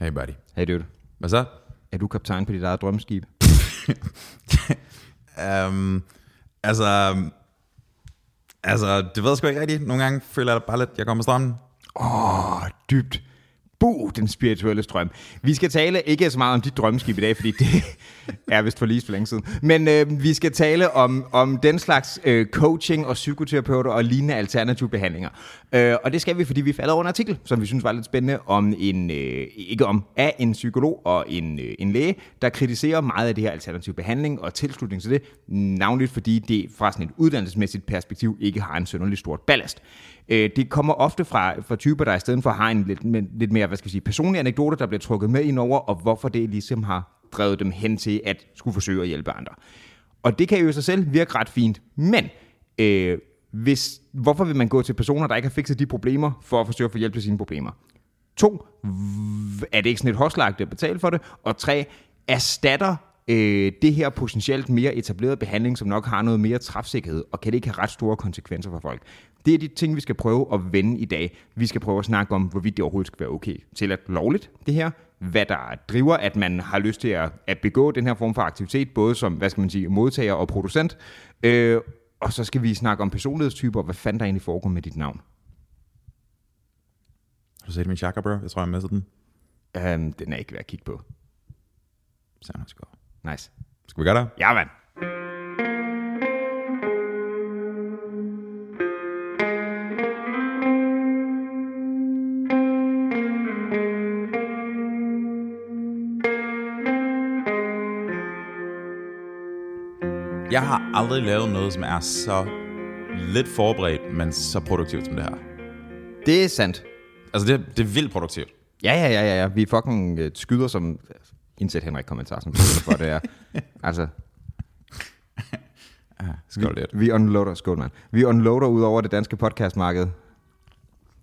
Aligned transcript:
Hey 0.00 0.10
buddy. 0.10 0.32
Hey 0.56 0.64
dude, 0.66 0.84
Hvad 1.18 1.28
så? 1.28 1.44
er 1.92 1.98
du 1.98 2.08
kaptajn 2.08 2.46
på 2.46 2.52
dit 2.52 2.62
eget 2.62 2.80
drømmeskib? 2.80 3.24
Um, 5.68 6.02
altså, 6.68 7.16
altså, 8.64 9.02
det 9.14 9.22
ved 9.22 9.30
jeg 9.30 9.36
sgu 9.36 9.46
ikke 9.46 9.60
rigtigt. 9.60 9.86
Nogle 9.86 10.02
gange 10.02 10.20
føler 10.20 10.52
jeg 10.52 10.62
bare 10.62 10.78
lidt, 10.78 10.90
jeg 10.98 11.06
kommer 11.06 11.22
strømmen. 11.22 11.54
Åh, 11.96 12.54
oh, 12.54 12.68
dybt. 12.90 13.22
Bu, 13.80 14.10
den 14.16 14.28
spirituelle 14.28 14.82
strøm. 14.82 15.10
Vi 15.42 15.54
skal 15.54 15.70
tale 15.70 16.02
ikke 16.02 16.30
så 16.30 16.38
meget 16.38 16.54
om 16.54 16.60
dit 16.60 16.76
drømmeskib 16.76 17.18
i 17.18 17.20
dag, 17.20 17.36
fordi 17.36 17.50
det 17.50 17.66
er 18.48 18.62
vist 18.62 18.78
for 18.78 18.86
lige 18.86 19.02
for 19.04 19.12
længe 19.12 19.26
siden. 19.26 19.44
Men 19.62 19.88
øh, 19.88 20.22
vi 20.22 20.34
skal 20.34 20.52
tale 20.52 20.90
om, 20.90 21.24
om 21.32 21.58
den 21.58 21.78
slags 21.78 22.20
øh, 22.24 22.46
coaching 22.46 23.06
og 23.06 23.14
psykoterapeuter 23.14 23.90
og 23.90 24.04
lignende 24.04 24.34
alternative 24.34 24.88
behandlinger. 24.88 25.28
Øh, 25.74 25.96
og 26.04 26.12
det 26.12 26.20
skal 26.20 26.38
vi, 26.38 26.44
fordi 26.44 26.60
vi 26.60 26.72
falder 26.72 26.92
over 26.92 27.02
en 27.02 27.08
artikel, 27.08 27.38
som 27.44 27.60
vi 27.60 27.66
synes 27.66 27.84
var 27.84 27.92
lidt 27.92 28.04
spændende, 28.04 28.38
om 28.46 28.74
en, 28.78 29.10
øh, 29.10 29.46
ikke 29.56 29.86
om, 29.86 30.04
af 30.16 30.34
en 30.38 30.52
psykolog 30.52 31.00
og 31.04 31.24
en, 31.28 31.58
øh, 31.60 31.74
en 31.78 31.92
læge, 31.92 32.14
der 32.42 32.48
kritiserer 32.48 33.00
meget 33.00 33.28
af 33.28 33.34
det 33.34 33.44
her 33.44 33.50
alternative 33.50 33.94
behandling 33.94 34.40
og 34.40 34.54
tilslutning 34.54 35.02
til 35.02 35.10
det, 35.10 35.22
navnligt 35.48 36.12
fordi 36.12 36.38
det 36.38 36.66
fra 36.78 36.92
sådan 36.92 37.06
et 37.06 37.12
uddannelsesmæssigt 37.16 37.86
perspektiv 37.86 38.36
ikke 38.40 38.60
har 38.60 38.76
en 38.76 38.86
sønderlig 38.86 39.18
stort 39.18 39.40
ballast. 39.40 39.82
Øh, 40.30 40.50
det 40.56 40.68
kommer 40.68 40.94
ofte 40.94 41.24
fra, 41.24 41.60
fra 41.60 41.76
typer, 41.76 42.04
der 42.04 42.14
i 42.14 42.20
stedet 42.20 42.42
for 42.42 42.50
har 42.50 42.70
en 42.70 42.84
lidt, 42.84 43.04
men, 43.04 43.28
lidt 43.32 43.52
mere 43.52 43.66
hvad 43.66 43.76
skal 43.76 43.86
jeg 43.86 43.90
sige, 43.90 44.00
personlig 44.00 44.38
anekdote, 44.38 44.76
der 44.76 44.86
bliver 44.86 45.00
trukket 45.00 45.30
med 45.30 45.44
ind 45.44 45.58
over, 45.58 45.78
og 45.78 45.94
hvorfor 45.94 46.28
det 46.28 46.50
ligesom 46.50 46.82
har 46.82 47.26
drevet 47.32 47.58
dem 47.58 47.70
hen 47.70 47.96
til 47.96 48.20
at 48.26 48.46
skulle 48.54 48.74
forsøge 48.74 49.02
at 49.02 49.08
hjælpe 49.08 49.30
andre. 49.30 49.52
Og 50.22 50.38
det 50.38 50.48
kan 50.48 50.58
jo 50.58 50.68
i 50.68 50.72
sig 50.72 50.84
selv 50.84 51.12
virke 51.12 51.34
ret 51.34 51.48
fint, 51.48 51.82
men 51.96 52.28
øh, 52.78 53.18
hvis, 53.52 54.00
hvorfor 54.12 54.44
vil 54.44 54.56
man 54.56 54.68
gå 54.68 54.82
til 54.82 54.92
personer, 54.92 55.26
der 55.26 55.36
ikke 55.36 55.48
har 55.48 55.54
fikset 55.54 55.78
de 55.78 55.86
problemer, 55.86 56.40
for 56.42 56.60
at 56.60 56.66
forsøge 56.66 56.84
at 56.86 56.92
få 56.92 56.98
hjælp 56.98 57.12
til 57.12 57.22
sine 57.22 57.38
problemer? 57.38 57.70
To, 58.36 58.66
er 59.72 59.80
det 59.80 59.86
ikke 59.86 59.98
sådan 59.98 60.10
et 60.10 60.16
hårdslag, 60.16 60.60
at 60.60 60.70
betale 60.70 60.98
for 60.98 61.10
det? 61.10 61.20
Og 61.44 61.56
tre, 61.56 61.86
erstatter 62.28 62.96
øh, 63.28 63.72
det 63.82 63.94
her 63.94 64.08
potentielt 64.08 64.68
mere 64.68 64.94
etableret 64.94 65.38
behandling, 65.38 65.78
som 65.78 65.88
nok 65.88 66.06
har 66.06 66.22
noget 66.22 66.40
mere 66.40 66.58
træfsikkerhed, 66.58 67.24
og 67.32 67.40
kan 67.40 67.52
det 67.52 67.56
ikke 67.56 67.68
have 67.68 67.78
ret 67.78 67.90
store 67.90 68.16
konsekvenser 68.16 68.70
for 68.70 68.80
folk? 68.80 69.02
Det 69.46 69.54
er 69.54 69.58
de 69.58 69.68
ting, 69.68 69.96
vi 69.96 70.00
skal 70.00 70.14
prøve 70.14 70.54
at 70.54 70.72
vende 70.72 70.98
i 70.98 71.04
dag. 71.04 71.36
Vi 71.54 71.66
skal 71.66 71.80
prøve 71.80 71.98
at 71.98 72.04
snakke 72.04 72.34
om, 72.34 72.42
hvorvidt 72.42 72.76
det 72.76 72.82
overhovedet 72.82 73.06
skal 73.06 73.20
være 73.20 73.28
okay 73.28 73.56
til 73.74 73.92
at 73.92 74.00
lovligt, 74.08 74.50
det 74.66 74.74
her. 74.74 74.90
Hvad 75.18 75.46
der 75.46 75.74
driver, 75.88 76.16
at 76.16 76.36
man 76.36 76.60
har 76.60 76.78
lyst 76.78 77.00
til 77.00 77.08
at, 77.08 77.32
at 77.46 77.58
begå 77.58 77.90
den 77.90 78.06
her 78.06 78.14
form 78.14 78.34
for 78.34 78.42
aktivitet, 78.42 78.94
både 78.94 79.14
som, 79.14 79.34
hvad 79.34 79.50
skal 79.50 79.60
man 79.60 79.70
sige, 79.70 79.88
modtager 79.88 80.32
og 80.32 80.48
producent. 80.48 80.98
Øh, 81.42 81.80
og 82.20 82.32
så 82.32 82.44
skal 82.44 82.62
vi 82.62 82.74
snakke 82.74 83.02
om 83.02 83.10
personlighedstyper, 83.10 83.82
hvad 83.82 83.94
fanden 83.94 84.20
der 84.20 84.26
egentlig 84.26 84.42
foregår 84.42 84.68
med 84.70 84.82
dit 84.82 84.96
navn. 84.96 85.20
Har 87.60 87.66
du 87.66 87.72
set 87.72 87.86
min 87.86 87.96
chakra, 87.96 88.20
bro? 88.20 88.30
Jeg 88.30 88.50
tror, 88.50 88.62
jeg 88.62 88.68
mistede 88.68 88.94
den. 88.94 89.06
Um, 89.94 90.12
den 90.12 90.32
er 90.32 90.36
ikke 90.36 90.52
værd 90.52 90.60
at 90.60 90.66
kigge 90.66 90.84
på. 90.84 91.02
Så 92.40 92.52
er 92.54 92.62
sgu. 92.66 92.99
Nice. 93.24 93.50
Skal 93.88 94.04
vi 94.04 94.08
gøre 94.08 94.20
det? 94.20 94.28
Ja, 94.38 94.54
mand. 94.54 94.68
Jeg 110.50 110.62
har 110.62 110.90
aldrig 110.94 111.22
lavet 111.22 111.52
noget, 111.52 111.72
som 111.72 111.82
er 111.82 112.00
så 112.00 112.46
lidt 113.18 113.48
forberedt, 113.48 114.16
men 114.16 114.32
så 114.32 114.60
produktivt 114.60 115.04
som 115.04 115.14
det 115.14 115.24
her. 115.24 115.34
Det 116.26 116.44
er 116.44 116.48
sandt. 116.48 116.84
Altså, 117.34 117.52
det, 117.52 117.66
det 117.76 117.82
er 117.82 117.88
vildt 117.88 118.12
produktivt. 118.12 118.48
Ja, 118.82 118.92
ja, 118.92 119.08
ja, 119.08 119.40
ja. 119.40 119.46
Vi 119.46 119.66
fucking 119.66 120.18
øh, 120.18 120.30
skyder 120.34 120.68
som... 120.68 120.98
Indsæt 121.60 121.82
Henrik 121.84 122.04
kommentar, 122.04 122.40
som 122.40 122.54
for 122.54 122.92
det 122.92 123.08
er. 123.08 123.20
Altså, 123.82 124.06
Skål 126.48 126.74
lidt. 126.76 127.00
vi 127.00 127.10
unloader, 127.10 127.54
skål 127.54 127.78
mand. 127.78 127.90
Vi 128.10 128.24
unloader 128.24 128.66
ud 128.66 128.82
over 128.82 129.00
det 129.00 129.10
danske 129.10 129.36
podcastmarked. 129.36 130.06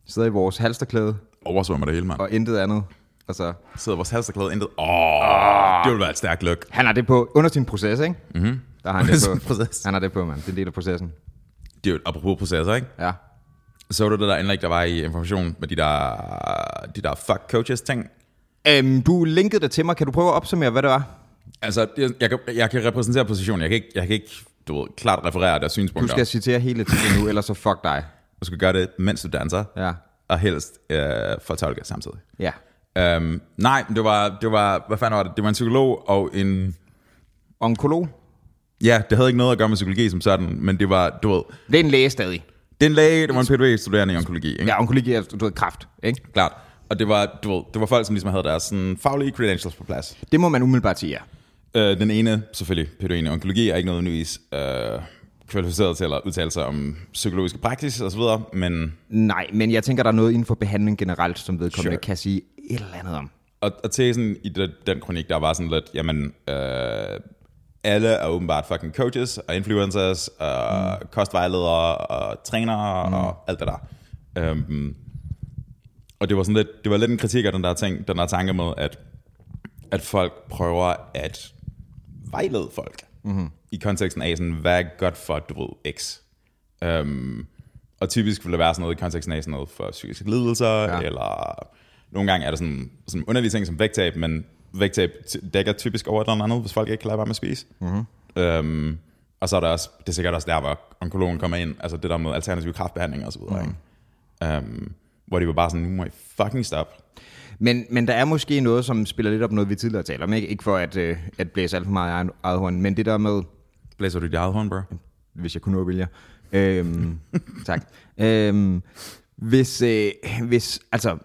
Sidder 0.06 0.28
i 0.28 0.32
vores 0.32 0.58
halsterklæde 0.58 1.18
Oversvømmer 1.46 1.86
det 1.86 1.94
hele, 1.96 2.08
mand. 2.08 2.20
og 2.20 2.32
intet 2.32 2.58
andet. 2.58 2.84
Altså, 3.28 3.54
Sidder 3.76 3.96
vores 3.96 4.10
halsterklæde 4.10 4.54
intet. 4.54 4.68
Åh, 4.78 4.88
oh, 4.90 5.84
det 5.86 5.92
vil 5.92 6.00
være 6.00 6.10
et 6.10 6.18
stærkt 6.18 6.44
look. 6.44 6.66
han 6.70 6.86
har 6.86 6.94
det 6.94 7.08
på 7.08 7.32
under 7.36 7.50
sin 7.50 7.66
proces, 7.66 8.00
ikke? 8.00 8.16
Mm-hmm. 8.36 8.60
Der 8.84 8.92
har 8.92 8.98
han 8.98 9.02
Under 9.04 9.14
det 9.14 9.22
sin 9.22 9.40
på. 9.40 9.46
proces. 9.48 9.84
Han 9.86 9.94
har 9.94 10.00
det 10.00 10.12
på, 10.12 10.26
mand. 10.26 10.38
Det 10.38 10.46
er 10.48 10.52
en 10.52 10.58
del 10.58 10.68
af 10.68 10.74
processen. 10.74 11.12
Det 11.84 11.90
er 11.90 11.92
jo 11.92 11.96
et 11.96 12.02
apropos 12.06 12.38
processer, 12.40 12.74
ikke? 12.74 12.88
Ja. 13.00 13.12
Så 13.92 14.10
du 14.10 14.16
det 14.16 14.20
der 14.28 14.38
indlæg, 14.38 14.62
der 14.62 14.68
var 14.68 14.84
i 14.84 15.04
information 15.04 15.56
med 15.60 15.68
de 15.68 15.76
der, 15.76 16.16
de 16.96 17.02
der 17.02 17.16
fuck 17.16 17.42
coaches 17.52 17.82
ting? 17.82 18.10
Øhm, 18.70 19.02
du 19.02 19.24
linkede 19.24 19.62
det 19.62 19.72
til 19.72 19.86
mig. 19.86 19.96
Kan 19.96 20.06
du 20.06 20.12
prøve 20.12 20.28
at 20.28 20.34
opsummere, 20.34 20.70
hvad 20.70 20.82
det 20.82 20.90
var? 20.90 21.04
Altså, 21.62 21.88
jeg, 21.98 22.10
jeg, 22.20 22.30
kan, 22.30 22.40
jeg 22.56 22.70
kan 22.72 22.86
repræsentere 22.86 23.26
positionen. 23.26 23.62
Jeg 23.62 23.70
kan 23.70 23.76
ikke, 23.76 23.92
jeg 23.96 24.08
kan 24.08 24.14
ikke 24.14 24.32
du 24.68 24.80
ved, 24.82 24.88
klart 24.98 25.20
referere 25.26 25.60
deres 25.60 25.72
Du 25.74 25.80
synspunkter. 25.80 26.16
skal 26.16 26.26
citere 26.26 26.60
hele 26.60 26.84
tiden 26.84 27.22
nu, 27.24 27.28
ellers 27.28 27.46
så 27.46 27.54
fuck 27.54 27.84
dig. 27.84 28.04
Du 28.40 28.46
skal 28.46 28.58
gøre 28.58 28.74
det, 28.74 28.90
mens 29.00 29.22
du 29.22 29.28
danser, 29.34 29.64
Ja. 29.78 29.92
og 30.28 30.40
helst 30.40 30.80
øh, 30.90 31.00
fortolke 31.46 31.82
samtidig. 31.84 32.18
Ja. 32.40 32.52
Um, 33.18 33.42
nej, 33.58 33.84
det 33.96 34.04
var, 34.04 34.38
det 34.42 34.52
var, 34.52 34.86
hvad 34.88 34.98
fanden 34.98 35.18
var 35.18 35.24
det? 35.24 35.32
Det 35.36 35.44
var 35.44 35.50
en 35.50 35.54
psykolog 35.54 36.10
og 36.10 36.30
en... 36.34 36.76
Onkolog? 37.60 38.10
Ja, 38.84 39.02
det 39.10 39.18
havde 39.18 39.30
ikke 39.30 39.38
noget 39.38 39.52
at 39.52 39.58
gøre 39.58 39.70
med 39.70 39.76
psykologi 39.76 40.10
som 40.10 40.22
sådan, 40.22 40.58
men 40.62 40.80
det 40.80 40.90
var, 40.90 41.20
du 41.24 41.32
ved... 41.34 41.42
Det 41.72 41.76
er 41.76 41.84
en 41.84 41.90
læge 41.92 42.10
stadig. 42.10 42.46
Det 42.82 42.86
er 42.86 42.90
en 42.90 42.96
læge, 42.96 43.28
det 43.28 43.36
var 43.36 43.42
en 43.42 43.48
PhD-studerende 43.48 44.14
i 44.14 44.18
onkologi, 44.18 44.52
ikke? 44.52 44.66
Ja, 44.66 44.80
onkologi 44.80 45.14
er, 45.14 45.22
du 45.22 45.46
ved, 45.46 45.52
kraft, 45.54 45.88
ikke? 46.04 46.22
Klart. 46.34 46.54
Og 46.90 47.00
det 47.00 47.08
var, 47.08 47.40
du 47.44 47.56
ved, 47.56 47.64
det 47.74 47.80
var 47.80 47.86
folk, 47.88 48.06
som 48.06 48.16
ligesom 48.16 48.30
havde 48.30 48.44
deres 48.44 48.64
sådan, 48.64 48.98
faglige 49.02 49.32
credentials 49.32 49.76
på 49.76 49.84
plads. 49.84 50.18
Det 50.32 50.40
må 50.40 50.50
man 50.50 50.64
umiddelbart 50.64 51.00
sige, 51.00 51.12
ja. 51.12 51.92
Øh, 51.92 52.00
den 52.00 52.12
ene, 52.12 52.44
selvfølgelig, 52.54 53.24
i 53.24 53.28
onkologi, 53.28 53.70
er 53.70 53.76
ikke 53.76 53.88
nødvendigvis 53.88 54.42
øh, 54.54 54.60
kvalificeret 55.48 55.98
til 55.98 56.04
at 56.04 56.22
udtale 56.26 56.52
sig 56.52 56.66
om 56.66 56.98
psykologiske 57.14 57.58
praksis 57.58 58.02
og 58.02 58.12
så 58.12 58.18
videre, 58.18 58.42
men 58.54 58.94
Nej, 59.10 59.48
men 59.54 59.72
jeg 59.72 59.84
tænker, 59.84 60.04
der 60.04 60.10
er 60.10 60.16
noget 60.16 60.32
inden 60.32 60.46
for 60.46 60.56
behandling 60.56 60.98
generelt, 60.98 61.40
som 61.40 61.60
vedkommende 61.60 61.96
Sure. 61.96 62.02
kan 62.02 62.18
sige 62.18 62.42
et 62.70 62.76
eller 62.76 62.94
andet 63.00 63.16
om. 63.16 63.30
Og, 63.62 63.72
og 63.84 63.92
tesen 63.92 64.36
i 64.44 64.50
det, 64.50 64.72
den 64.88 65.00
kronik, 65.00 65.30
der 65.30 65.36
var 65.36 65.54
sådan 65.54 65.72
lidt, 65.72 65.86
jamen, 65.94 66.34
øh, 66.50 67.20
alle 67.84 68.08
er 68.08 68.28
åbenbart 68.28 68.66
fucking 68.66 68.94
coaches 68.94 69.38
og 69.38 69.56
influencers 69.56 70.28
og 70.28 70.98
mm. 71.02 71.08
kostvejledere 71.12 71.98
og 71.98 72.44
trænere 72.44 73.08
mm. 73.10 73.14
og 73.14 73.38
alt 73.48 73.60
det 73.60 73.68
der. 73.68 74.52
Um, 74.52 74.96
og 76.20 76.30
det 76.30 76.38
var 76.38 76.44
sådan 76.44 76.56
lidt, 76.56 76.84
det 76.84 76.92
var 76.92 76.98
lidt 76.98 77.12
en 77.12 77.18
kritik 77.18 77.46
af 77.46 77.52
den 77.52 77.64
der 77.64 77.74
ting, 77.74 78.08
den 78.08 78.18
der 78.18 78.26
tanke 78.26 78.54
med, 78.54 78.74
at, 78.78 79.00
at 79.92 80.02
folk 80.02 80.50
prøver 80.50 80.94
at 81.14 81.54
vejlede 82.32 82.70
folk 82.74 83.02
mm-hmm. 83.24 83.50
i 83.72 83.78
konteksten 83.78 84.22
af 84.22 84.38
sådan, 84.38 84.54
hvad 84.54 84.80
er 84.80 84.86
godt 84.98 85.18
for, 85.18 85.40
du 85.40 85.62
ved, 85.62 85.94
X. 85.94 86.18
Um, 86.86 87.48
og 88.00 88.10
typisk 88.10 88.46
vil 88.46 88.52
det 88.52 88.60
være 88.60 88.74
sådan 88.74 88.82
noget 88.82 88.96
i 88.96 89.00
konteksten 89.00 89.34
af 89.34 89.44
sådan 89.44 89.52
noget 89.52 89.70
for 89.70 89.92
psykiske 89.92 90.30
lidelser, 90.30 90.68
ja. 90.68 91.02
eller 91.02 91.56
nogle 92.12 92.32
gange 92.32 92.46
er 92.46 92.52
der 92.52 92.58
sådan, 92.58 92.92
sådan 93.08 93.26
undervisning 93.28 93.68
som 93.68 93.80
vægttab, 93.80 94.16
men 94.16 94.46
vægttab 94.74 95.12
dækker 95.54 95.74
typisk 95.74 96.08
over 96.08 96.22
et 96.22 96.30
eller 96.30 96.44
andet, 96.44 96.62
hvis 96.62 96.74
folk 96.74 96.90
ikke 96.90 97.02
kan 97.02 97.08
lade 97.08 97.18
være 97.18 97.26
med 97.26 97.32
at 97.32 97.36
spise. 97.36 97.66
Mm-hmm. 97.80 98.06
Um, 98.44 99.00
og 99.40 99.50
så 99.50 99.56
er 99.56 99.60
der 99.60 99.68
også, 99.68 99.90
det 100.00 100.10
er 100.10 100.14
sikkert 100.14 100.34
også 100.34 100.46
der, 100.46 100.60
hvor 100.60 100.80
onkologen 101.02 101.40
kommer 101.40 101.58
ind, 101.58 101.76
altså 101.80 101.98
det 101.98 102.10
der 102.10 102.18
med 102.18 102.34
alternativ 102.34 102.74
kraftbehandling 102.74 103.26
og 103.26 103.34
så 103.34 103.40
videre, 103.40 103.64
mm. 103.64 103.76
ikke? 104.42 104.58
Um, 104.58 104.92
hvor 105.28 105.40
de 105.40 105.48
var 105.48 105.54
bare 105.54 105.70
sådan, 105.70 105.86
nu 105.86 105.90
må 105.90 106.04
I 106.04 106.10
fucking 106.12 106.66
stop. 106.66 106.88
Men, 107.60 107.86
men 107.90 108.08
der 108.08 108.14
er 108.14 108.26
måske 108.26 108.60
noget, 108.60 108.86
som 108.86 109.06
spiller 109.06 109.32
lidt 109.32 109.44
op 109.44 109.52
noget, 109.52 109.70
vi 109.70 109.76
tidligere 109.76 110.04
talte 110.04 110.24
om. 110.24 110.34
Ikke, 110.34 110.48
ikke 110.48 110.64
for 110.64 110.78
at, 110.78 110.98
øh, 110.98 111.18
at 111.38 111.52
blæse 111.52 111.76
alt 111.78 111.86
for 111.86 111.92
meget 111.94 112.30
eget 112.44 112.60
hånd, 112.60 112.82
men 112.82 112.98
det 112.98 113.06
der 113.06 113.18
med, 113.18 113.42
Blæser 113.98 114.20
du 114.20 114.26
dit 114.26 114.34
eget 114.34 114.54
hånd, 114.54 114.70
bro? 114.70 114.80
hvis 115.34 115.56
jeg 115.56 115.62
kunne 115.62 115.76
nå 115.76 115.82
at 115.82 115.88
vælge. 115.88 116.08
Øhm, 116.52 117.20
tak. 117.66 117.88
Øhm, 118.18 118.82
hvis, 119.36 119.82
øh, 119.82 120.12
hvis, 120.44 120.80
altså, 120.92 121.18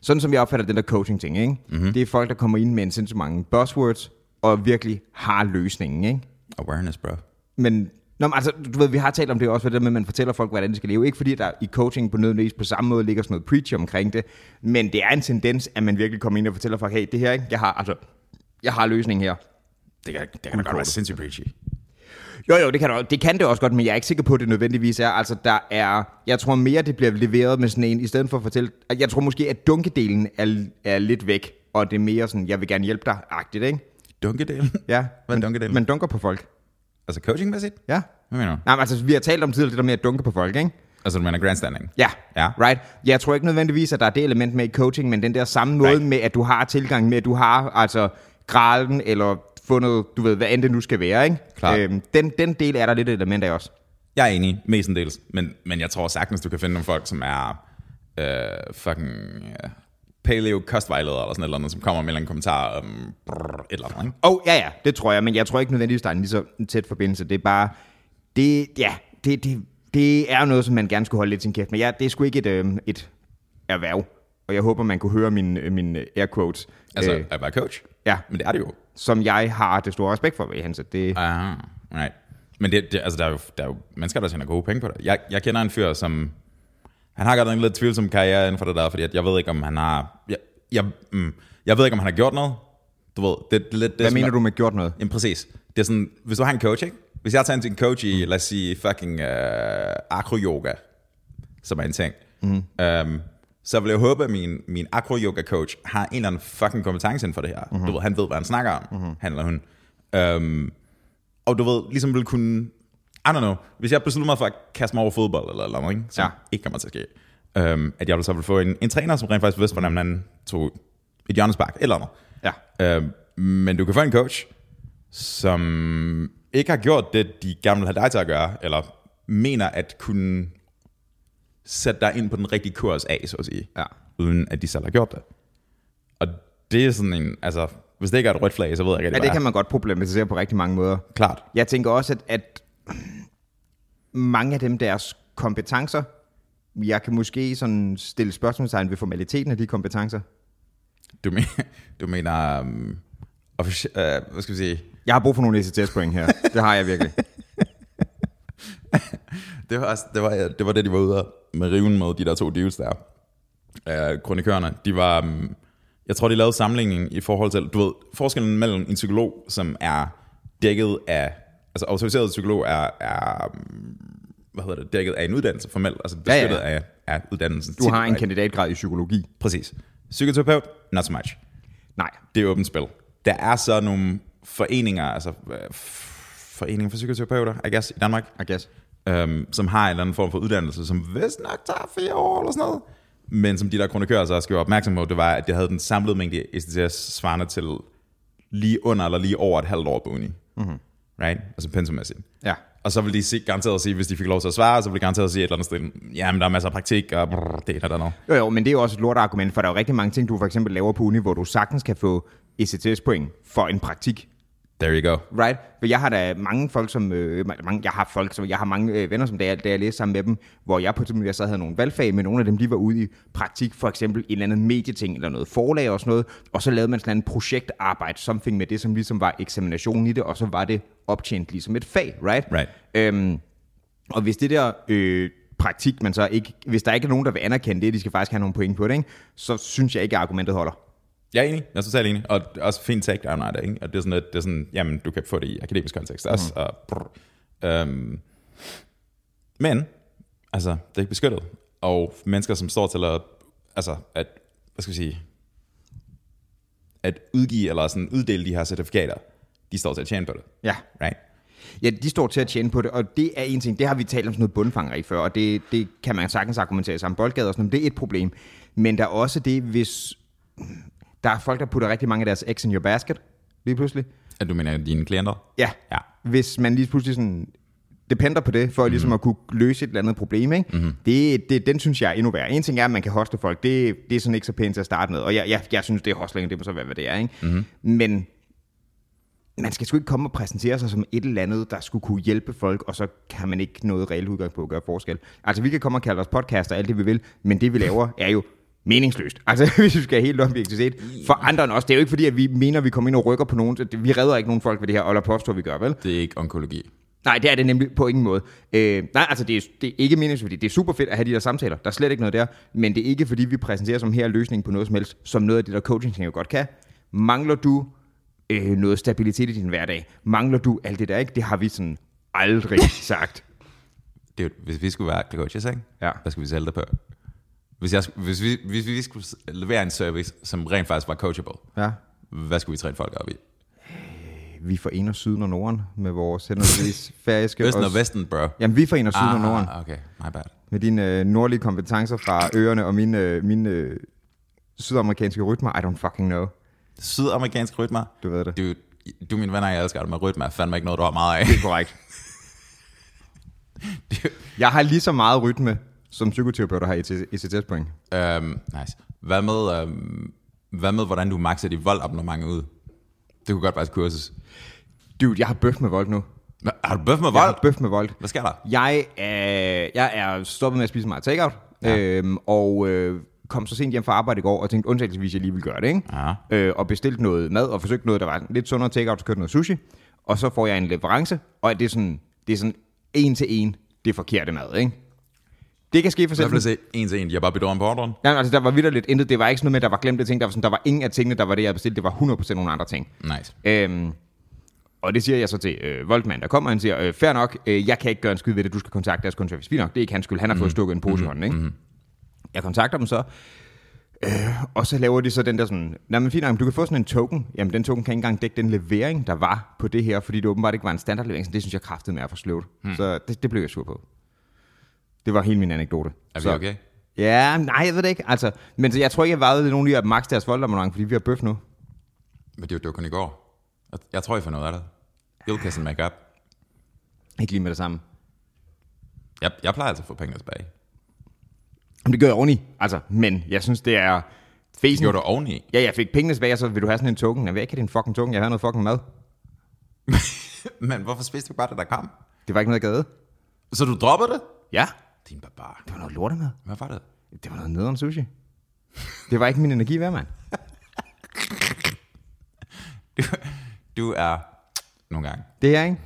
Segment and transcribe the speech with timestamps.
[0.00, 1.56] sådan som jeg opfatter den der coaching-ting, ikke?
[1.68, 1.92] Mm-hmm.
[1.92, 4.10] det er folk, der kommer ind med en sindssygt mange buzzwords,
[4.42, 6.20] og virkelig har løsningen, ikke?
[6.58, 7.10] Awareness, bro.
[7.56, 7.90] Men,
[8.20, 9.92] nå, men altså, du ved, vi har talt om det også, hvad det med, at
[9.92, 11.06] man fortæller folk, hvordan de skal leve.
[11.06, 14.12] Ikke fordi der i coaching på nødvendigvis på samme måde ligger sådan noget preach omkring
[14.12, 14.24] det,
[14.62, 17.20] men det er en tendens, at man virkelig kommer ind og fortæller folk, hey, det
[17.20, 17.44] her, ikke?
[17.50, 17.94] Jeg har, altså,
[18.62, 19.34] jeg har løsningen her.
[20.06, 21.42] Det kan, det kan godt være sindssygt preachy.
[22.48, 24.22] Jo, jo, det kan, det, det kan det også godt, men jeg er ikke sikker
[24.22, 25.08] på, at det nødvendigvis er.
[25.08, 28.36] Altså, der er, jeg tror mere, det bliver leveret med sådan en, i stedet for
[28.36, 32.28] at fortælle, jeg tror måske, at dunkedelen er, er lidt væk, og det er mere
[32.28, 33.78] sådan, jeg vil gerne hjælpe dig-agtigt, ikke?
[34.22, 34.70] Dunkedelen?
[34.88, 35.06] Ja.
[35.26, 35.74] Hvad er dunkedelen?
[35.74, 36.46] Man dunker på folk.
[37.10, 37.74] Altså coachingmæssigt?
[37.88, 38.02] Ja.
[38.28, 38.58] Hvad mener du?
[38.66, 40.56] Nej, men altså, vi har talt om tidligere det der med at dunke på folk,
[40.56, 40.70] ikke?
[41.04, 41.90] Altså, du mener grandstanding?
[41.98, 42.48] Ja, Ja.
[42.60, 42.80] right.
[43.06, 45.44] Jeg tror ikke nødvendigvis, at der er det element med i coaching, men den der
[45.44, 46.02] samme måde Right.
[46.02, 48.08] med, at du har tilgang med, at du har altså
[48.46, 51.36] gralen eller fundet, du ved, hvad end det nu skal være, ikke?
[51.56, 51.78] Klart.
[51.78, 53.70] Øhm, den, den del er der lidt et element af også.
[54.16, 55.18] Jeg er enig, mestendels.
[55.34, 57.64] Men, men jeg tror sagtens, du kan finde nogle folk, som er
[58.18, 58.26] øh,
[58.72, 59.08] fucking
[59.64, 59.70] øh,
[60.30, 63.66] paleo kostvejledere eller sådan et eller andet, som kommer med en kommentar om brrr, et
[63.70, 64.04] eller andet.
[64.04, 64.16] Ikke?
[64.22, 66.28] Oh, ja, ja, det tror jeg, men jeg tror ikke nødvendigvis, der er en lige
[66.28, 67.24] så tæt forbindelse.
[67.24, 67.68] Det er bare,
[68.36, 68.94] det, ja,
[69.24, 69.62] det, det,
[69.94, 71.78] det er noget, som man gerne skulle holde lidt sin kæft med.
[71.78, 73.08] Ja, det er sgu ikke et, øh, et
[73.68, 74.04] erhverv,
[74.48, 77.82] og jeg håber, man kunne høre mine, mine air quotes, Altså, øh, at være coach.
[78.06, 78.72] ja, Men det er det jo.
[78.96, 80.80] som jeg har det store respekt for ved Hans.
[80.92, 81.54] Det, Aha,
[81.94, 82.12] right.
[82.60, 84.80] Men det, det, altså, der, er jo, der er jo mennesker, der tjener gode penge
[84.80, 85.04] på det.
[85.04, 86.30] Jeg, jeg kender en fyr, som...
[87.20, 89.24] Han har godt nok en lidt tvivlsom karriere inden for det der, fordi at jeg
[89.24, 90.24] ved ikke, om han har...
[90.28, 90.36] Jeg,
[90.72, 91.34] jeg, mm,
[91.66, 92.54] jeg ved ikke, om han har gjort noget.
[93.16, 93.80] Du ved, det, det.
[93.80, 94.92] Det, hvad som mener er- du med gjort noget?
[94.98, 95.48] Jamen præcis.
[95.76, 96.96] Det er sådan, hvis du har en coach, ikke?
[97.22, 100.72] Hvis jeg tager en coach i, lad os sige, fucking uh, acro-yoga,
[101.62, 102.62] som er en ting, mm.
[102.82, 103.20] um,
[103.64, 107.34] så vil jeg håbe, at min, min acro-yoga-coach har en eller anden fucking kompetence inden
[107.34, 107.62] for det her.
[107.70, 107.86] Mm-hmm.
[107.86, 109.14] Du ved, han ved, hvad han snakker om, mm-hmm.
[109.20, 109.60] han eller hun.
[110.36, 110.72] Um,
[111.46, 112.68] og du ved, ligesom vil kunne,
[113.26, 115.78] I don't know, hvis jeg beslutter mig for at kaste mig over fodbold eller eller
[115.78, 116.02] andet, ikke?
[116.10, 116.28] som Ja.
[116.52, 119.16] ikke kommer til at ske, um, at jeg vil så vil få en, en træner,
[119.16, 120.72] som rent faktisk vidste, hvordan han tog
[121.30, 122.08] et hjørnespark eller andet.
[122.80, 122.96] Ja.
[122.96, 123.04] Øh,
[123.42, 124.46] men du kan få en coach,
[125.10, 128.82] som ikke har gjort det, de gerne vil have dig til at gøre, eller
[129.26, 130.46] mener at kunne
[131.64, 133.84] sætte dig ind på den rigtige kurs af, så at sige, Ja.
[134.18, 135.18] uden at de selv har gjort det.
[136.18, 136.28] Og
[136.70, 137.66] det er sådan en, altså,
[137.98, 139.42] hvis det ikke er et rødt flag, så ved jeg ikke, Ja, rigtig, det kan
[139.42, 140.92] man godt problematisere på rigtig mange måder.
[140.92, 140.98] er.
[141.14, 141.42] Klart.
[141.54, 142.62] Jeg tænker også, at, at
[144.12, 146.02] mange af dem deres kompetencer,
[146.76, 150.20] jeg kan måske sådan stille spørgsmålstegn ved formaliteten af de kompetencer.
[151.24, 151.44] Du, men,
[152.00, 152.98] du mener, um,
[153.62, 156.26] offici- uh, hvad skal vi sige, Jeg har brug for nogle ECTS-point her.
[156.54, 157.12] Det har jeg virkelig.
[159.70, 162.24] Det var, også, det, var, det var det, de var ude med riven med de
[162.24, 162.92] der to deals der.
[163.86, 165.56] Uh, kronikørerne, de var, um,
[166.06, 169.76] jeg tror, de lavede sammenligning i forhold til, du ved, forskellen mellem en psykolog, som
[169.80, 170.06] er
[170.62, 171.34] dækket af,
[171.74, 173.96] altså autoriseret psykolog er, er um,
[174.52, 176.40] hvad hedder det, dækket af en uddannelse formelt, altså Ja, ja.
[176.42, 177.74] beskyttet af, af uddannelsen.
[177.74, 179.26] Du har en kandidatgrad i psykologi.
[179.40, 179.74] Præcis.
[180.10, 181.36] Psykoterapeut, not so much.
[181.96, 182.10] Nej.
[182.34, 182.82] Det er åbent spil.
[183.24, 188.24] Der er så nogle foreninger, altså øh, f- foreninger for psykoterapeuter, I guess, i Danmark,
[188.40, 188.68] I guess.
[189.08, 192.40] øhm, som har en eller anden form for uddannelse, som vist nok tager fire år
[192.40, 192.80] eller sådan noget.
[193.28, 195.68] Men som de der kronikører så også gjorde opmærksom på, det var, at det havde
[195.68, 197.64] den samlede mængde ECTS svarende til
[198.50, 200.26] lige under eller lige over et halvt år på uni.
[200.56, 200.78] Mm-hmm.
[201.20, 201.40] Right?
[201.56, 202.18] Altså pensummæssigt.
[202.44, 202.54] Ja.
[202.84, 204.88] Og så ville de se, garanteret sige, hvis de fik lov til at svare, så
[204.88, 205.80] ville de garanteret sige et eller andet sted,
[206.14, 208.12] jamen der er masser af praktik, og brrr, det er der noget.
[208.28, 209.94] Jo, jo, men det er jo også et lort argument, for der er jo rigtig
[209.94, 212.28] mange ting, du for eksempel laver på uni, hvor du sagtens kan få
[212.58, 214.28] ECTS-point for en praktik.
[214.80, 215.16] There you go.
[215.42, 215.58] Right?
[215.78, 217.12] For jeg har da mange folk, som...
[217.12, 219.68] Øh, mange, jeg har folk, som, jeg har mange øh, venner, som da jeg, da
[219.68, 222.38] jeg læste sammen med dem, hvor jeg på jeg så havde nogle valgfag, men nogle
[222.38, 225.48] af dem, de var ude i praktik, for eksempel en eller anden medieting, eller noget
[225.48, 228.94] forlag og sådan noget, og så lavede man sådan en projektarbejde, something med det, som
[228.94, 232.46] ligesom var eksaminationen i det, og så var det optjent ligesom et fag, right?
[232.52, 232.68] Right.
[232.94, 233.40] Øhm,
[234.10, 237.30] og hvis det der øh, praktik, man så ikke, hvis der ikke er nogen, der
[237.30, 239.08] vil anerkende det, de skal faktisk have nogle point på det, ikke?
[239.34, 240.89] så synes jeg ikke, at argumentet holder.
[241.34, 242.30] Jeg er enig, jeg er totalt enig.
[242.30, 243.78] Og også fint take down det, ikke?
[243.82, 245.94] Og det er sådan, at det er sådan, jamen, du kan få det i akademisk
[245.94, 246.52] kontekst også.
[246.56, 247.10] Og, brr.
[247.64, 248.20] øhm,
[249.58, 249.84] men,
[250.52, 251.42] altså, det er ikke beskyttet.
[251.80, 253.20] Og mennesker, som står til at,
[253.76, 254.26] altså, at,
[254.74, 255.22] hvad skal vi sige,
[257.02, 259.14] at udgive eller sådan uddele de her certifikater,
[259.72, 260.42] de står til at tjene på det.
[260.62, 260.76] Ja.
[261.00, 261.16] Right?
[261.82, 263.94] Ja, de står til at tjene på det, og det er en ting, det har
[263.94, 267.16] vi talt om sådan noget bundfangeri før, og det, det kan man sagtens argumentere sammen
[267.16, 268.32] boldgade og sådan noget, men det er et problem.
[268.74, 270.18] Men der er også det, hvis
[271.24, 273.20] der er folk, der putter rigtig mange af deres eggs in your basket,
[273.64, 274.04] lige pludselig.
[274.40, 275.44] At du mener dine klienter?
[275.58, 275.98] Ja, Ja.
[276.22, 277.48] hvis man lige pludselig sådan
[278.10, 278.90] depender på det, for mm.
[278.90, 280.76] ligesom at kunne løse et eller andet problem, ikke?
[280.76, 280.92] Mm-hmm.
[281.06, 282.50] Det, det, den synes jeg er endnu værre.
[282.50, 284.74] En ting er, at man kan hoste folk, det, det er sådan ikke så pænt
[284.74, 286.72] til at starte med, og jeg, jeg, jeg synes, det er hostling, det må så
[286.72, 287.34] være, hvad det er, ikke?
[287.42, 287.64] Mm-hmm.
[287.82, 288.26] Men
[289.58, 292.20] man skal sgu ikke komme og præsentere sig som et eller andet, der skulle kunne
[292.20, 295.18] hjælpe folk, og så kan man ikke noget reelt udgang på at gøre forskel.
[295.44, 297.78] Altså, vi kan komme og kalde os podcaster, alt det vi vil, men det vi
[297.78, 298.42] laver er jo
[298.84, 299.38] meningsløst.
[299.46, 300.94] Altså, hvis vi skal have helt objektivt set.
[301.26, 301.84] For andre end os.
[301.84, 303.56] Det er jo ikke fordi, at vi mener, at vi kommer ind og rykker på
[303.56, 303.78] nogen.
[303.98, 305.94] Vi redder ikke nogen folk ved det her, eller påstår, vi gør, vel?
[306.02, 306.90] Det er ikke onkologi.
[307.24, 308.42] Nej, det er det nemlig på ingen måde.
[308.72, 311.16] Øh, nej, altså det er, det er ikke meningsfuldt, fordi det er super fedt at
[311.16, 311.76] have de der samtaler.
[311.76, 312.46] Der er slet ikke noget der.
[312.74, 315.42] Men det er ikke fordi, vi præsenterer som her løsning på noget som helst, som
[315.42, 316.66] noget af det der coaching jo godt kan.
[317.12, 317.86] Mangler du
[318.50, 320.06] øh, noget stabilitet i din hverdag?
[320.24, 321.32] Mangler du alt det der, ikke?
[321.34, 321.98] Det har vi sådan
[322.34, 323.44] aldrig sagt.
[324.38, 325.80] Det er jo, hvis vi skulle være coaches, ikke?
[326.02, 326.10] Ja.
[326.22, 326.80] Hvad skulle vi sælge det på?
[327.80, 331.52] Hvis, jeg, hvis, vi, hvis vi skulle levere en service, som rent faktisk var coachable,
[331.76, 331.90] Ja.
[332.30, 333.32] hvad skulle vi træne folk op i?
[334.62, 337.64] vi forener Syden og Norden med vores henholdsvis færøske...
[337.66, 338.46] Østen og Vesten, bro.
[338.60, 340.42] Jamen, vi forener Syden og Norden Ah, okay, my bad.
[340.70, 343.96] med dine øh, nordlige kompetencer fra øerne og mine, øh, mine øh,
[344.78, 345.78] sydamerikanske rytmer.
[345.78, 346.46] I don't fucking know.
[346.98, 348.04] Sydamerikanske rytmer.
[348.22, 348.56] Du ved det.
[348.56, 348.74] Du,
[349.30, 351.38] du min venner, jeg elsker det, men rytme er fandme ikke noget, du har meget
[351.40, 351.46] af.
[351.46, 351.96] Det er korrekt.
[354.58, 355.78] Jeg har lige så meget rytme,
[356.10, 357.00] som psykoterapeuter har i
[357.32, 357.86] ECTS-point.
[358.38, 358.96] um, nice.
[359.20, 360.32] Hvad med, um,
[360.70, 362.62] hvad med, hvordan du maxer dit voldabonnement ud?
[363.38, 364.32] Det kunne godt være et kursus.
[365.20, 366.24] Dude, jeg har bøf med vold nu.
[366.66, 367.44] Hva- Har du bøf med Jeg vold?
[367.54, 368.08] har bøf med vold.
[368.18, 368.52] Hvad sker der?
[368.70, 371.52] Jeg er, jeg er stoppet med at spise meget takeout,
[371.82, 371.98] Ja.
[371.98, 375.40] øhm, og øh, kom så sent hjem fra arbejde i går, og tænkte undtagelsesvis, jeg
[375.42, 376.02] lige vil gøre det, ikke?
[376.12, 376.34] Ja.
[376.50, 379.40] Øh, og bestilte noget mad, og forsøgte noget, der var lidt sundere takeout, så kørte
[379.40, 379.76] noget sushi,
[380.24, 382.74] og så får jeg en leverance, og det er sådan, det er sådan
[383.14, 384.92] en til en, det forkerte mad, ikke?
[385.92, 387.28] Det kan ske for Så jeg se en til en.
[387.28, 388.12] De har bare bedre på ordren.
[388.24, 389.28] Ja, altså, der var videre lidt intet.
[389.28, 390.40] Det var ikke sådan noget med, at der var glemte ting.
[390.40, 391.94] Der var, sådan, der var ingen af tingene, der var det, jeg bestilte.
[391.94, 393.08] Det var 100% nogle andre ting.
[393.24, 393.54] Nice.
[393.64, 394.12] Øhm,
[395.02, 397.58] og det siger jeg så til øh, Voltman, der kommer, han siger, øh, fair nok,
[397.66, 399.68] øh, jeg kan ikke gøre en skid ved det, du skal kontakte deres kundeservice.
[399.68, 401.44] Fint nok, det er ikke hans skyld, han har fået stukket en pose i hånden,
[401.44, 401.56] ikke?
[401.56, 401.72] Mm-hmm.
[402.54, 403.22] Jeg kontakter dem så,
[404.24, 404.30] øh,
[404.74, 406.84] og så laver de så den der sådan, nej men fint nok, du kan få
[406.84, 409.88] sådan en token, jamen den token kan ikke engang dække den levering, der var på
[409.88, 412.22] det her, fordi det åbenbart ikke var en standardlevering, så det synes jeg kraftede med
[412.22, 412.66] at for sløvt.
[412.84, 412.94] Mm.
[412.94, 414.00] Så det, det blev jeg sur på.
[415.26, 416.10] Det var hele min anekdote.
[416.34, 416.74] Er vi så, okay?
[417.16, 418.24] Ja, nej, jeg ved det ikke.
[418.28, 421.04] Altså, men så jeg tror ikke, jeg vejede nogen i at max deres voldabonnement, fordi
[421.04, 421.58] vi har bøf nu.
[422.58, 423.56] Men det, var- det var kun i går.
[424.12, 424.82] Jeg, tror, I får noget af det.
[425.48, 426.12] Ildkiss and make up.
[427.40, 428.00] Ikke lige med det samme.
[429.42, 430.66] Jeg, jeg plejer altså at få pengene tilbage.
[432.04, 432.60] Jamen, det gør jeg oveni.
[432.80, 435.02] Altså, men jeg synes, det er Det fesen.
[435.04, 435.64] gjorde du oveni.
[435.72, 437.46] Ja, jeg fik pengene tilbage, og så vil du have sådan en token.
[437.46, 438.98] Jeg vil ikke have din fucking token, jeg have noget fucking mad.
[440.90, 442.10] Men hvorfor spiste du bare det, der kom?
[442.46, 443.04] Det var ikke noget, jeg gad.
[443.72, 444.40] Så du droppede det?
[444.72, 444.86] Ja,
[445.30, 445.82] Din barbar.
[445.86, 446.48] det var noget lortemad.
[446.64, 446.98] Hvad var det?
[447.42, 448.24] Det var noget nederen sushi.
[449.30, 450.26] Det var ikke min energi værd, mand.
[453.18, 453.22] Du,
[453.96, 454.38] du er...
[455.10, 455.44] Nogle gange.
[455.62, 455.98] Det er ikke.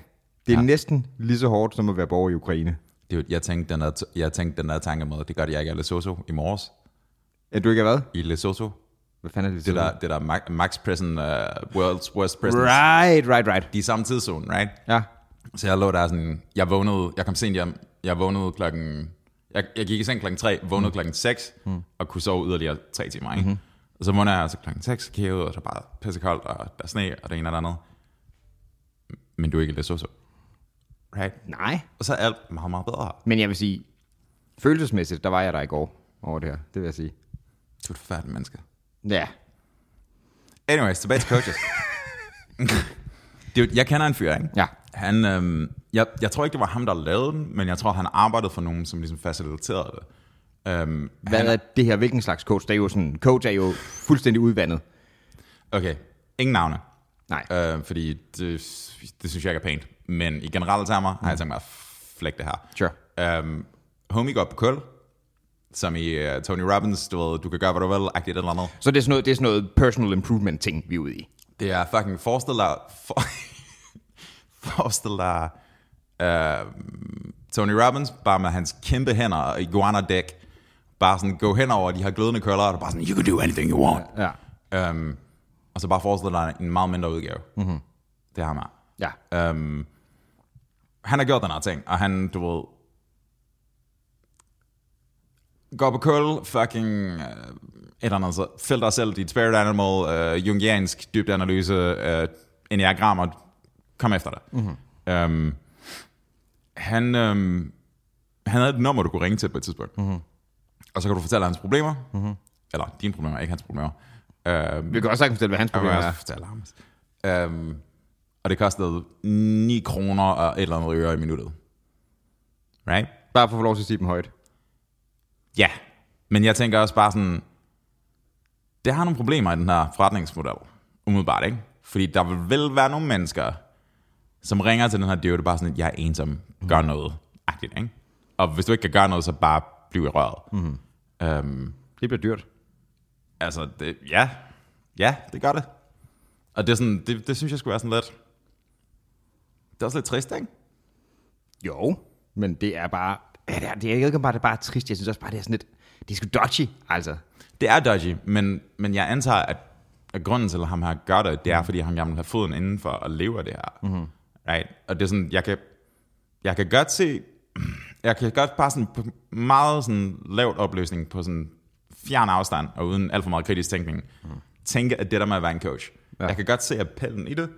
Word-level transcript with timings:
Det 0.46 0.52
er 0.52 0.56
Ja. 0.58 0.62
næsten 0.64 1.06
lige 1.18 1.38
så 1.38 1.48
hårdt, 1.48 1.76
som 1.76 1.88
at 1.88 1.96
være 1.96 2.06
borger 2.06 2.30
i 2.30 2.34
Ukraine. 2.34 2.76
Det, 3.10 3.26
jeg, 3.28 3.42
tænkte, 3.42 3.74
den 3.74 3.80
der, 3.80 4.02
jeg 4.16 4.32
tænkte 4.32 4.62
den 4.62 4.68
der 4.70 4.78
tanke 4.78 5.04
med, 5.04 5.24
det 5.24 5.36
gør 5.36 5.46
jeg 5.46 5.60
ikke 5.60 5.72
i 5.72 5.74
Lesotho 5.74 6.18
i 6.28 6.32
morges. 6.32 6.72
Er 7.52 7.60
du 7.60 7.70
ikke 7.70 7.82
hvad? 7.82 7.98
I 8.14 8.22
Lesotho. 8.22 8.70
Hvad 9.20 9.30
fanden 9.30 9.52
er 9.52 9.56
det? 9.56 9.66
Det 9.66 9.74
der, 9.74 9.98
det 9.98 10.10
der 10.10 10.18
Max, 10.18 10.40
Max 10.50 10.78
uh, 10.78 10.94
World's 11.82 12.16
Worst 12.16 12.40
Prison. 12.40 12.60
Right, 12.60 13.28
right, 13.28 13.46
right. 13.48 13.72
De 13.72 13.78
er 13.78 13.82
samme 13.82 14.04
tidszone, 14.04 14.54
right? 14.58 14.70
Ja. 14.88 15.02
Så 15.56 15.66
jeg 15.66 15.78
lå 15.78 15.90
der 15.90 16.08
sådan, 16.08 16.42
jeg 16.56 16.70
vågnede, 16.70 17.12
jeg 17.16 17.24
kom 17.26 17.34
sent 17.34 17.54
hjem, 17.54 17.80
jeg 18.04 18.18
vågnede 18.18 18.52
klokken, 18.52 19.10
jeg, 19.50 19.64
jeg 19.76 19.86
gik 19.86 20.00
i 20.00 20.04
seng 20.04 20.20
klokken 20.20 20.36
3, 20.36 20.58
vågnede 20.62 20.88
mm. 20.88 20.92
klokken 20.92 21.14
6, 21.14 21.52
mm. 21.64 21.82
og 21.98 22.08
kunne 22.08 22.22
sove 22.22 22.48
yderligere 22.48 22.76
3 22.92 23.08
timer, 23.08 23.32
ikke? 23.32 23.48
Mm-hmm. 23.48 23.58
Og 23.98 24.04
så 24.04 24.12
vågner 24.12 24.32
jeg 24.32 24.42
altså 24.42 24.58
klokken 24.58 24.82
6, 24.82 25.08
kigger 25.08 25.32
ud, 25.32 25.40
og 25.40 25.54
der 25.54 25.60
er 25.60 25.62
bare 25.62 25.82
pissekoldt, 26.00 26.44
og 26.44 26.58
der 26.78 26.84
er 26.84 26.88
sne, 26.88 27.16
og 27.22 27.30
det 27.30 27.38
ene 27.38 27.48
og 27.48 27.52
det 27.52 27.56
andet. 27.58 27.76
Men 29.36 29.50
du 29.50 29.58
er 29.58 29.60
ikke 29.60 29.72
i 29.72 29.76
Lesotho. 29.76 30.06
Right? 31.16 31.48
Nej. 31.48 31.80
Og 31.98 32.04
så 32.04 32.12
er 32.12 32.16
alt 32.16 32.50
meget, 32.50 32.70
meget 32.70 32.86
bedre. 32.86 33.12
Men 33.24 33.38
jeg 33.40 33.48
vil 33.48 33.56
sige, 33.56 33.84
følelsesmæssigt, 34.58 35.24
der 35.24 35.30
var 35.30 35.42
jeg 35.42 35.52
der 35.52 35.60
i 35.60 35.66
går 35.66 36.16
over 36.22 36.38
det 36.38 36.48
her. 36.48 36.56
Det 36.74 36.82
vil 36.82 36.86
jeg 36.86 36.94
sige. 36.94 37.08
Du 37.88 37.92
er 37.92 37.94
et 37.94 37.98
forfærdeligt 37.98 38.32
menneske. 38.32 38.58
Ja. 39.08 39.28
Anyways, 40.68 40.98
tilbage 40.98 41.20
til 41.20 41.28
coaches. 41.28 41.56
Dude, 43.56 43.70
jeg 43.74 43.86
kender 43.86 44.06
en 44.06 44.14
fyr, 44.14 44.34
ikke? 44.34 44.48
Ja. 44.56 44.66
Han, 44.94 45.24
øhm, 45.24 45.72
jeg, 45.94 46.06
jeg 46.22 46.30
tror 46.30 46.44
ikke, 46.44 46.52
det 46.52 46.60
var 46.60 46.66
ham, 46.66 46.86
der 46.86 46.94
lavede 46.94 47.32
den, 47.32 47.56
men 47.56 47.68
jeg 47.68 47.78
tror, 47.78 47.92
han 47.92 48.06
arbejdede 48.12 48.50
for 48.50 48.60
nogen, 48.60 48.86
som 48.86 48.98
ligesom 48.98 49.18
faciliterede 49.18 49.90
det. 49.94 50.06
Øhm, 50.72 51.10
Hvad 51.20 51.38
han, 51.38 51.48
er 51.48 51.56
det 51.76 51.84
her? 51.84 51.96
Hvilken 51.96 52.22
slags 52.22 52.42
coach? 52.42 52.68
Det 52.68 52.74
er 52.74 52.78
jo 52.78 52.88
sådan, 52.88 53.16
coach 53.20 53.46
er 53.46 53.50
jo 53.50 53.72
fuldstændig 53.76 54.40
udvandet. 54.40 54.80
Okay, 55.72 55.94
ingen 56.38 56.52
navne. 56.52 56.78
Nej. 57.28 57.46
Øh, 57.52 57.84
fordi 57.84 58.12
det, 58.36 58.60
det 59.22 59.30
synes 59.30 59.44
jeg 59.44 59.50
ikke 59.52 59.60
er 59.60 59.68
pænt. 59.70 59.88
Men 60.08 60.42
i 60.42 60.48
generelle 60.48 60.86
termer 60.86 61.14
har 61.22 61.28
jeg 61.28 61.38
tænkt 61.38 61.48
mig 61.48 61.56
at 61.56 61.62
flække 62.18 62.38
det 62.38 62.46
her. 62.46 62.60
Sure. 62.76 63.40
Um, 63.40 63.66
homie 64.10 64.34
går 64.34 64.44
på 64.44 64.56
kul, 64.56 64.80
som 65.72 65.96
i 65.96 66.26
uh, 66.26 66.42
Tony 66.42 66.60
Robbins, 66.60 67.08
du 67.08 67.18
ved, 67.18 67.38
du 67.38 67.48
kan 67.48 67.58
gøre, 67.58 67.72
hvad 67.72 67.80
du 67.80 67.88
vil, 67.88 68.08
agtigt 68.14 68.36
eller 68.36 68.50
andet. 68.50 68.68
Så 68.80 68.90
det 68.90 68.98
er 68.98 69.02
sådan 69.02 69.10
noget, 69.10 69.24
det 69.24 69.30
er 69.30 69.34
sådan 69.34 69.44
noget 69.44 69.70
personal 69.76 70.12
improvement 70.12 70.60
ting, 70.60 70.84
vi 70.88 70.94
er 70.94 70.98
ude 70.98 71.14
i. 71.14 71.28
Det 71.60 71.70
er 71.70 71.84
fucking, 71.90 72.20
forestil 72.20 72.54
dig, 72.54 72.76
for, 73.06 73.20
forestil 74.70 75.10
dig 75.10 75.50
uh, 76.22 76.72
Tony 77.52 77.72
Robbins, 77.72 78.10
bare 78.24 78.38
med 78.38 78.50
hans 78.50 78.76
kæmpe 78.82 79.14
hænder 79.14 79.36
og 79.36 79.60
iguana 79.60 80.00
dæk, 80.00 80.32
bare 80.98 81.18
sådan 81.18 81.36
gå 81.36 81.54
hen 81.54 81.70
over 81.70 81.90
de 81.90 82.02
her 82.02 82.10
glødende 82.10 82.40
køller, 82.40 82.62
og 82.62 82.80
bare 82.80 82.90
sådan, 82.90 83.06
you 83.06 83.16
can 83.16 83.24
do 83.24 83.40
anything 83.40 83.70
you 83.70 83.84
want. 83.86 84.06
Ja. 84.72 84.90
Um, 84.90 85.16
og 85.74 85.80
så 85.80 85.88
bare 85.88 86.00
forestil 86.00 86.30
dig 86.30 86.54
en 86.60 86.70
meget 86.70 86.90
mindre 86.90 87.10
udgave. 87.10 87.38
Mm-hmm. 87.56 87.78
Det 88.36 88.44
har 88.44 88.52
man. 88.52 88.64
Ja. 88.98 89.50
Um, 89.50 89.86
han 91.04 91.18
har 91.18 91.26
gjort 91.26 91.42
den 91.42 91.50
her 91.50 91.60
ting, 91.60 91.82
og 91.86 91.98
han, 91.98 92.28
du 92.28 92.46
ved, 92.46 92.64
går 95.78 95.90
på 95.90 95.98
kul, 95.98 96.44
fucking 96.44 97.14
uh, 97.14 97.20
et 97.20 97.26
eller 98.02 98.16
andet, 98.16 98.34
så 98.34 98.46
fæld 98.60 98.80
dig 98.80 98.92
selv, 98.92 99.14
dit 99.14 99.30
spirit 99.30 99.54
animal, 99.54 100.34
uh, 100.34 100.46
jungiansk 100.46 101.14
dybdeanalyse, 101.14 101.96
uh, 102.22 102.28
enneagrammer, 102.70 103.26
kom 103.98 104.12
efter 104.12 104.30
det. 104.30 104.38
Mm-hmm. 104.52 104.76
Um, 105.12 105.54
han, 106.76 107.14
um, 107.14 107.72
han 108.46 108.60
havde 108.60 108.74
et 108.74 108.80
nummer, 108.80 109.02
du 109.02 109.08
kunne 109.08 109.24
ringe 109.24 109.36
til 109.36 109.48
på 109.48 109.56
et 109.58 109.62
tidspunkt. 109.62 109.98
Mm-hmm. 109.98 110.18
Og 110.94 111.02
så 111.02 111.08
kan 111.08 111.14
du 111.14 111.20
fortælle 111.20 111.44
hans 111.46 111.58
problemer, 111.58 111.94
mm-hmm. 112.12 112.34
eller 112.72 112.96
dine 113.00 113.12
problemer, 113.12 113.38
ikke 113.38 113.50
hans 113.50 113.62
problemer. 113.62 113.90
Uh, 114.48 114.92
Vi 114.94 115.00
kan 115.00 115.10
også 115.10 115.18
sagtens 115.18 115.36
fortælle, 115.38 115.50
hvad 115.50 115.58
hans 115.58 115.72
jeg 115.72 115.80
problem 115.80 115.96
vil 115.96 116.04
er. 116.04 116.12
fortælle 116.12 116.44
ham. 116.46 116.62
Um, 117.48 117.76
og 118.44 118.50
det 118.50 118.58
kostede 118.58 119.04
9 119.22 119.80
kroner 119.84 120.22
og 120.22 120.56
et 120.58 120.62
eller 120.62 120.76
andet 120.76 120.94
øre 120.96 121.14
i 121.14 121.16
minuttet. 121.16 121.52
Right? 122.88 123.08
Bare 123.34 123.48
for 123.48 123.56
at 123.56 123.60
få 123.60 123.62
lov 123.62 123.74
til 123.74 123.82
at 123.82 123.86
sige 123.86 123.98
dem 123.98 124.06
højt. 124.06 124.30
Ja. 125.58 125.68
Men 126.28 126.44
jeg 126.44 126.56
tænker 126.56 126.78
også 126.78 126.94
bare 126.94 127.12
sådan, 127.12 127.42
det 128.84 128.94
har 128.94 129.04
nogle 129.04 129.16
problemer 129.16 129.52
i 129.52 129.56
den 129.56 129.68
her 129.68 129.86
forretningsmodel. 129.96 130.52
Umiddelbart, 131.06 131.44
ikke? 131.44 131.58
Fordi 131.82 132.06
der 132.06 132.24
vil 132.24 132.38
vel 132.50 132.76
være 132.76 132.90
nogle 132.90 133.06
mennesker, 133.06 133.52
som 134.44 134.60
ringer 134.60 134.88
til 134.88 135.00
den 135.00 135.08
her 135.08 135.14
dude, 135.14 135.42
bare 135.42 135.58
sådan, 135.58 135.76
jeg 135.76 135.86
er 135.86 135.94
ensom, 135.98 136.40
gør 136.68 136.82
noget. 136.82 137.14
Agtigt, 137.46 137.72
ikke? 137.76 137.90
Og 138.36 138.48
hvis 138.54 138.64
du 138.64 138.72
ikke 138.72 138.82
kan 138.82 138.90
gøre 138.90 139.08
noget, 139.08 139.24
så 139.24 139.32
bare 139.32 139.60
bliv 139.90 140.04
i 140.04 140.08
røret. 140.08 140.52
Mm-hmm. 140.52 140.78
Um, 141.28 141.74
Det 142.00 142.08
bliver 142.08 142.20
dyrt. 142.20 142.46
altså, 143.40 143.68
det, 143.80 143.96
ja. 144.10 144.30
Ja, 144.98 145.16
det 145.32 145.40
gør 145.42 145.52
det. 145.52 145.64
Og 146.54 146.66
det, 146.66 146.72
er 146.72 146.76
sådan, 146.76 147.04
det, 147.06 147.26
det 147.26 147.36
synes 147.36 147.50
jeg 147.50 147.58
skulle 147.58 147.72
være 147.72 147.78
sådan 147.78 147.90
lidt... 147.90 148.04
Det 149.74 149.82
er 149.82 149.86
også 149.86 149.98
lidt 149.98 150.06
trist, 150.06 150.32
ikke? 150.32 150.46
Jo, 151.66 151.96
men 152.34 152.54
det 152.54 152.76
er 152.76 152.86
bare... 152.86 153.16
Det 153.48 153.64
er, 153.68 153.74
det 153.74 153.90
er 153.92 154.06
ikke 154.06 154.18
bare, 154.18 154.32
det 154.32 154.38
er 154.38 154.42
bare 154.42 154.56
trist. 154.56 154.88
Jeg 154.88 154.96
synes 154.96 155.08
også 155.08 155.20
bare, 155.20 155.30
det 155.30 155.38
er 155.38 155.42
sådan 155.42 155.52
lidt... 155.52 155.66
Det 156.08 156.10
er 156.10 156.14
sgu 156.16 156.28
dodgy, 156.34 156.68
altså. 156.88 157.16
Det 157.60 157.68
er 157.68 157.80
dodgy, 157.80 158.16
men, 158.24 158.60
men 158.76 158.94
jeg 158.94 159.10
antager, 159.10 159.36
at, 159.38 159.56
at 160.14 160.24
grunden 160.24 160.48
til, 160.48 160.58
at 160.58 160.66
ham 160.68 160.82
her 160.82 160.94
gør 161.06 161.22
det, 161.22 161.44
det 161.44 161.52
er, 161.52 161.62
fordi 161.62 161.80
han 161.80 161.94
gerne 161.94 162.10
vil 162.10 162.16
have 162.16 162.24
foden 162.24 162.52
inden 162.54 162.78
for 162.78 162.90
at 162.90 163.10
leve 163.10 163.38
af 163.38 163.44
det 163.44 163.52
her. 163.52 163.78
Mm-hmm. 163.82 164.06
Right? 164.48 164.68
Og 164.88 164.94
det 164.94 165.02
er 165.02 165.06
sådan, 165.06 165.28
jeg 165.32 165.44
kan, 165.44 165.58
jeg 166.44 166.56
kan 166.56 166.68
godt 166.68 166.92
se, 166.92 167.20
jeg 168.02 168.16
kan 168.16 168.30
godt 168.30 168.56
bare 168.56 168.70
sådan 168.70 168.88
meget 169.30 169.84
sådan 169.84 170.18
lavt 170.30 170.58
opløsning 170.58 171.08
på 171.08 171.22
sådan 171.22 171.50
fjern 172.08 172.28
afstand, 172.28 172.68
og 172.76 172.86
uden 172.86 173.10
alt 173.10 173.22
for 173.24 173.30
meget 173.30 173.46
kritisk 173.46 173.70
tænkning, 173.70 174.04
mm. 174.22 174.30
tænke, 174.64 175.00
at 175.00 175.10
det 175.10 175.20
der 175.20 175.26
med 175.26 175.36
at 175.36 175.42
være 175.42 175.52
en 175.52 175.60
coach. 175.60 175.90
Ja. 176.20 176.26
Jeg 176.26 176.36
kan 176.36 176.44
godt 176.44 176.62
se 176.62 176.80
appellen 176.80 177.28
i 177.28 177.34
det, 177.34 177.50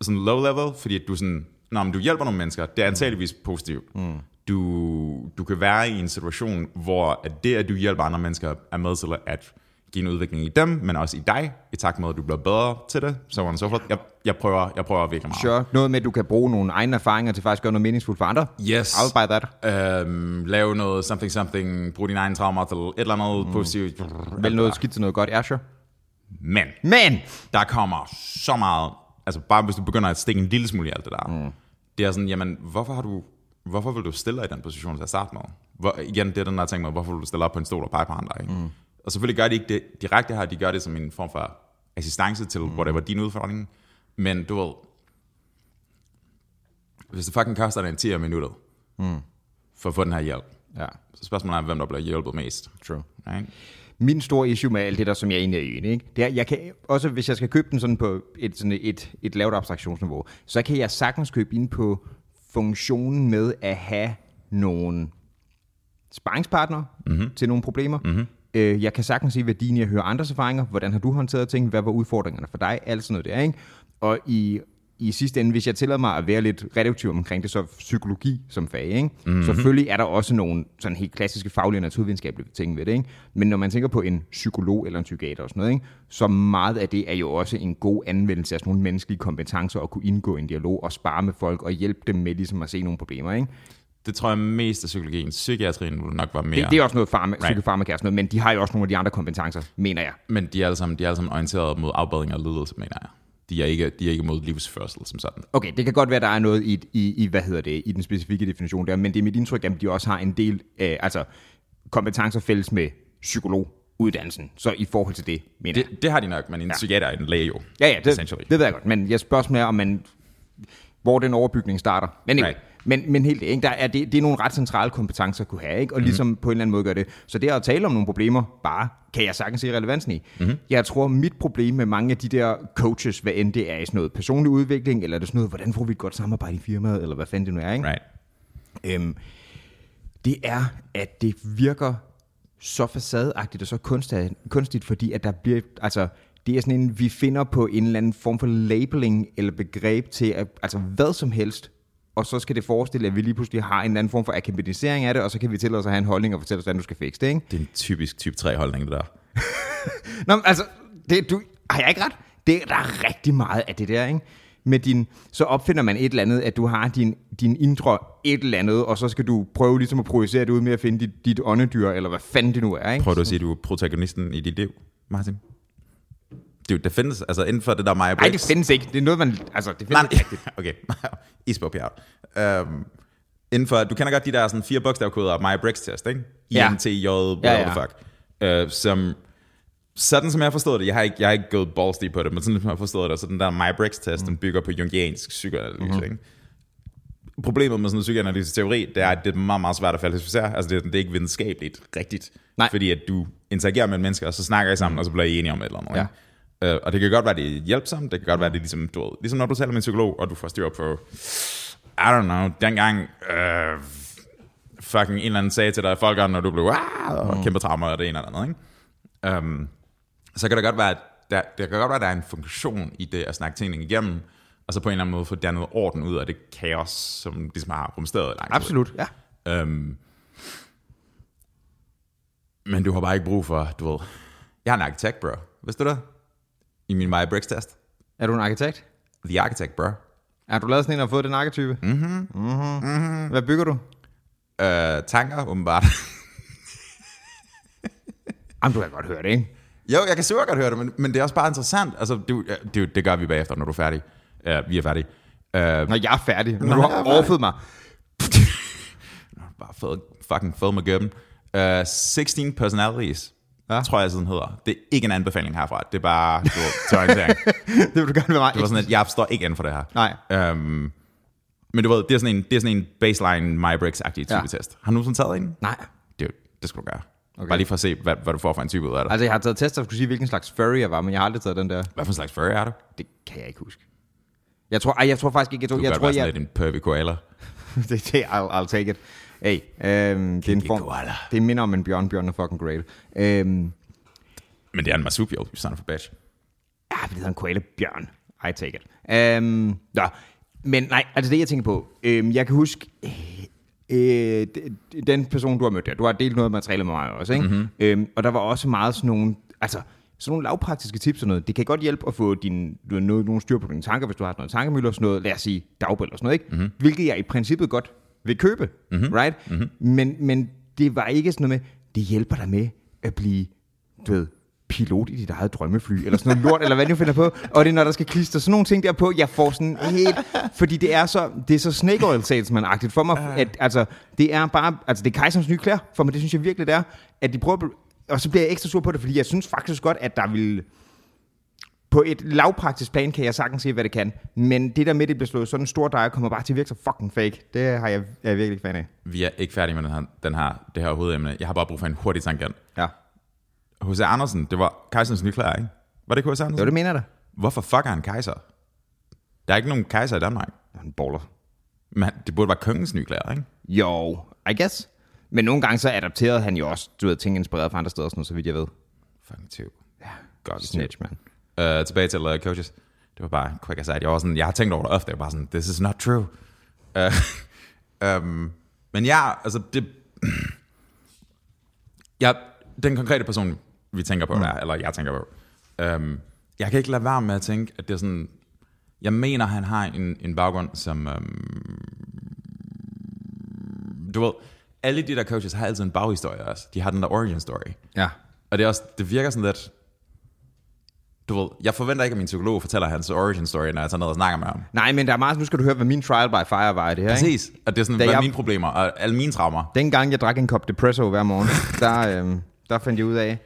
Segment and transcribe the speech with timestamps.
[0.00, 3.32] sådan low level, fordi du sådan, Nå, men du hjælper nogle mennesker, det er antageligvis
[3.32, 3.94] positivt.
[3.94, 4.18] Mm.
[4.48, 8.54] Du, du kan være i en situation, hvor at det, at du hjælper andre mennesker,
[8.72, 9.54] er med til at
[9.94, 12.36] give en udvikling i dem, men også i dig, i takt med, at du bliver
[12.36, 13.84] bedre til det, så on and so forth.
[13.88, 15.42] Jeg, jeg, prøver, jeg prøver virkelig meget.
[15.42, 15.64] Sure.
[15.72, 18.18] Noget med, at du kan bruge nogle egne erfaringer til faktisk at gøre noget meningsfuldt
[18.18, 18.46] for andre.
[18.60, 18.94] Yes.
[18.94, 20.00] I'll buy that.
[20.00, 23.52] Øhm, lave noget something something, brug dine egne traumer til et eller andet mm.
[23.52, 24.02] positivt.
[24.38, 25.58] Vel noget skidt til noget godt, ja, sure.
[26.40, 27.18] Men, Men!
[27.52, 28.92] der kommer så meget,
[29.26, 31.52] altså bare hvis du begynder at stikke en lille smule i alt det der, mm.
[31.98, 33.22] det er sådan, jamen, hvorfor har du,
[33.64, 35.42] hvorfor vil du stille dig i den position til at starte med?
[35.78, 37.64] Hvor, igen, det er den der ting med, hvorfor vil du stille op på en
[37.64, 38.52] stol og pege på andre, ikke?
[38.52, 38.70] Mm.
[39.04, 41.56] Og selvfølgelig gør de ikke det direkte her, de gør det som en form for
[41.96, 42.78] assistance til, mm.
[42.78, 43.68] whatever din udfordring.
[44.16, 44.72] Men du ved,
[47.10, 48.48] hvis det fucking koster dig en 10 minutter,
[48.98, 49.18] mm.
[49.76, 50.44] for at få den her hjælp,
[50.76, 52.70] Ja, så spørgsmålet er, hvem der bliver hjulpet mest.
[52.86, 53.02] true.
[53.26, 53.48] Right?
[53.98, 56.06] Min store issue med alt det der, som jeg egentlig er enig, ikke?
[56.16, 59.14] det er, jeg kan, også hvis jeg skal købe den sådan på et, sådan et,
[59.22, 62.06] et lavt abstraktionsniveau, så kan jeg sagtens købe ind på
[62.50, 64.14] funktionen med at have
[64.50, 65.08] nogle
[66.12, 67.30] sparringspartnere mm-hmm.
[67.34, 67.98] til nogle problemer.
[68.04, 68.26] Mm-hmm.
[68.54, 70.64] Øh, jeg kan sagtens se værdien i at høre andres erfaringer.
[70.64, 71.68] Hvordan har du håndteret ting?
[71.68, 72.80] Hvad var udfordringerne for dig?
[72.86, 73.58] Alt sådan noget der, ikke?
[74.00, 74.60] Og i,
[74.98, 78.40] i sidste ende, hvis jeg tillader mig at være lidt reduktiv omkring det, så psykologi
[78.48, 79.10] som fag, ikke?
[79.26, 79.42] Mm-hmm.
[79.42, 83.04] Selvfølgelig er der også nogle sådan helt klassiske faglige og naturvidenskabelige ting ved det, ikke?
[83.34, 85.86] Men når man tænker på en psykolog eller en psykiater og sådan noget, ikke?
[86.08, 89.80] så meget af det er jo også en god anvendelse af sådan nogle menneskelige kompetencer
[89.80, 92.62] at kunne indgå i en dialog og spare med folk og hjælpe dem med ligesom
[92.62, 93.48] at se nogle problemer, ikke?
[94.06, 95.28] Det tror jeg mest af psykologien.
[95.28, 96.60] Psykiatrien vil nok være mere.
[96.60, 97.44] Det, det er også noget farma, right.
[97.44, 100.02] psykofarmaka og sådan noget, men de har jo også nogle af de andre kompetencer, mener
[100.02, 100.12] jeg.
[100.28, 102.96] Men de er alle sammen, de er alle sammen orienteret mod afbedring af lidelse, mener
[103.02, 103.08] jeg.
[103.50, 105.42] De er ikke, de er ikke mod livsførsel som sådan.
[105.52, 107.92] Okay, det kan godt være, der er noget i, i, i hvad hedder det, i
[107.92, 110.60] den specifikke definition der, men det er mit indtryk, at de også har en del
[110.78, 111.24] øh, altså,
[111.90, 112.88] kompetencer fælles med
[113.22, 114.50] psykologuddannelsen.
[114.56, 115.90] Så i forhold til det, mener jeg.
[115.90, 116.72] Det, det har de nok, men en ja.
[116.72, 117.60] psykiater er en læge jo.
[117.80, 120.04] Ja, ja, det, det ved jeg godt, men jeg spørger mere, om man,
[121.02, 122.06] hvor den overbygning starter.
[122.26, 122.73] Men, anyway, Right.
[122.84, 125.60] Men, men helt ikke, der er, det, det er nogle ret centrale kompetencer at kunne
[125.60, 125.94] have, ikke?
[125.94, 126.36] og ligesom mm.
[126.36, 127.06] på en eller anden måde gøre det.
[127.26, 130.22] Så det at tale om nogle problemer, bare kan jeg sagtens se relevansen i.
[130.40, 130.56] Mm-hmm.
[130.70, 133.86] Jeg tror, mit problem med mange af de der coaches, hvad end det er i
[133.86, 136.56] sådan noget personlig udvikling, eller er det sådan noget, hvordan får vi et godt samarbejde
[136.56, 137.88] i firmaet, eller hvad fanden det nu er, ikke?
[137.88, 138.02] Right.
[138.84, 139.16] Øhm,
[140.24, 141.94] det er, at det virker
[142.60, 146.08] så facadeagtigt og så kunstigt, kunstigt fordi at der bliver, altså,
[146.46, 150.10] det er sådan en, vi finder på en eller anden form for labeling eller begreb
[150.10, 151.70] til, at, altså hvad som helst,
[152.14, 154.32] og så skal det forestille, at vi lige pludselig har en eller anden form for
[154.32, 156.58] akademisering af det, og så kan vi tillade os at have en holdning og fortælle
[156.58, 157.40] os, hvordan du skal fikse det, ikke?
[157.50, 159.02] Det er en typisk type 3 holdning, det der.
[160.26, 160.64] Nå, men altså,
[161.10, 162.12] det, du, har jeg ikke ret?
[162.46, 164.20] Det, der er rigtig meget af det der, ikke?
[164.64, 168.40] Med din, så opfinder man et eller andet, at du har din, din indre et
[168.44, 170.98] eller andet, og så skal du prøve ligesom at projicere det ud med at finde
[170.98, 173.02] dit, dit åndedyr, eller hvad fanden det nu er, ikke?
[173.02, 174.72] Prøver du at sige, at du er protagonisten i dit liv,
[175.08, 175.36] Martin?
[176.68, 178.88] Det, det findes, altså inden for det der Maja Nej, det findes ikke.
[178.92, 179.38] Det er noget, man...
[179.54, 180.72] Altså, det findes Nej, ikke okay.
[181.46, 182.86] Isbjerg um,
[183.52, 186.20] Inden for, du kender godt de der sådan fire bogstavkoder Maja Briggs test, ikke?
[186.50, 186.68] Ja.
[186.70, 187.82] Whatever Ja, ja, ja.
[187.82, 188.66] fuck.
[188.66, 189.14] Uh, som,
[189.96, 192.22] sådan som jeg forstået det, jeg har ikke, jeg har ikke gået balls deep på
[192.22, 194.26] det, men sådan som jeg forstået det, så den der Maja Briggs test, mm.
[194.26, 196.04] den bygger på jungiansk psykoanalyse, mm-hmm.
[196.04, 196.16] ikke?
[197.42, 200.00] Problemet med sådan en psykoanalytisk teori, det er, at det er meget, meget svært at
[200.00, 200.56] falsificere.
[200.56, 202.30] Altså, det, er- det er ikke videnskabeligt rigtigt.
[202.56, 202.70] Nej.
[202.70, 205.38] Fordi at du interagerer med mennesker, og så snakker I sammen, og så bliver I
[205.38, 205.96] enige om et eller andet.
[205.96, 206.00] Ja.
[206.00, 206.12] ikke?
[206.64, 208.12] Øh, og det kan godt være, det er hjælpsomt.
[208.12, 209.80] Det kan godt være, det er ligesom, du ved, ligesom når du taler med en
[209.80, 210.98] psykolog, og du får styr på,
[211.98, 213.78] I don't know, dengang øh,
[214.80, 217.86] fucking en eller anden sagde til dig, folk når du blev ah, og kæmpe traumer
[217.86, 218.48] og det ene eller andet.
[219.22, 219.38] Ikke?
[219.38, 219.68] Um,
[220.36, 220.98] så kan det godt være, at
[221.30, 223.84] der, det kan godt være, at der er en funktion i det at snakke tingene
[223.84, 224.20] igennem,
[224.66, 227.50] og så på en eller anden måde få dannet orden ud af det kaos, som
[227.54, 228.54] ligesom har rumsteret i lang tid.
[228.54, 229.06] Absolut, ja.
[229.52, 229.96] Øhm,
[232.66, 233.98] men du har bare ikke brug for, du ved...
[234.64, 235.28] Jeg er en arkitekt, bro.
[235.62, 235.98] Vidste du det?
[236.88, 237.76] I min Maya Briggs test.
[238.18, 238.84] Er du en arkitekt?
[239.24, 239.88] The Architect, bro.
[240.48, 241.78] Er du lavet sådan en og fået den arketype?
[241.82, 242.28] Mm-hmm.
[242.34, 243.28] Mm-hmm.
[243.28, 243.78] Hvad bygger du?
[244.60, 245.84] Øh, tanker, åbenbart.
[248.64, 249.56] Jamen, du kan godt høre det, ikke?
[249.92, 251.94] jo, jeg kan super godt høre det, men, men det er også bare interessant.
[251.98, 254.02] Altså, det, det, det gør vi bagefter, når du er færdig.
[254.48, 255.04] Uh, vi er færdige.
[255.54, 256.58] Uh, Når jeg er færdig.
[256.60, 257.52] Når Nå, du har er overfødt mig.
[259.60, 261.12] bare fed, fucking fed med gøben.
[261.54, 263.33] Uh, 16 personalities,
[263.70, 263.80] Ja.
[263.80, 264.60] tror jeg, sådan hedder.
[264.66, 265.82] Det er ikke en anbefaling herfra.
[265.92, 266.48] Det er bare du,
[266.88, 267.36] til orientering.
[267.94, 268.52] det vil du gerne være mig.
[268.54, 269.82] Det var sådan, at jeg forstår ikke inden for det her.
[269.94, 270.50] Nej.
[270.52, 270.92] Um,
[271.74, 274.40] men du ved, det er sådan en, det er sådan en baseline MyBricks-agtig type Ja.
[274.48, 274.78] test.
[274.82, 275.56] Har du nogensinde taget en?
[275.60, 275.76] Nej.
[276.18, 276.30] Det,
[276.62, 277.00] det skal du gøre.
[277.38, 277.48] Okay.
[277.48, 279.12] Bare lige for at se, hvad, hvad du får for en type ud af det.
[279.12, 281.20] Altså, jeg har taget test, og skulle sige, hvilken slags furry jeg var, men jeg
[281.20, 281.82] har aldrig taget den der.
[281.94, 282.70] Hvad for en slags furry er du?
[282.98, 283.82] Det kan jeg ikke huske.
[284.70, 286.36] Jeg tror, ej, jeg tror faktisk ikke, jeg tror, Du jeg tror, jeg, sådan lidt
[286.36, 287.16] en pervy koala.
[287.88, 288.96] det, det, I'll, I'll take it.
[289.44, 289.54] Hey,
[289.84, 291.12] øhm, det er en form, koala.
[291.30, 292.84] det minder om en bjørn, bjørn er fucking great.
[293.16, 293.72] Øhm,
[294.74, 296.10] Men det er en marsupial, son of a bitch.
[296.92, 298.08] ja, det hedder en koala bjørn.
[298.48, 298.82] I take it.
[299.38, 300.06] Um, ja.
[300.62, 302.86] Men nej, altså det jeg tænker på, øhm, jeg kan huske,
[303.90, 304.46] øh,
[305.06, 307.48] den person, du har mødt der, du har delt noget materiale med mig også, ikke?
[307.48, 307.68] Mm-hmm.
[307.78, 309.80] Øhm, og der var også meget sådan nogle, altså
[310.18, 311.46] sådan nogle lavpraktiske tips og noget.
[311.46, 314.06] Det kan godt hjælpe at få din, du har noget, nogle styr på dine tanker,
[314.06, 316.34] hvis du har noget tankemøller og sådan noget, lad os sige dagbøl og sådan noget,
[316.40, 316.46] ikke?
[316.50, 316.70] Mm-hmm.
[316.78, 317.92] Hvilket jeg i princippet godt
[318.24, 319.12] vil købe, mm-hmm.
[319.12, 319.50] right?
[319.50, 319.70] Mm-hmm.
[319.80, 322.68] Men, men det var ikke sådan noget med, det hjælper dig med
[323.02, 323.46] at blive,
[324.06, 324.26] du ved,
[324.68, 327.32] pilot i dit eget drømmefly, eller sådan noget lort, eller hvad du finder på.
[327.50, 329.76] Og det er, når der skal klistre sådan nogle ting der på, jeg får sådan
[329.76, 330.16] helt...
[330.54, 333.84] Fordi det er så, det er så snake oil salesman-agtigt for mig, at altså,
[334.18, 336.66] det er bare, altså det er kejserens nye klæder for mig, det synes jeg virkelig,
[336.66, 336.82] det er,
[337.20, 337.68] at de prøver,
[338.08, 340.32] og så bliver jeg ekstra sur på det, fordi jeg synes faktisk godt, at der
[340.32, 340.62] vil,
[341.94, 345.06] på et lavpraktisk plan kan jeg sagtens se, hvad det kan, men det der med,
[345.06, 347.40] det bliver slået sådan en stor dej, kommer bare til at virke så fucking fake,
[347.54, 348.86] det har jeg, jeg er virkelig ikke fan af.
[349.04, 351.36] Vi er ikke færdige med den her, den her, det her hovedemne.
[351.40, 352.56] Jeg har bare brug for en hurtig tangent.
[352.76, 352.86] Ja.
[353.82, 354.00] H.C.
[354.00, 355.68] Andersen, det var kejserens nye klæder, ikke?
[356.06, 356.40] Var det H.C.
[356.40, 356.58] Andersen?
[356.58, 357.02] Jo, det mener jeg da.
[357.32, 358.32] Hvorfor fuck er han kejser?
[359.48, 360.48] Der er ikke nogen kejser i Danmark.
[360.74, 361.30] Han baller.
[361.90, 363.44] Men det burde være kongens nye klæder, ikke?
[363.68, 364.18] Jo,
[364.50, 364.88] I guess.
[365.30, 368.08] Men nogle gange så adapterede han jo også, du ved, ting inspireret fra andre steder,
[368.08, 368.66] sådan så vidt jeg ved.
[369.22, 369.72] Fucking tyv.
[370.00, 370.10] Ja,
[370.44, 371.18] Godt snitch, man.
[371.58, 372.72] Uh, tilbage til uh, coaches.
[373.16, 373.98] Det var bare quick aside.
[374.00, 375.10] Jeg, var sådan, jeg har tænkt over det ofte.
[375.10, 376.26] Jeg var bare sådan, this is not true.
[376.96, 377.12] Uh,
[378.06, 378.52] um,
[378.92, 379.84] men ja, altså det...
[382.20, 382.32] ja,
[382.82, 383.58] den konkrete person,
[383.92, 384.40] vi tænker på mm.
[384.40, 385.28] der, eller jeg tænker på,
[385.84, 386.20] um,
[386.58, 388.28] jeg kan ikke lade være med at tænke, at det er sådan...
[389.02, 391.06] Jeg mener, han har en, en baggrund, som...
[391.06, 391.80] Um,
[394.14, 394.32] du ved,
[394.82, 396.68] alle de der coaches har altid en baghistorie også.
[396.74, 397.72] De har den der origin story.
[397.96, 398.08] Ja.
[398.50, 399.70] Og det, er også, det virker sådan lidt...
[401.28, 403.98] Du ved, jeg forventer ikke, at min psykolog fortæller hans origin story, når jeg tager
[403.98, 404.60] ned og snakker med ham.
[404.72, 406.90] Nej, men der er meget, nu skal du høre, hvad min trial by fire var
[406.90, 407.20] i det her, ikke?
[407.24, 407.50] Præcis.
[407.66, 409.64] Og det er sådan, Da hvad er jeg- mine problemer, og alle mine traumer.
[409.74, 411.48] Dengang jeg drak en kop Depresso hver morgen,
[411.80, 413.38] der, øhm, der fandt jeg ud af,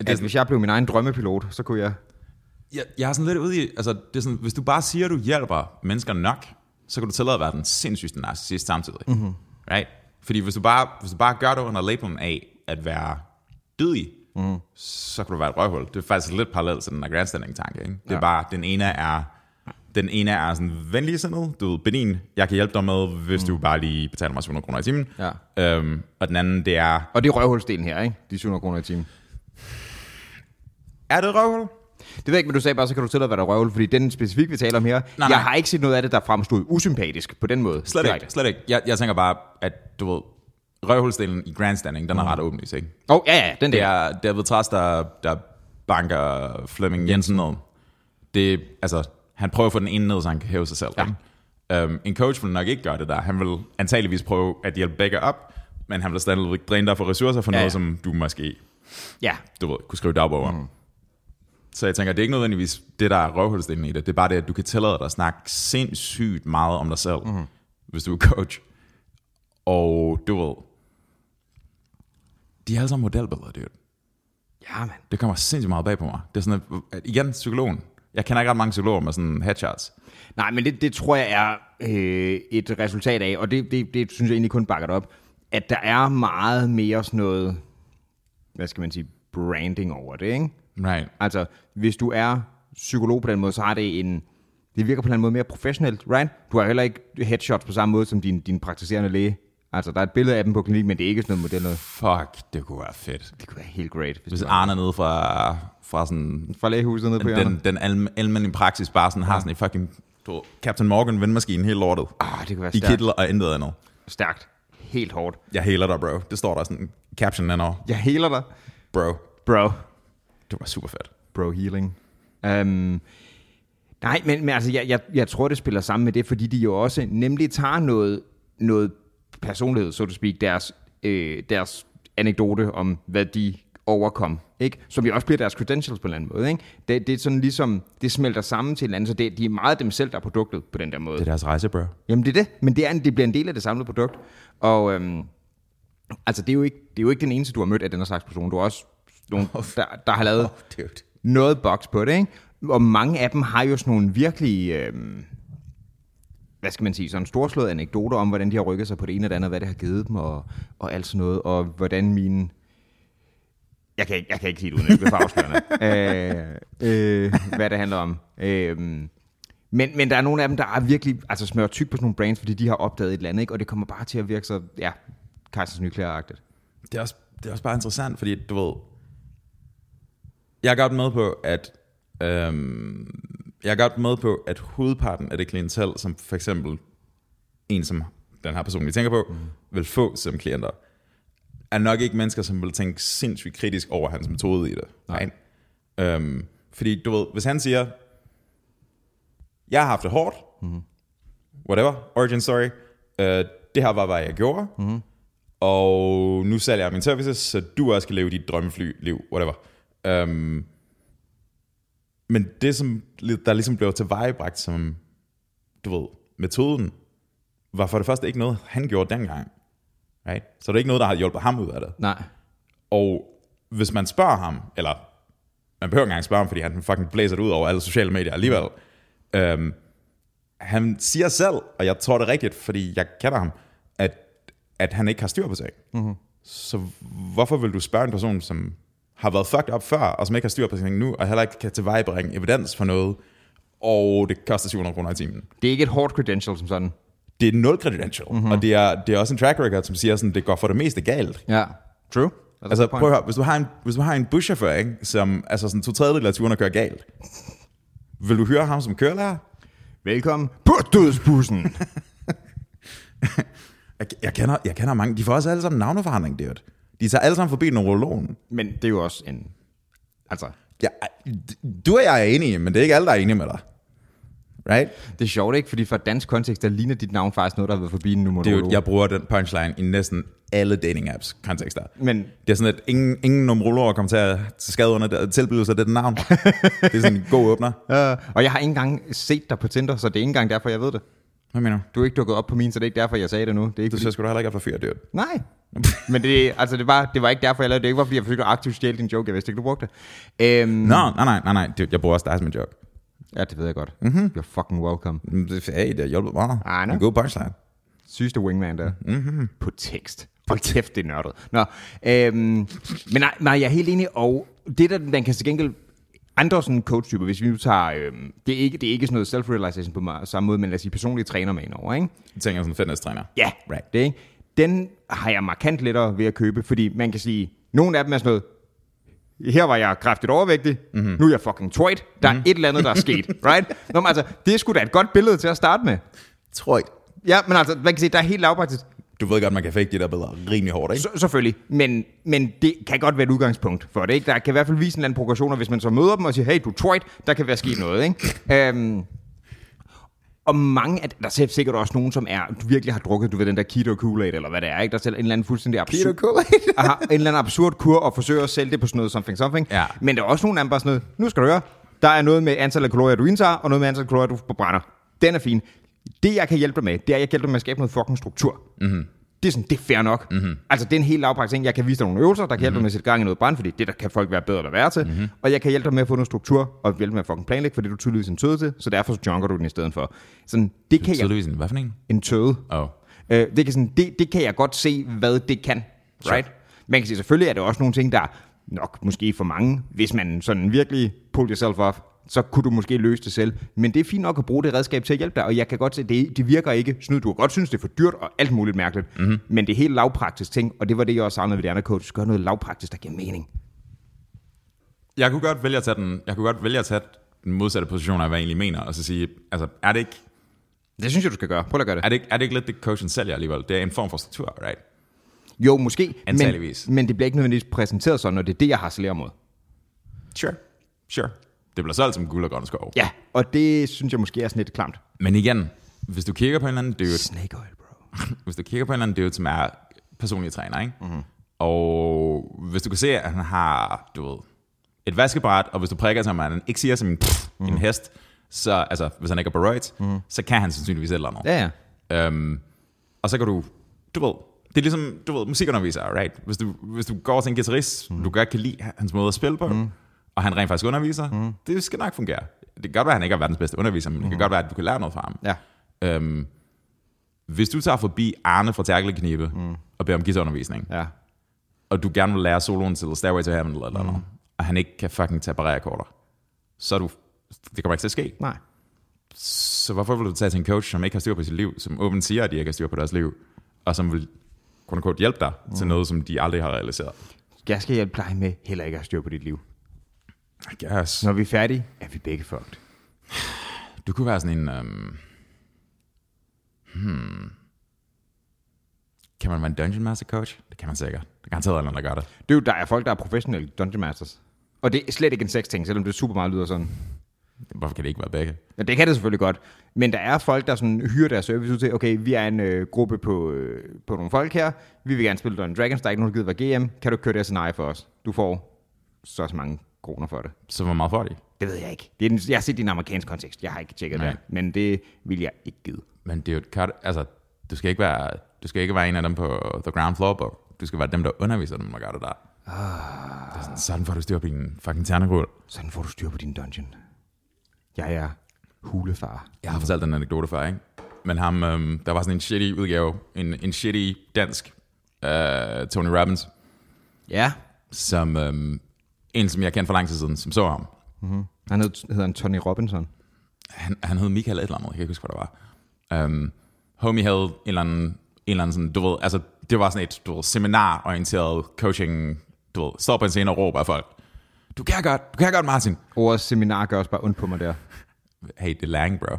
[0.00, 1.92] at sådan- hvis jeg blev min egen drømmepilot, så kunne jeg...
[2.74, 5.04] Jeg, jeg er sådan lidt ude i, altså det er sådan, hvis du bare siger,
[5.04, 6.44] at du hjælper mennesker nok,
[6.88, 8.98] så kan du tillade at være den sindssygste narcissist samtidig.
[9.06, 9.32] Mm-hmm.
[9.70, 9.88] Right?
[10.22, 13.16] Fordi hvis du, bare, hvis du bare gør det under labelen af at være
[13.80, 14.56] dydig, mm.
[14.74, 15.86] så kan du være et røvhul.
[15.86, 17.80] Det er faktisk lidt parallelt til den der grandstanding-tanke.
[17.80, 17.92] Ikke?
[18.04, 18.20] Det er Ja.
[18.20, 19.22] bare, den ene er,
[19.94, 23.42] den ene er sådan venlig sindet, du ved, benin, jeg kan hjælpe dig med, hvis
[23.42, 23.46] mm.
[23.46, 25.06] du bare lige betaler mig 700 kroner i timen.
[25.18, 25.30] Ja.
[25.76, 28.16] Øhm, og den anden, det er, Og det er røvhulsdelen her, ikke?
[28.30, 29.06] De 700 kroner i timen.
[31.10, 31.60] er det et røvhul?
[32.16, 33.70] Det ved jeg ikke, men du sagde bare, så kan du tillade være der røvhul,
[33.70, 35.38] fordi den specifik, vi taler om her, Nej, jeg nej.
[35.38, 37.82] har ikke set noget af det, der fremstod usympatisk på den måde.
[37.84, 38.58] Slet ikke, slet ikke.
[38.68, 40.20] Jeg, jeg tænker bare, at du ved,
[40.88, 42.88] røvhulsdelen i grandstanding, den er ret åbenlyst, ikke?
[43.08, 43.86] Åh, oh, ja, ja, den Det der.
[43.88, 45.36] er David Træs, der, der
[45.86, 47.52] banker Flemming Jensen ned.
[48.34, 50.90] Det, altså, han prøver at få den ene ned, så han kan hæve sig selv.
[50.98, 51.02] Ja.
[51.02, 51.84] Ikke?
[51.84, 53.20] Um, en coach vil nok ikke gøre det der.
[53.20, 55.54] Han vil antageligvis prøve at hjælpe begge op,
[55.86, 57.70] men han vil stadig dræne dig for ressourcer for Ja, noget, ja.
[57.70, 58.56] som du måske
[59.22, 60.54] Ja, du ved, kunne skrive dagbog om.
[60.54, 60.66] Mm.
[61.74, 64.06] Så jeg tænker, det er ikke nødvendigvis det, der er røvhulsdelen i det.
[64.06, 66.98] Det er bare det, at du kan tillade dig at snakke sindssygt meget om dig
[66.98, 67.42] selv, mm.
[67.86, 68.60] hvis du er coach.
[69.66, 70.54] Og du ved,
[72.72, 73.66] de er alle sammen modelbilleder, dude.
[74.70, 74.96] ja, man.
[75.10, 76.20] Det kommer sindssygt meget bag på mig.
[76.34, 77.80] Det er sådan, at, at igen, psykologen.
[78.14, 79.92] Jeg kender ikke ret mange psykologer med sådan headshots.
[80.36, 84.12] Nej, men det, det tror jeg er øh, et resultat af, og det, det, det
[84.12, 85.12] synes jeg egentlig kun bakker op,
[85.52, 87.56] at der er meget mere sådan noget,
[88.54, 90.48] hvad skal man sige, branding over det, ikke?
[90.78, 91.08] Right.
[91.20, 92.40] Altså, hvis du er
[92.74, 94.22] psykolog på den måde, så har det en...
[94.76, 96.30] Det virker på en eller anden måde mere professionelt, right?
[96.52, 99.36] Du har heller ikke headshots på samme måde som din, din praktiserende læge.
[99.72, 101.42] Altså, der er et billede af dem på klinik, men det er ikke sådan noget
[101.52, 101.78] model noget.
[101.78, 103.32] Fuck, det kunne være fedt.
[103.40, 104.18] Det kunne være helt great.
[104.22, 104.42] Hvis Hvis.
[104.42, 107.46] Arne nede fra, fra sådan Fra lægehuset nede på hjørnet.
[107.46, 109.90] den, den alm, almindelige praksis bare sådan, har sådan en fucking
[110.26, 112.06] du, Captain Morgan vendmaskine helt lortet.
[112.20, 112.90] Ah, det kunne være I stærkt.
[112.90, 113.72] kittel og intet andet.
[114.08, 114.48] Stærkt.
[114.80, 115.36] Helt hårdt.
[115.52, 116.18] Jeg heler dig, bro.
[116.30, 117.84] Det står der sådan caption under.
[117.88, 118.42] Jeg heler dig.
[118.92, 119.12] Bro,
[119.46, 119.68] Bro.
[120.50, 121.10] det var super fedt.
[121.34, 121.96] Bro healing.
[122.46, 123.00] Um,
[124.02, 126.56] nej, men, men altså, jeg, jeg, jeg tror, det spiller sammen med det, fordi de
[126.56, 128.22] jo også nemlig tager noget,
[128.58, 128.90] noget
[129.40, 133.54] personlighed, så to speak, deres, øh, deres anekdote om, hvad de
[133.86, 134.78] overkom, ikke?
[134.88, 136.50] som jo også bliver deres credentials på en eller anden måde.
[136.50, 136.62] Ikke?
[136.88, 139.48] Det, det er sådan ligesom, det smelter sammen til en anden, så det, de er
[139.48, 141.16] meget dem selv, der er produktet på den der måde.
[141.16, 141.78] Det er deres rejse, bro.
[142.08, 144.18] Jamen det er det, men det, er, det bliver en del af det samlede produkt.
[144.60, 145.22] Og øhm,
[146.26, 147.90] altså, det er, jo ikke, det er jo ikke den eneste, du har mødt af
[147.90, 148.50] den her slags person.
[148.50, 148.84] Du har også
[149.30, 150.88] nogle, der, der har lavet dude.
[151.22, 152.26] noget boks på det, ikke?
[152.68, 155.24] Og mange af dem har jo sådan nogle virkelig, øhm,
[156.62, 159.14] hvad skal man sige, sådan storslåede anekdoter om, hvordan de har rykket sig på det
[159.16, 160.44] ene og det andet, hvad det har givet dem, og,
[160.78, 162.48] og alt sådan noget, og hvordan mine...
[163.98, 165.60] Jeg kan, ikke- jeg kan ikke sige det uden at blive afslørende,
[166.80, 168.16] øh, øh, hvad det handler om.
[168.38, 168.78] Øh,
[169.70, 172.04] men, men der er nogle af dem, der er virkelig altså smører tyk på sådan
[172.04, 173.52] nogle brands, fordi de har opdaget et eller andet, ikke?
[173.54, 174.92] og det kommer bare til at virke så, ja,
[175.52, 176.42] Kajsers Nyklæder-agtigt.
[176.82, 178.72] Det er, også, det er også bare interessant, fordi du ved,
[180.62, 181.72] jeg er godt med på, at
[182.22, 186.78] øhm, jeg er godt med på, at hovedparten af det klientel, som for eksempel
[187.68, 188.04] en som
[188.44, 189.36] den her person, vi tænker på, mm.
[189.70, 190.70] vil få som klienter,
[191.70, 194.84] er nok ikke mennesker, som vil tænke sindssygt kritisk over hans metode i det.
[195.08, 195.30] Nej.
[195.98, 197.86] Øhm, fordi du ved, hvis han siger,
[199.70, 200.82] jeg har haft det hårdt, mm.
[201.68, 202.68] whatever, origin story,
[203.18, 203.44] øh,
[203.74, 205.00] det her var, hvad jeg gjorde, mm.
[205.60, 209.52] og nu sælger jeg mine services, så du også kan leve dit drømmefly-liv, whatever.
[210.06, 210.64] Øhm,
[212.32, 213.02] men det, som
[213.46, 214.96] der ligesom blev tilvejebragt som,
[215.84, 216.92] du ved, metoden,
[217.72, 219.52] var for det første ikke noget, han gjorde dengang.
[220.26, 220.44] Right?
[220.60, 221.92] Så det er ikke noget, der har hjulpet ham ud af det.
[221.98, 222.22] Nej.
[222.90, 223.24] Og
[223.68, 224.94] hvis man spørger ham, eller
[225.80, 228.10] man behøver ikke engang spørge ham, fordi han fucking blæser det ud over alle sociale
[228.10, 228.68] medier alligevel.
[229.34, 229.74] Øhm,
[230.60, 233.50] han siger selv, og jeg tror det er rigtigt, fordi jeg kender ham,
[233.98, 234.18] at,
[234.78, 235.68] at han ikke har styr på sig.
[235.92, 236.14] Mm-hmm.
[236.42, 236.80] Så
[237.34, 238.74] hvorfor vil du spørge en person, som
[239.14, 241.42] har været fucked up før, og som ikke har styr på sig nu, og heller
[241.42, 243.16] ikke kan tilvejebringe evidens for noget,
[243.82, 245.42] og det koster 700 kroner i timen.
[245.62, 246.92] Det er ikke et hårdt credential som sådan.
[247.40, 248.50] Det er nul credential, mm-hmm.
[248.50, 250.66] og det er, det er også en track record, som siger, sådan, det går for
[250.66, 251.44] det meste galt.
[251.48, 251.64] Ja,
[252.14, 252.30] true.
[252.62, 254.96] That's altså prøv at høre, hvis du har en, hvis du har en buschauffør, ikke,
[255.02, 257.04] som altså sådan to tredjedel af turene kører galt,
[258.20, 259.36] vil du høre ham som kørelærer?
[260.04, 261.56] Velkommen på dødsbussen.
[263.98, 266.54] jeg, jeg, kender, jeg kender mange, de får også alle sammen navneforandring, det er
[267.02, 268.36] De tager alle sammen forbi neurologen.
[268.50, 269.46] Men det er jo også en...
[270.30, 270.46] Altså...
[270.82, 270.88] Ja,
[271.86, 273.58] du og jeg er enige, men det er ikke alle, der er enige med dig.
[274.70, 274.90] Right?
[275.18, 275.68] Det er sjovt, ikke?
[275.68, 278.24] Fordi for dansk kontekst, der ligner dit navn faktisk noget, der har været forbi en
[278.24, 278.44] numerolog.
[278.44, 281.82] Det er jo, jeg bruger den punchline i næsten alle dating apps kontekster.
[281.96, 285.64] Men, det er sådan, at ingen, ingen numerologer kommer til at skade under det, tilbyde
[285.64, 286.14] sig det navn.
[286.82, 287.68] det er sådan en god åbner.
[287.68, 290.50] Uh, og jeg har ikke engang set dig på Tinder, så det er ikke engang
[290.50, 291.00] derfor, jeg ved det.
[291.52, 291.82] Hvad mener du?
[291.94, 293.54] Du er ikke dukket op på min, så det er ikke derfor, jeg sagde det
[293.54, 293.62] nu.
[293.66, 294.12] Det er ikke, du fordi...
[294.12, 295.40] sgu da heller ikke have for fyr, det Nej.
[296.08, 297.82] Men det, altså det, var, det var ikke derfor, jeg lavede det.
[297.82, 299.28] Det ikke var, fordi jeg forsøgte at aktivt stjæle din joke.
[299.28, 299.88] Jeg vidste ikke, du brugte
[300.38, 300.64] det.
[300.64, 301.86] Um, Nå, nej, nej, nej, nej.
[301.92, 302.72] Jeg bruger også dig som en joke.
[303.36, 303.94] Ja, det ved jeg godt.
[304.00, 304.32] Mm-hmm.
[304.36, 305.20] You're fucking welcome.
[305.66, 306.58] Hey, det har hjulpet meget.
[306.66, 306.94] I know.
[306.94, 307.52] En god punchline.
[308.08, 308.90] Sygeste wingman der.
[309.00, 309.48] Mm-hmm.
[309.60, 310.28] På tekst.
[310.46, 311.32] På kæft, det er nørdet.
[311.52, 311.64] Nå,
[312.06, 312.34] øhm,
[313.12, 314.16] men nej, nej, jeg er helt enig.
[314.16, 314.46] Og
[314.78, 315.74] det, der man kan til gengæld
[316.36, 319.14] andre sådan coach-typer, hvis vi nu tager, øhm, det, er ikke, det er ikke sådan
[319.14, 322.08] noget self-realization på samme måde, men lad os sige personlige træner med over, ikke?
[322.34, 323.24] Jeg tænker sådan fitness-træner.
[323.36, 323.92] Ja, right.
[323.92, 324.18] det, ikke?
[324.56, 328.12] Den har jeg markant lettere ved at købe, fordi man kan sige, nogle af dem
[328.12, 328.42] er sådan noget,
[329.54, 331.16] her var jeg kraftigt overvægtig, mm-hmm.
[331.20, 332.42] nu er jeg fucking twit, der mm-hmm.
[332.46, 333.72] er et eller andet, der er sket, right?
[333.94, 335.98] Nå, men altså, det er sgu da et godt billede til at starte med.
[336.54, 336.84] Twit.
[337.26, 338.80] Ja, men altså, man kan sige, der er helt lavpraktisk.
[339.20, 341.02] Du ved godt, man kan fake de der billeder rimelig hårdt, ikke?
[341.02, 344.26] Så, selvfølgelig, men, men det kan godt være et udgangspunkt for det, ikke?
[344.26, 346.16] Der kan i hvert fald vise en eller anden progression, og hvis man så møder
[346.16, 348.70] dem og siger, hey, du er twit, der kan være sket noget, ikke?
[348.70, 349.04] Um,
[350.46, 353.36] og mange af, der er sikkert også nogen, som er, du virkelig har drukket, du
[353.36, 354.92] ved, den der keto kool eller hvad det er, ikke?
[354.92, 356.38] Der er en eller anden fuldstændig absurd, keto
[356.76, 359.38] aha, en eller anden absurd kur, og forsøger at sælge det på sådan noget something
[359.38, 359.66] something.
[359.70, 359.84] Ja.
[360.00, 361.60] Men der er også nogen af dem bare sådan noget, nu skal du høre,
[362.02, 364.26] der er noget med antal af kalorier, du indtager, og noget med antal af kalorier,
[364.26, 364.80] du brænder.
[365.22, 365.62] Den er fin.
[366.22, 367.60] Det, jeg kan hjælpe dig med, det er, at jeg kan hjælpe dig med at
[367.60, 368.60] skabe noget fucking struktur.
[368.80, 369.06] Mm-hmm
[369.42, 370.32] det er sådan, det er fair nok.
[370.32, 370.56] Mm-hmm.
[370.70, 371.64] Altså, det er en helt lavpraktisk ting.
[371.64, 372.78] Jeg kan vise dig nogle øvelser, der kan hjælpe mm-hmm.
[372.78, 374.66] dig med at sætte gang i noget brand, fordi det der kan folk være bedre
[374.66, 375.06] at være til.
[375.06, 375.28] Mm-hmm.
[375.42, 377.46] Og jeg kan hjælpe dig med at få noget struktur, og hjælpe med at fucking
[377.46, 379.68] planlægge, for det du tydeligvis en tøde til, så derfor så junker du den i
[379.68, 380.14] stedet for.
[380.46, 381.92] Sådan, det kan tydeligvis en hvad for en?
[382.08, 382.54] En tøde.
[382.70, 382.88] Oh.
[383.30, 385.84] Øh, det, kan sådan, det, det kan jeg godt se, hvad det kan.
[386.26, 386.46] Right?
[386.46, 386.56] Sure.
[386.86, 388.26] Man kan sige, selvfølgelig er det også nogle ting, der
[388.66, 392.96] nok måske for mange, hvis man sådan virkelig pull yourself off, så kunne du måske
[392.96, 393.52] løse det selv.
[393.74, 395.68] Men det er fint nok at bruge det redskab til at hjælpe dig, og jeg
[395.68, 397.20] kan godt se, det, det virker ikke snyd.
[397.20, 399.40] Du kan godt synes, det er for dyrt og alt muligt mærkeligt, mm-hmm.
[399.48, 401.70] men det er helt lavpraktisk ting, og det var det, jeg også savnede ved de
[401.70, 402.12] andre coaches.
[402.12, 403.48] Gør noget lavpraktisk, der giver mening.
[405.16, 407.00] Jeg kunne godt vælge at tage den, jeg kunne godt vælge at tage
[407.44, 410.20] den modsatte position af, hvad jeg egentlig mener, og så sige, altså, er det ikke...
[411.02, 411.64] Det synes jeg, du skal gøre.
[411.64, 412.04] Prøv at gøre det.
[412.04, 413.64] Er det, ikke, er det ikke lidt det, coachen sælger alligevel?
[413.68, 414.78] Det er en form for struktur, right?
[415.58, 418.78] Jo, måske, men, men det bliver ikke nødvendigvis præsenteret sådan, og det er det, jeg
[418.78, 419.30] har mod.
[420.36, 420.54] Sure,
[421.08, 421.28] sure.
[421.76, 422.92] Det bliver solgt som guld og grøn skov.
[422.96, 425.00] Ja, og det synes jeg måske er sådan lidt klamt.
[425.20, 427.18] Men igen, hvis du kigger på en eller anden dude...
[427.18, 428.16] Snake oil, bro.
[428.44, 429.66] hvis du kigger på en eller anden dude, som er
[430.18, 430.92] personlig træner, ikke?
[431.00, 431.22] Mm-hmm.
[431.58, 434.38] Og hvis du kan se, at han har, du ved,
[435.06, 437.66] et vaskebræt, og hvis du prikker som han ikke siger som en, pff, mm.
[437.66, 438.12] en hest,
[438.50, 440.18] så, altså, hvis han ikke er på mm.
[440.28, 441.42] så kan han sandsynligvis et eller andet.
[441.44, 441.70] Ja,
[442.10, 442.28] ja.
[442.28, 442.60] Um,
[443.22, 443.64] og så kan du,
[444.14, 444.34] du ved,
[444.68, 446.34] det er ligesom, du ved, musikunderviser, right?
[446.44, 448.22] Hvis du, hvis du går til en guitarist, mm.
[448.22, 449.90] du godt kan lide hans måde at spille på, mm
[450.34, 451.54] og han rent faktisk underviser, mm.
[451.66, 452.40] det skal nok fungere.
[452.74, 454.22] Det kan godt være, at han ikke er verdens bedste underviser, men mm.
[454.22, 454.42] det kan mhm.
[454.42, 455.38] godt være, at du kan lære noget fra ham.
[455.44, 455.54] Ja.
[456.02, 456.46] Øhm,
[457.46, 459.74] hvis du tager forbi Arne fra Tærkeleknibe mm.
[459.98, 461.06] og beder om guitarundervisning, ja.
[461.90, 464.06] og du gerne vil lære soloen til Stairway to Heaven eller, eller mm.
[464.06, 464.22] noget,
[464.58, 466.14] og han ikke kan fucking tage akkorder,
[466.78, 467.10] så er du,
[467.76, 468.32] det kommer ikke til at ske.
[468.40, 468.56] Nej.
[469.34, 471.74] Så hvorfor vil du tage til en coach, som ikke har styr på sit liv,
[471.78, 473.34] som åbent siger, at de ikke har styr på deres liv,
[473.84, 474.28] og som vil
[474.86, 475.74] kun hjælpe dig mm.
[475.74, 477.12] til noget, som de aldrig har realiseret?
[477.68, 479.60] Jeg skal hjælpe dig med heller ikke at have styr på dit liv.
[480.70, 481.24] I guess.
[481.24, 482.78] Når vi er færdige, er vi begge fucked.
[484.06, 484.68] Du kunne være sådan en...
[484.68, 485.16] Um,
[486.94, 487.50] hmm.
[489.40, 490.58] Kan man være en Dungeon Master Coach?
[490.68, 491.20] Det kan man sikkert.
[491.20, 492.24] Det kan garanteret nogen, der gør det.
[492.38, 494.40] Det er jo, der er folk, der er professionelle Dungeon Masters.
[494.82, 496.88] Og det er slet ikke en sex ting, selvom det super meget lyder sådan.
[497.74, 498.56] Hvorfor kan det ikke være begge?
[498.78, 499.60] Ja, det kan det selvfølgelig godt.
[499.94, 502.60] Men der er folk, der sådan hyrer deres service ud til, okay, vi er en
[502.60, 504.72] øh, gruppe på, øh, på nogle folk her,
[505.04, 507.12] vi vil gerne spille Dungeons Dragons, der er ikke nogen, der gider være GM, kan
[507.12, 508.08] du køre det scenarie for os?
[508.24, 508.84] Du får
[509.24, 510.50] så mange kroner for det.
[510.68, 511.36] Så hvor meget får de?
[511.60, 512.10] Det ved jeg ikke.
[512.20, 514.18] Det er den, jeg har set det i en amerikansk kontekst, jeg har ikke tjekket
[514.20, 514.30] Nej.
[514.30, 516.00] det, men det vil jeg ikke give.
[516.24, 517.24] Men det er jo et cut, altså,
[517.70, 518.30] du skal, ikke være,
[518.62, 520.56] du skal ikke være en af dem på the ground floor, bro.
[520.80, 522.32] Du skal være dem, der underviser dem, der gør det der.
[523.52, 525.46] Det er sådan, sådan får du styr på din fucking ternerulle.
[525.66, 526.94] Sådan får du styr på din dungeon.
[527.96, 528.28] Jeg er
[528.82, 529.46] hulefar.
[529.62, 530.78] Jeg har fortalt den anekdote før, ikke?
[531.24, 534.74] Men ham, øhm, der var sådan en shitty udgave, en, en shitty dansk
[535.24, 536.48] øh, Tony Robbins,
[537.28, 537.52] Ja.
[537.90, 538.80] som øhm,
[539.34, 540.86] en, som jeg kendte for lang tid siden, som så ham.
[541.70, 543.08] Han hed, hedder han Tony Robinson.
[543.70, 545.48] Han, han hed Michael et eller andet, jeg kan ikke huske, hvad det
[546.10, 546.24] var.
[546.24, 546.52] Um,
[546.96, 548.16] homie havde en eller anden, en
[548.46, 549.40] eller anden sådan, du ved, altså
[549.70, 552.38] det var sådan et, du ved, seminarorienteret coaching,
[552.74, 554.06] du ved, står på en scene og råber af folk.
[554.76, 555.96] Du kan godt, du kan godt, Martin.
[556.16, 557.74] Ordets seminar gør også bare ondt på mig der.
[558.58, 559.36] Hey, det er læring, bro.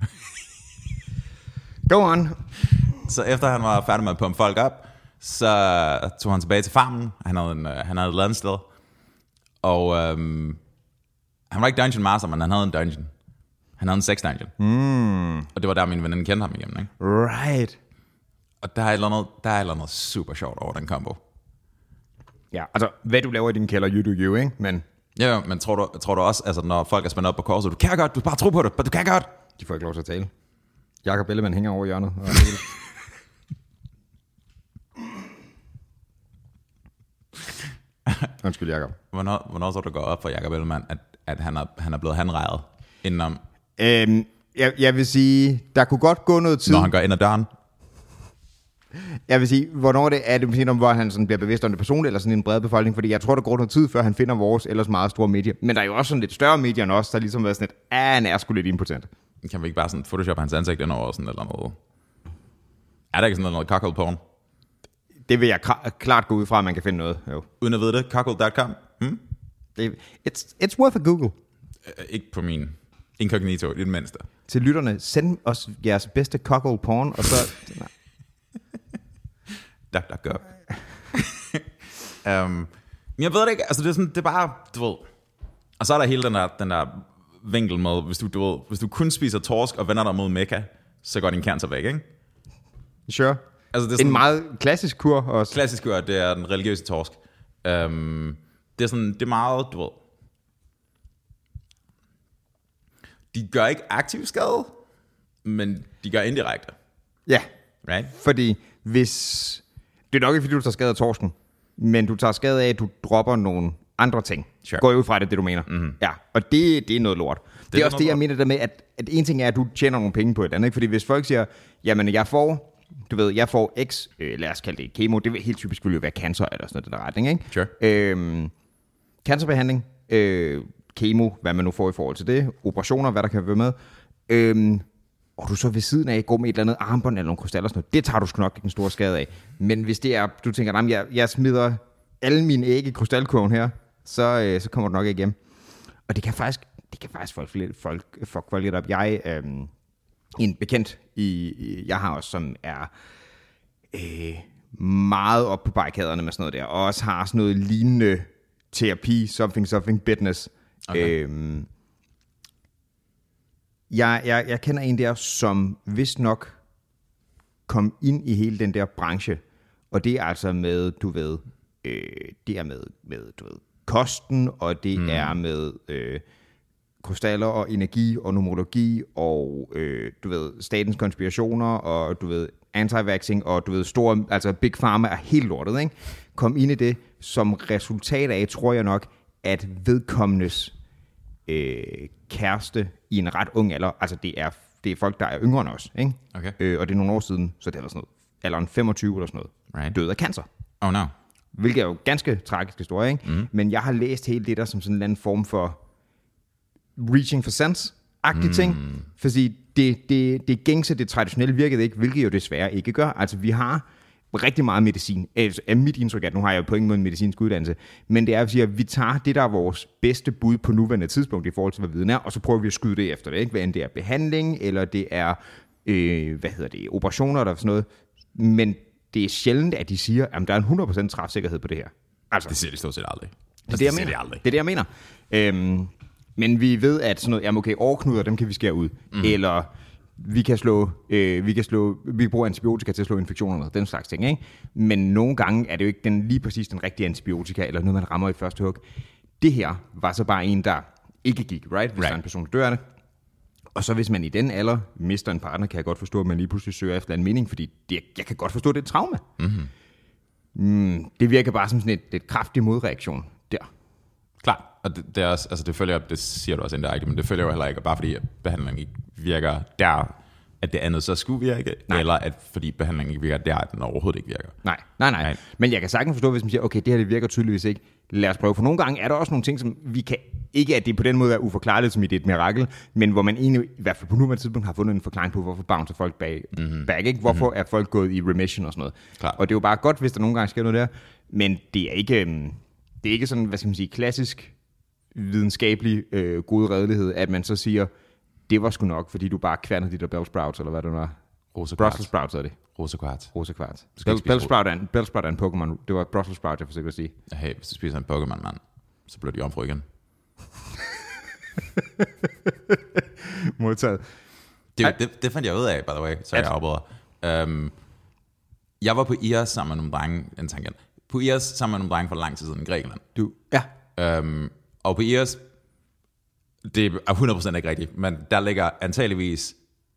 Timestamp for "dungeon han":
12.70-13.88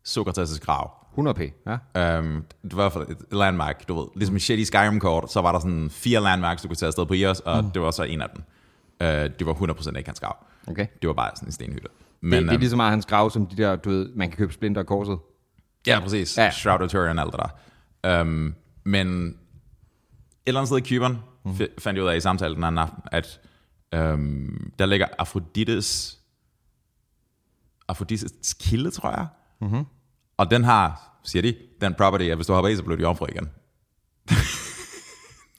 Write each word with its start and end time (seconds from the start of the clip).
Sokrates' 0.08 0.58
grav. 0.58 0.90
100 1.10 1.34
p. 1.34 1.40
Ja. 1.66 2.18
Um, 2.18 2.44
det 2.62 2.76
var 2.76 2.86
i 2.86 2.90
fald 2.90 3.08
et 3.08 3.16
landmark, 3.32 3.88
du 3.88 4.00
ved. 4.00 4.06
Ligesom 4.16 4.36
i 4.36 4.38
shitty 4.38 4.64
Skyrim-kort, 4.64 5.32
så 5.32 5.40
var 5.40 5.52
der 5.52 5.60
sådan 5.60 5.90
fire 5.90 6.20
landmarks, 6.20 6.62
du 6.62 6.68
kunne 6.68 6.76
tage 6.76 6.86
afsted 6.86 7.06
på 7.06 7.14
IAS, 7.14 7.40
og 7.40 7.64
mm. 7.64 7.70
det 7.70 7.82
var 7.82 7.90
så 7.90 8.02
en 8.02 8.22
af 8.22 8.28
dem. 8.34 8.42
Uh, 9.00 9.06
det 9.06 9.46
var 9.46 9.54
100% 9.54 9.96
ikke 9.96 10.08
hans 10.08 10.20
grav. 10.20 10.36
Okay. 10.66 10.86
Det 11.02 11.08
var 11.08 11.14
bare 11.14 11.30
sådan 11.34 11.48
en 11.48 11.52
stenhytte. 11.52 11.88
Men, 12.20 12.32
det, 12.32 12.42
det 12.42 12.48
er 12.48 12.52
øhm, 12.52 12.60
lige 12.60 12.70
så 12.70 12.76
meget 12.76 12.90
hans 12.90 13.06
grav, 13.06 13.30
som 13.30 13.46
de 13.46 13.56
der, 13.56 13.76
du 13.76 13.90
ved, 13.90 14.08
man 14.14 14.28
kan 14.28 14.36
købe 14.36 14.52
splinter 14.52 14.80
og 14.80 14.86
korset. 14.86 15.18
Ja, 15.86 16.00
præcis. 16.00 16.38
Ja. 16.38 16.50
Shroud 16.50 16.80
of 16.80 16.90
Turin 16.90 17.18
og 17.18 17.24
alt 17.24 17.32
det 17.32 17.40
der. 18.04 18.20
Um, 18.20 18.54
men 18.84 19.26
et 19.26 19.34
eller 20.46 20.60
andet 20.60 20.68
sted 20.68 20.78
i 20.78 20.80
Kyberen 20.80 21.18
mm. 21.44 21.54
fandt 21.78 21.96
jeg 21.96 22.04
ud 22.04 22.08
af 22.08 22.16
i 22.16 22.20
samtalen 22.20 22.56
den 22.56 22.64
anden 22.64 22.78
aften, 22.78 23.02
at 23.12 23.40
um, 23.96 24.72
der 24.78 24.86
ligger 24.86 25.06
Afrodites 25.18 26.18
Afrodites 27.88 28.54
kilde, 28.60 28.90
tror 28.90 29.10
jeg. 29.10 29.26
Mm-hmm. 29.60 29.84
Og 30.36 30.50
den 30.50 30.64
har, 30.64 31.16
siger 31.24 31.42
de, 31.42 31.54
den 31.80 31.94
property, 31.94 32.24
at 32.24 32.36
hvis 32.36 32.46
du 32.46 32.52
hopper 32.52 32.68
i, 32.68 32.76
så 32.76 32.82
bliver 32.82 32.96
du 32.96 33.02
jomfru 33.02 33.26
igen. 33.28 33.48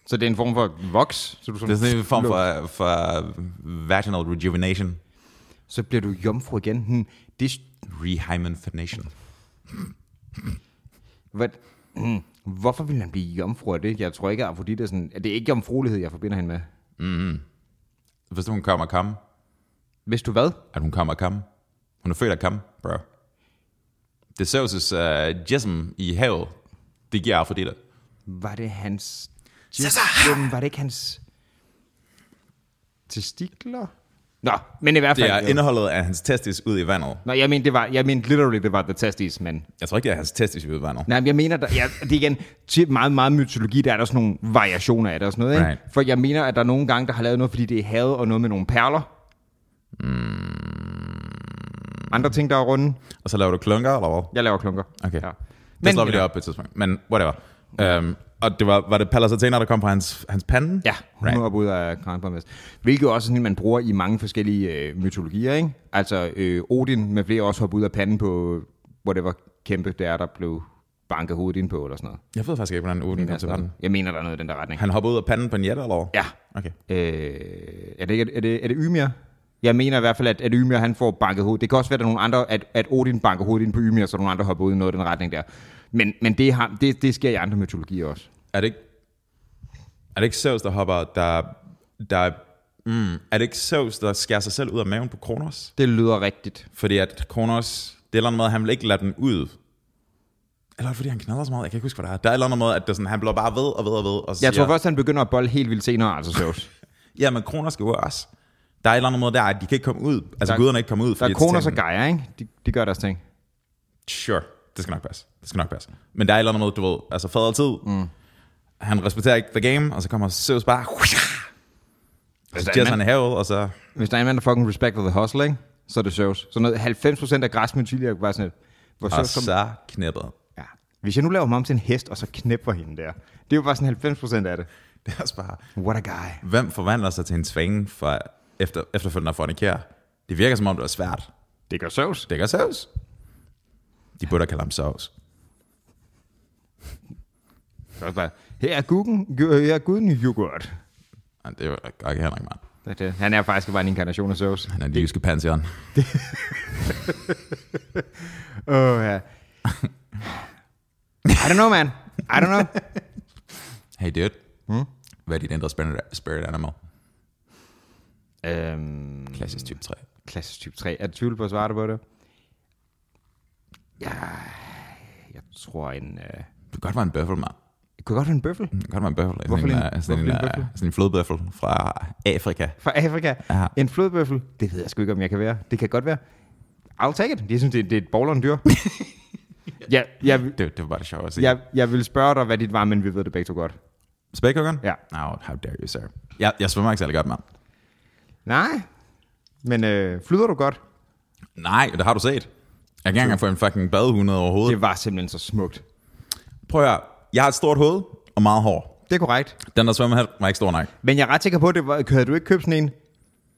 Så 0.08 0.18
det 0.18 0.26
er 0.26 0.30
en 0.30 0.36
form 0.36 0.54
for 0.54 0.76
voks. 0.92 1.16
Så, 1.42 1.52
du 1.52 1.58
Det 1.60 1.70
er 1.70 1.76
sådan 1.76 1.98
en 1.98 2.04
form 2.04 2.26
for, 2.26 2.68
for 2.68 3.34
vaginal 3.88 4.22
rejuvenation. 4.22 4.96
Så 5.68 5.84
bliver 5.84 6.02
du 6.02 6.10
jomfru 6.10 6.58
igen. 6.58 6.78
Hmm, 6.84 7.08
det, 7.40 7.46
er- 7.54 7.60
Rehymenation. 8.04 9.06
hvad, 11.32 11.50
hmm, 11.96 12.20
hvorfor 12.46 12.84
vil 12.84 13.02
han 13.02 13.12
blive 13.12 13.26
jomfru 13.36 13.74
af 13.74 13.82
det? 13.82 14.00
Jeg 14.00 14.14
tror 14.14 14.30
ikke, 14.30 14.44
at 14.44 14.50
Afrodite 14.50 14.84
er 14.84 14.88
sådan... 14.88 15.12
Det 15.16 15.26
er 15.26 15.34
ikke 15.34 15.50
jomfruelighed, 15.50 16.00
jeg 16.00 16.12
forbinder 16.12 16.36
hende 16.38 16.48
med. 16.48 16.60
Hvis 18.32 18.48
hun 18.48 18.62
kommer 18.62 18.86
komme, 18.86 19.16
Hvis 20.04 20.22
du 20.22 20.32
hvad? 20.32 20.52
at 20.74 20.82
hun 20.82 20.92
kommer 20.92 21.14
komme. 21.14 21.44
Hun 22.04 22.12
er 22.12 22.16
født 22.16 22.32
at 22.32 22.40
komme, 22.40 22.62
bro. 22.84 22.98
Det 24.40 24.56
Zeus' 24.56 24.96
uh, 24.96 25.52
jism 25.52 25.90
i 25.98 26.14
havet. 26.14 26.48
Det 27.12 27.24
giver 27.24 27.38
Afrodite. 27.38 27.76
Var 28.26 28.56
det 28.56 28.70
hans... 28.70 29.32
Jamen, 30.28 30.52
var 30.52 30.60
det 30.60 30.66
ikke 30.68 30.78
hans... 30.78 31.22
Testikler? 33.10 33.88
Nå, 34.44 34.52
men 34.82 34.96
i 34.96 35.00
hvert 35.00 35.18
fald... 35.18 35.28
Det 35.28 35.44
er 35.44 35.48
indholdet 35.48 35.88
af 35.88 36.06
hans 36.06 36.22
testis 36.22 36.66
ud 36.66 36.80
i 36.80 36.88
vandet. 36.88 37.18
Nå, 37.26 37.34
jeg 37.34 37.50
mente, 37.50 37.66
det 37.66 37.74
var, 37.74 37.90
jeg 37.92 38.06
mente 38.06 38.30
literally, 38.30 38.58
det 38.58 38.72
var 38.72 38.82
The 38.82 38.94
Testes, 38.94 39.42
men... 39.42 39.66
Jeg 39.82 39.90
tror 39.90 39.98
ikke, 39.98 40.04
det 40.04 40.12
er 40.12 40.16
hans 40.16 40.32
testis 40.32 40.66
ud 40.66 40.80
i 40.80 40.82
vandet. 40.82 41.08
Nej, 41.08 41.20
men 41.20 41.28
jeg 41.28 41.36
mener, 41.36 41.58
der, 41.58 41.68
ja, 41.76 41.84
det 42.02 42.12
er 42.12 42.16
igen, 42.16 42.38
til 42.68 42.92
meget, 42.92 43.12
meget 43.12 43.32
mytologi, 43.32 43.82
der 43.82 43.94
er 43.94 43.98
der 43.98 44.06
sådan 44.06 44.22
nogle 44.22 44.38
variationer 44.42 45.10
af 45.10 45.20
det 45.20 45.26
og 45.26 45.32
sådan 45.32 45.44
noget, 45.44 45.56
ikke? 45.56 45.68
Right. 45.68 45.82
For 45.94 46.02
jeg 46.02 46.20
mener, 46.20 46.44
at 46.44 46.56
der 46.56 46.62
er 46.62 46.66
nogle 46.66 46.88
gange, 46.88 47.08
der 47.08 47.14
har 47.14 47.24
lavet 47.24 47.38
noget, 47.38 47.52
fordi 47.52 47.66
det 47.66 47.80
er 47.80 47.84
havet 47.84 48.16
og 48.16 48.28
noget 48.28 48.42
med 48.42 48.50
nogle 48.50 48.66
perler. 48.66 49.02
Andre 52.12 52.30
ting, 52.30 52.50
der 52.50 52.56
er 52.56 52.62
runde. 52.62 52.94
Og 53.24 53.30
så 53.30 53.38
laver 53.38 53.52
du 53.52 53.58
klunker, 53.58 53.96
eller 53.96 54.10
hvad? 54.10 54.24
Jeg 54.36 54.44
laver 54.44 54.58
klunker. 54.58 54.84
Okay. 55.04 55.22
Ja. 55.22 55.30
Det 55.84 55.94
slår 55.94 56.06
vi 56.06 56.12
lige 56.12 56.22
op 56.22 56.32
på 56.32 56.38
et 56.38 56.44
tidspunkt. 56.44 56.78
Men 56.78 57.00
whatever. 57.12 57.32
Um, 57.80 58.16
og 58.42 58.60
det 58.60 58.68
var, 58.68 58.86
var 58.90 58.98
det 58.98 59.10
Pallas 59.10 59.32
Athena, 59.32 59.60
der 59.60 59.66
kom 59.66 59.82
fra 59.82 59.90
hans, 59.90 60.26
hans 60.30 60.44
pande? 60.44 60.82
Ja, 60.86 60.94
hun 61.14 61.28
right. 61.28 61.42
op 61.42 61.54
ud 61.54 61.66
af 61.66 62.02
Kranjbarmest. 62.02 62.48
Hvilket 62.82 63.10
også 63.10 63.16
er 63.16 63.28
sådan, 63.28 63.44
man 63.44 63.56
bruger 63.56 63.80
i 63.80 63.92
mange 63.92 64.20
forskellige 64.20 64.72
øh, 64.72 64.98
mytologier, 64.98 65.54
ikke? 65.54 65.74
Altså, 65.94 66.32
øh, 66.36 66.62
Odin 66.70 67.14
med 67.14 67.24
flere 67.24 67.44
også 67.44 67.62
hoppede 67.62 67.80
ud 67.80 67.84
af 67.84 67.92
panden 67.92 68.18
på 68.18 68.62
whatever 69.08 69.32
kæmpe 69.66 69.92
det 69.92 70.08
er, 70.08 70.18
der 70.18 70.26
blev 70.38 70.62
banket 71.10 71.36
hovedet 71.36 71.60
ind 71.60 71.70
på, 71.70 71.86
eller 71.86 71.98
sådan 71.98 72.08
noget. 72.08 72.20
Jeg 72.36 72.48
ved 72.48 72.58
faktisk 72.58 72.74
ikke, 72.74 72.88
hvordan 72.88 73.04
Odin 73.04 73.28
kom 73.28 73.38
til 73.38 73.50
verden. 73.50 73.72
Jeg 73.82 73.92
mener, 73.92 74.12
der 74.12 74.20
er 74.20 74.24
noget 74.24 74.38
i 74.38 74.40
den 74.40 74.50
der 74.50 74.56
retning. 74.62 74.80
Han 74.80 74.90
hoppede 74.90 75.12
ud 75.12 75.18
af 75.18 75.26
panden 75.26 75.50
på 75.50 75.56
en 75.56 75.64
jætte, 75.64 75.82
eller 75.82 75.96
hvad? 75.96 76.06
Ja. 76.14 76.26
Okay. 76.56 76.70
Øh, 76.90 77.40
er, 78.00 78.06
det, 78.06 78.36
er, 78.38 78.42
det, 78.42 78.64
er 78.64 78.68
det 78.68 78.78
Ymir? 78.80 79.08
Jeg 79.64 79.76
mener 79.76 79.98
i 79.98 80.00
hvert 80.00 80.18
fald, 80.18 80.28
at, 80.28 80.42
at 80.42 80.52
Ymir 80.56 80.78
han 80.78 80.96
får 80.96 81.12
banket 81.12 81.44
hovedet. 81.44 81.62
Det 81.62 81.70
kan 81.70 81.78
også 81.78 81.90
være, 81.90 81.96
at 81.96 82.00
der 82.00 82.06
er 82.06 82.10
nogle 82.10 82.20
andre, 82.20 82.52
at, 82.52 82.66
at 82.74 82.86
Odin 82.90 83.20
banker 83.20 83.46
hovedet 83.46 83.66
ind 83.66 83.74
på 83.74 83.80
Ymir, 83.80 84.06
så 84.06 84.18
nogle 84.18 84.32
andre 84.32 84.46
hopper 84.46 84.66
ud 84.66 84.74
i 84.74 84.76
noget 84.76 84.94
i 84.94 84.98
den 84.98 85.06
retning 85.06 85.32
der. 85.32 85.42
Men, 85.92 86.14
men 86.22 86.34
det, 86.34 86.54
har, 86.54 86.78
det, 86.82 87.02
det 87.02 87.16
sker 87.16 87.30
i 87.30 87.36
andre 87.36 87.58
mytologier 87.58 88.06
også. 88.06 88.24
Er 88.54 88.62
det 88.62 88.66
ikke, 88.66 88.78
er 90.16 90.20
det 90.20 90.24
ikke 90.24 90.38
Zeus, 90.38 90.62
der 90.62 90.70
hopper, 90.70 91.04
der, 91.16 91.42
der 92.10 92.32
mm, 92.86 93.14
er 93.32 93.38
det 93.38 93.42
ikke 93.42 93.58
Zeus, 93.58 94.00
der 94.00 94.14
skærer 94.14 94.40
sig 94.40 94.52
selv 94.52 94.70
ud 94.70 94.80
af 94.80 94.86
maven 94.86 95.10
på 95.10 95.18
Kronos? 95.18 95.74
Det 95.78 95.90
lyder 95.90 96.22
rigtigt. 96.22 96.68
Fordi 96.74 96.98
at 96.98 97.26
Kronos, 97.30 97.98
det 98.14 98.18
er 98.18 98.20
eller 98.20 98.28
andet 98.30 98.38
måde, 98.38 98.50
han 98.50 98.62
vil 98.64 98.70
ikke 98.70 98.88
lade 98.88 99.00
den 99.00 99.14
ud. 99.18 99.48
Eller 100.78 100.88
er 100.88 100.88
det 100.88 100.96
fordi 100.96 101.10
han 101.10 101.20
knalder 101.20 101.44
så 101.44 101.52
meget? 101.52 101.64
Jeg 101.64 101.72
kan 101.72 101.78
ikke 101.78 101.86
huske, 101.86 102.02
hvad 102.02 102.10
det 102.10 102.14
er. 102.14 102.18
Der 102.18 102.30
er 102.30 102.34
et 102.34 102.36
eller 102.36 102.46
andet 102.46 102.58
måde, 102.60 102.76
at 102.76 102.88
det 102.88 102.96
sådan, 102.96 103.08
han 103.10 103.20
bliver 103.20 103.34
bare 103.34 103.52
ved 103.56 103.78
og 103.78 103.86
ved 103.86 103.92
og 103.92 104.04
ved. 104.04 104.28
Og 104.30 104.36
så 104.36 104.46
Jeg 104.46 104.54
siger, 104.54 104.66
tror 104.66 104.74
først, 104.74 104.84
han 104.84 104.96
begynder 104.96 105.22
at 105.22 105.30
bolle 105.30 105.50
helt 105.50 105.70
vildt 105.70 105.84
senere, 105.84 106.18
altså 106.18 106.32
Zeus. 106.34 106.70
Ja, 107.20 107.30
men 107.30 107.44
Kronos 107.44 107.74
skal 107.74 107.84
jo 107.84 107.94
også. 107.94 108.28
Der 108.84 108.90
er 108.90 108.94
et 108.94 108.98
eller 108.98 109.08
andet 109.08 109.20
måde 109.20 109.34
der, 109.34 109.42
at 109.42 109.58
de 109.62 109.66
kan 109.68 109.76
ikke 109.76 109.84
komme 109.84 110.02
ud. 110.02 110.22
Altså 110.40 110.54
Der- 110.54 110.58
guderne 110.60 110.80
ikke 110.80 110.88
komme 110.88 111.04
ud. 111.04 111.16
Der 111.16 111.26
er 111.30 111.34
Kronos 111.34 111.66
og 111.66 111.72
Gaia, 111.74 112.08
ikke? 112.08 112.24
De, 112.40 112.48
de 112.66 112.72
gør 112.72 112.86
deres 112.86 112.98
ting. 112.98 113.20
Sure, 114.08 114.42
det 114.78 114.84
skal 114.84 114.92
nok 114.92 115.02
passe. 115.08 115.26
Det 115.42 115.50
skal 115.50 115.58
nok 115.58 115.70
passe. 115.70 115.90
Men 116.14 116.28
der 116.28 116.34
er 116.34 116.38
et 116.38 116.40
eller 116.40 116.52
andet 116.52 116.60
måde, 116.60 116.72
du 116.72 116.82
ved, 116.92 117.00
altså 117.12 117.28
fader 117.28 117.52
tid, 117.52 117.94
mm. 117.94 118.10
han 118.78 119.06
respekterer 119.06 119.36
ikke 119.36 119.50
the 119.56 119.74
game, 119.74 119.96
og 119.96 120.02
så 120.02 120.10
kommer 120.10 120.30
Zeus 120.30 120.64
bare, 120.64 120.86
og 122.54 122.62
så 122.62 122.72
der 122.74 122.86
er 122.90 122.94
en 122.94 123.02
havet, 123.02 123.36
og 123.36 123.46
så, 123.46 123.70
Hvis 123.94 124.10
der 124.10 124.18
er 124.18 124.22
en 124.22 124.26
mand, 124.26 124.38
der 124.38 124.42
fucking 124.42 124.68
respecter 124.68 125.02
the 125.02 125.20
hustle, 125.20 125.44
ikke? 125.44 125.56
Så 125.88 126.00
er 126.00 126.02
det 126.02 126.14
Zeus. 126.14 126.48
Så 126.52 126.60
noget 126.60 126.76
90% 126.76 127.44
af 127.44 127.52
græsmynd 127.52 127.88
tidligere 127.88 128.22
var 128.22 128.32
sådan 128.32 128.46
et, 128.46 128.54
hvor 129.00 129.10
og 129.10 129.16
Zeus 129.16 129.30
som, 129.30 129.44
så 129.44 129.70
knæppet. 129.88 130.26
ja. 130.58 130.64
Hvis 131.02 131.16
jeg 131.16 131.24
nu 131.24 131.30
laver 131.30 131.46
mig 131.46 131.56
om 131.56 131.64
til 131.64 131.74
en 131.74 131.80
hest, 131.80 132.10
og 132.10 132.18
så 132.18 132.28
knæpper 132.34 132.72
hende 132.72 133.02
der. 133.02 133.12
Det 133.12 133.52
er 133.52 133.56
jo 133.56 133.62
bare 133.62 133.76
sådan 133.76 134.16
90% 134.44 134.48
af 134.48 134.58
det. 134.58 134.66
Det 135.06 135.14
er 135.18 135.22
også 135.22 135.36
bare, 135.36 135.56
What 135.78 135.98
a 135.98 136.12
guy. 136.12 136.50
hvem 136.50 136.72
forvandler 136.72 137.10
sig 137.10 137.26
til 137.26 137.36
en 137.36 137.46
svange 137.46 137.88
for 137.88 138.20
efter, 138.60 138.84
efterfølgende 138.94 139.30
at 139.30 139.36
fornikere? 139.36 139.80
Det 140.30 140.38
virker 140.38 140.56
som 140.56 140.68
om, 140.68 140.76
det 140.76 140.84
er 140.84 140.88
svært. 140.88 141.30
Det 141.72 141.80
gør 141.80 141.90
Zeus. 141.90 142.26
Det 142.26 142.40
gør 142.40 142.46
Zeus. 142.46 142.90
De 144.22 144.28
burde 144.28 144.46
kalde 144.46 144.62
ham 144.62 144.72
bare, 148.16 148.30
Her 148.62 148.78
er 148.78 148.82
guden, 148.82 149.26
gu- 149.40 149.54
her 149.54 149.76
er 149.76 149.80
guden 149.80 150.12
yoghurt. 150.12 150.74
Nej, 151.44 151.54
det 151.54 151.66
er 151.66 151.70
jo 152.06 152.10
ikke 152.10 152.24
Henrik. 152.24 152.42
Det 152.86 152.92
er 152.92 152.94
det. 152.94 153.14
Han 153.14 153.34
er 153.34 153.42
faktisk 153.42 153.72
bare 153.72 153.82
en 153.82 153.88
inkarnation 153.88 154.32
af 154.32 154.38
Zeus. 154.38 154.66
Han 154.66 154.82
er 154.82 154.88
den 154.88 154.96
jyske 154.98 155.20
pantheon. 155.20 155.60
Åh, 158.68 158.76
oh, 158.76 159.04
ja. 159.04 159.20
I 161.26 161.30
don't 161.50 161.54
know, 161.54 161.70
man. 161.70 161.88
I 162.20 162.34
don't 162.34 162.46
know. 162.46 162.62
Hey, 164.00 164.12
dude. 164.16 164.30
Hmm? 164.66 164.86
Hvad 165.26 165.38
er 165.38 165.40
dit 165.40 165.52
indre 165.52 165.70
spirit, 165.70 166.00
spirit 166.14 166.46
animal? 166.46 166.72
øhm, 168.46 169.28
Klassisk 169.34 169.66
type 169.66 169.80
3. 169.84 169.94
klassisk 170.28 170.60
type 170.60 170.76
3. 170.78 170.98
Er 171.02 171.08
du 171.08 171.14
tvivl 171.14 171.36
på 171.36 171.44
at 171.44 171.50
svare 171.50 171.70
på 171.74 171.88
det? 171.88 172.00
Ja, 174.02 174.10
jeg 175.34 175.42
tror 175.58 175.92
en... 175.92 176.18
Øh, 176.24 176.38
Det 176.72 176.72
kan 176.72 176.80
godt 176.82 176.96
være 176.96 177.04
en 177.04 177.12
bøffel, 177.12 177.38
mand. 177.38 177.52
det 177.98 178.06
kunne 178.06 178.16
godt 178.16 178.28
være 178.28 178.36
en 178.36 178.42
bøffel. 178.42 178.68
Det 178.72 178.80
kan 178.82 178.90
godt 178.90 179.02
være 179.02 179.10
en 179.10 179.16
bøffel. 179.16 179.48
Hvorfor 179.48 179.68
sådan 179.68 179.78
en- 179.78 179.98
øh, 179.98 180.02
sådan 180.04 180.18
hvorfor 180.18 180.24
en, 180.24 180.30
en 180.30 180.36
øh, 180.36 180.42
bøffel? 180.42 180.66
Sådan 180.76 180.88
en 180.88 180.94
flodbøffel 180.94 181.38
fra 181.52 182.06
Afrika. 182.26 182.68
Fra 182.80 182.92
Afrika. 182.96 183.34
Ja. 183.50 183.68
En 183.76 183.90
flodbøffel. 183.90 184.42
Det 184.60 184.74
ved 184.74 184.82
jeg 184.82 184.90
sgu 184.90 185.02
ikke, 185.02 185.14
om 185.14 185.22
jeg 185.22 185.30
kan 185.30 185.40
være. 185.40 185.58
Det 185.72 185.80
kan 185.80 185.90
godt 185.90 186.06
være. 186.06 186.18
I'll 187.04 187.14
take 187.14 187.34
it. 187.34 187.44
Jeg 187.50 187.60
synes, 187.60 187.72
det 187.72 187.80
er, 187.80 187.84
det 187.84 187.94
er 187.98 188.02
et 188.02 188.08
bowleren 188.12 188.44
dyr. 188.44 188.58
ja, 189.92 190.02
jeg, 190.24 190.40
Det, 190.40 190.58
det 190.58 190.80
var 190.80 190.88
bare 190.88 191.00
det 191.00 191.08
sjovt 191.08 191.26
at 191.26 191.34
sige. 191.34 191.44
jeg, 191.50 191.60
jeg 191.74 191.92
vil 191.92 192.04
spørge 192.04 192.36
dig, 192.36 192.44
hvad 192.44 192.58
dit 192.58 192.74
var, 192.74 192.86
men 192.86 193.04
vi 193.04 193.16
ved 193.16 193.24
det 193.24 193.32
begge 193.34 193.46
to 193.46 193.54
godt. 193.54 193.76
Spækhuggeren? 194.34 194.80
Ja. 194.84 194.94
No, 195.12 195.18
how 195.42 195.56
dare 195.56 195.76
you, 195.82 195.88
sir. 195.88 196.00
Jeg, 196.40 196.54
jeg 196.60 196.70
svømmer 196.70 196.92
ikke 196.92 197.00
særlig 197.00 197.16
godt, 197.16 197.28
mand. 197.28 197.40
Nej, 198.46 198.82
men 199.64 199.84
øh, 199.84 200.22
flyder 200.28 200.48
du 200.48 200.54
godt? 200.54 200.82
Nej, 201.56 201.92
det 201.98 202.02
har 202.06 202.14
du 202.14 202.20
set. 202.20 202.50
Jeg 203.04 203.14
kan 203.14 203.16
ikke 203.16 203.24
engang 203.24 203.40
få 203.40 203.48
en 203.48 203.58
fucking 203.58 203.92
badehunde 203.92 204.38
over 204.38 204.52
hovedet. 204.52 204.72
Det 204.72 204.82
var 204.82 204.96
simpelthen 204.96 205.30
så 205.30 205.38
smukt. 205.40 205.84
Prøv 206.70 206.82
at 206.82 206.90
høre. 206.90 207.00
Jeg 207.34 207.44
har 207.44 207.48
et 207.48 207.56
stort 207.56 207.78
hoved 207.78 208.02
og 208.36 208.42
meget 208.42 208.62
hår. 208.62 209.06
Det 209.10 209.16
er 209.16 209.20
korrekt. 209.20 209.58
Den 209.78 209.88
der 209.88 209.94
svømmehat 209.94 210.28
var 210.40 210.48
ikke 210.48 210.56
stor 210.56 210.72
nok. 210.72 210.88
Men 211.02 211.18
jeg 211.18 211.24
er 211.24 211.28
ret 211.28 211.44
sikker 211.44 211.60
på, 211.60 211.68
at 211.68 211.76
det 211.76 211.88
var, 211.88 212.04
havde 212.10 212.26
du 212.26 212.34
ikke 212.34 212.46
købt 212.46 212.64
sådan 212.64 212.84
en, 212.84 212.90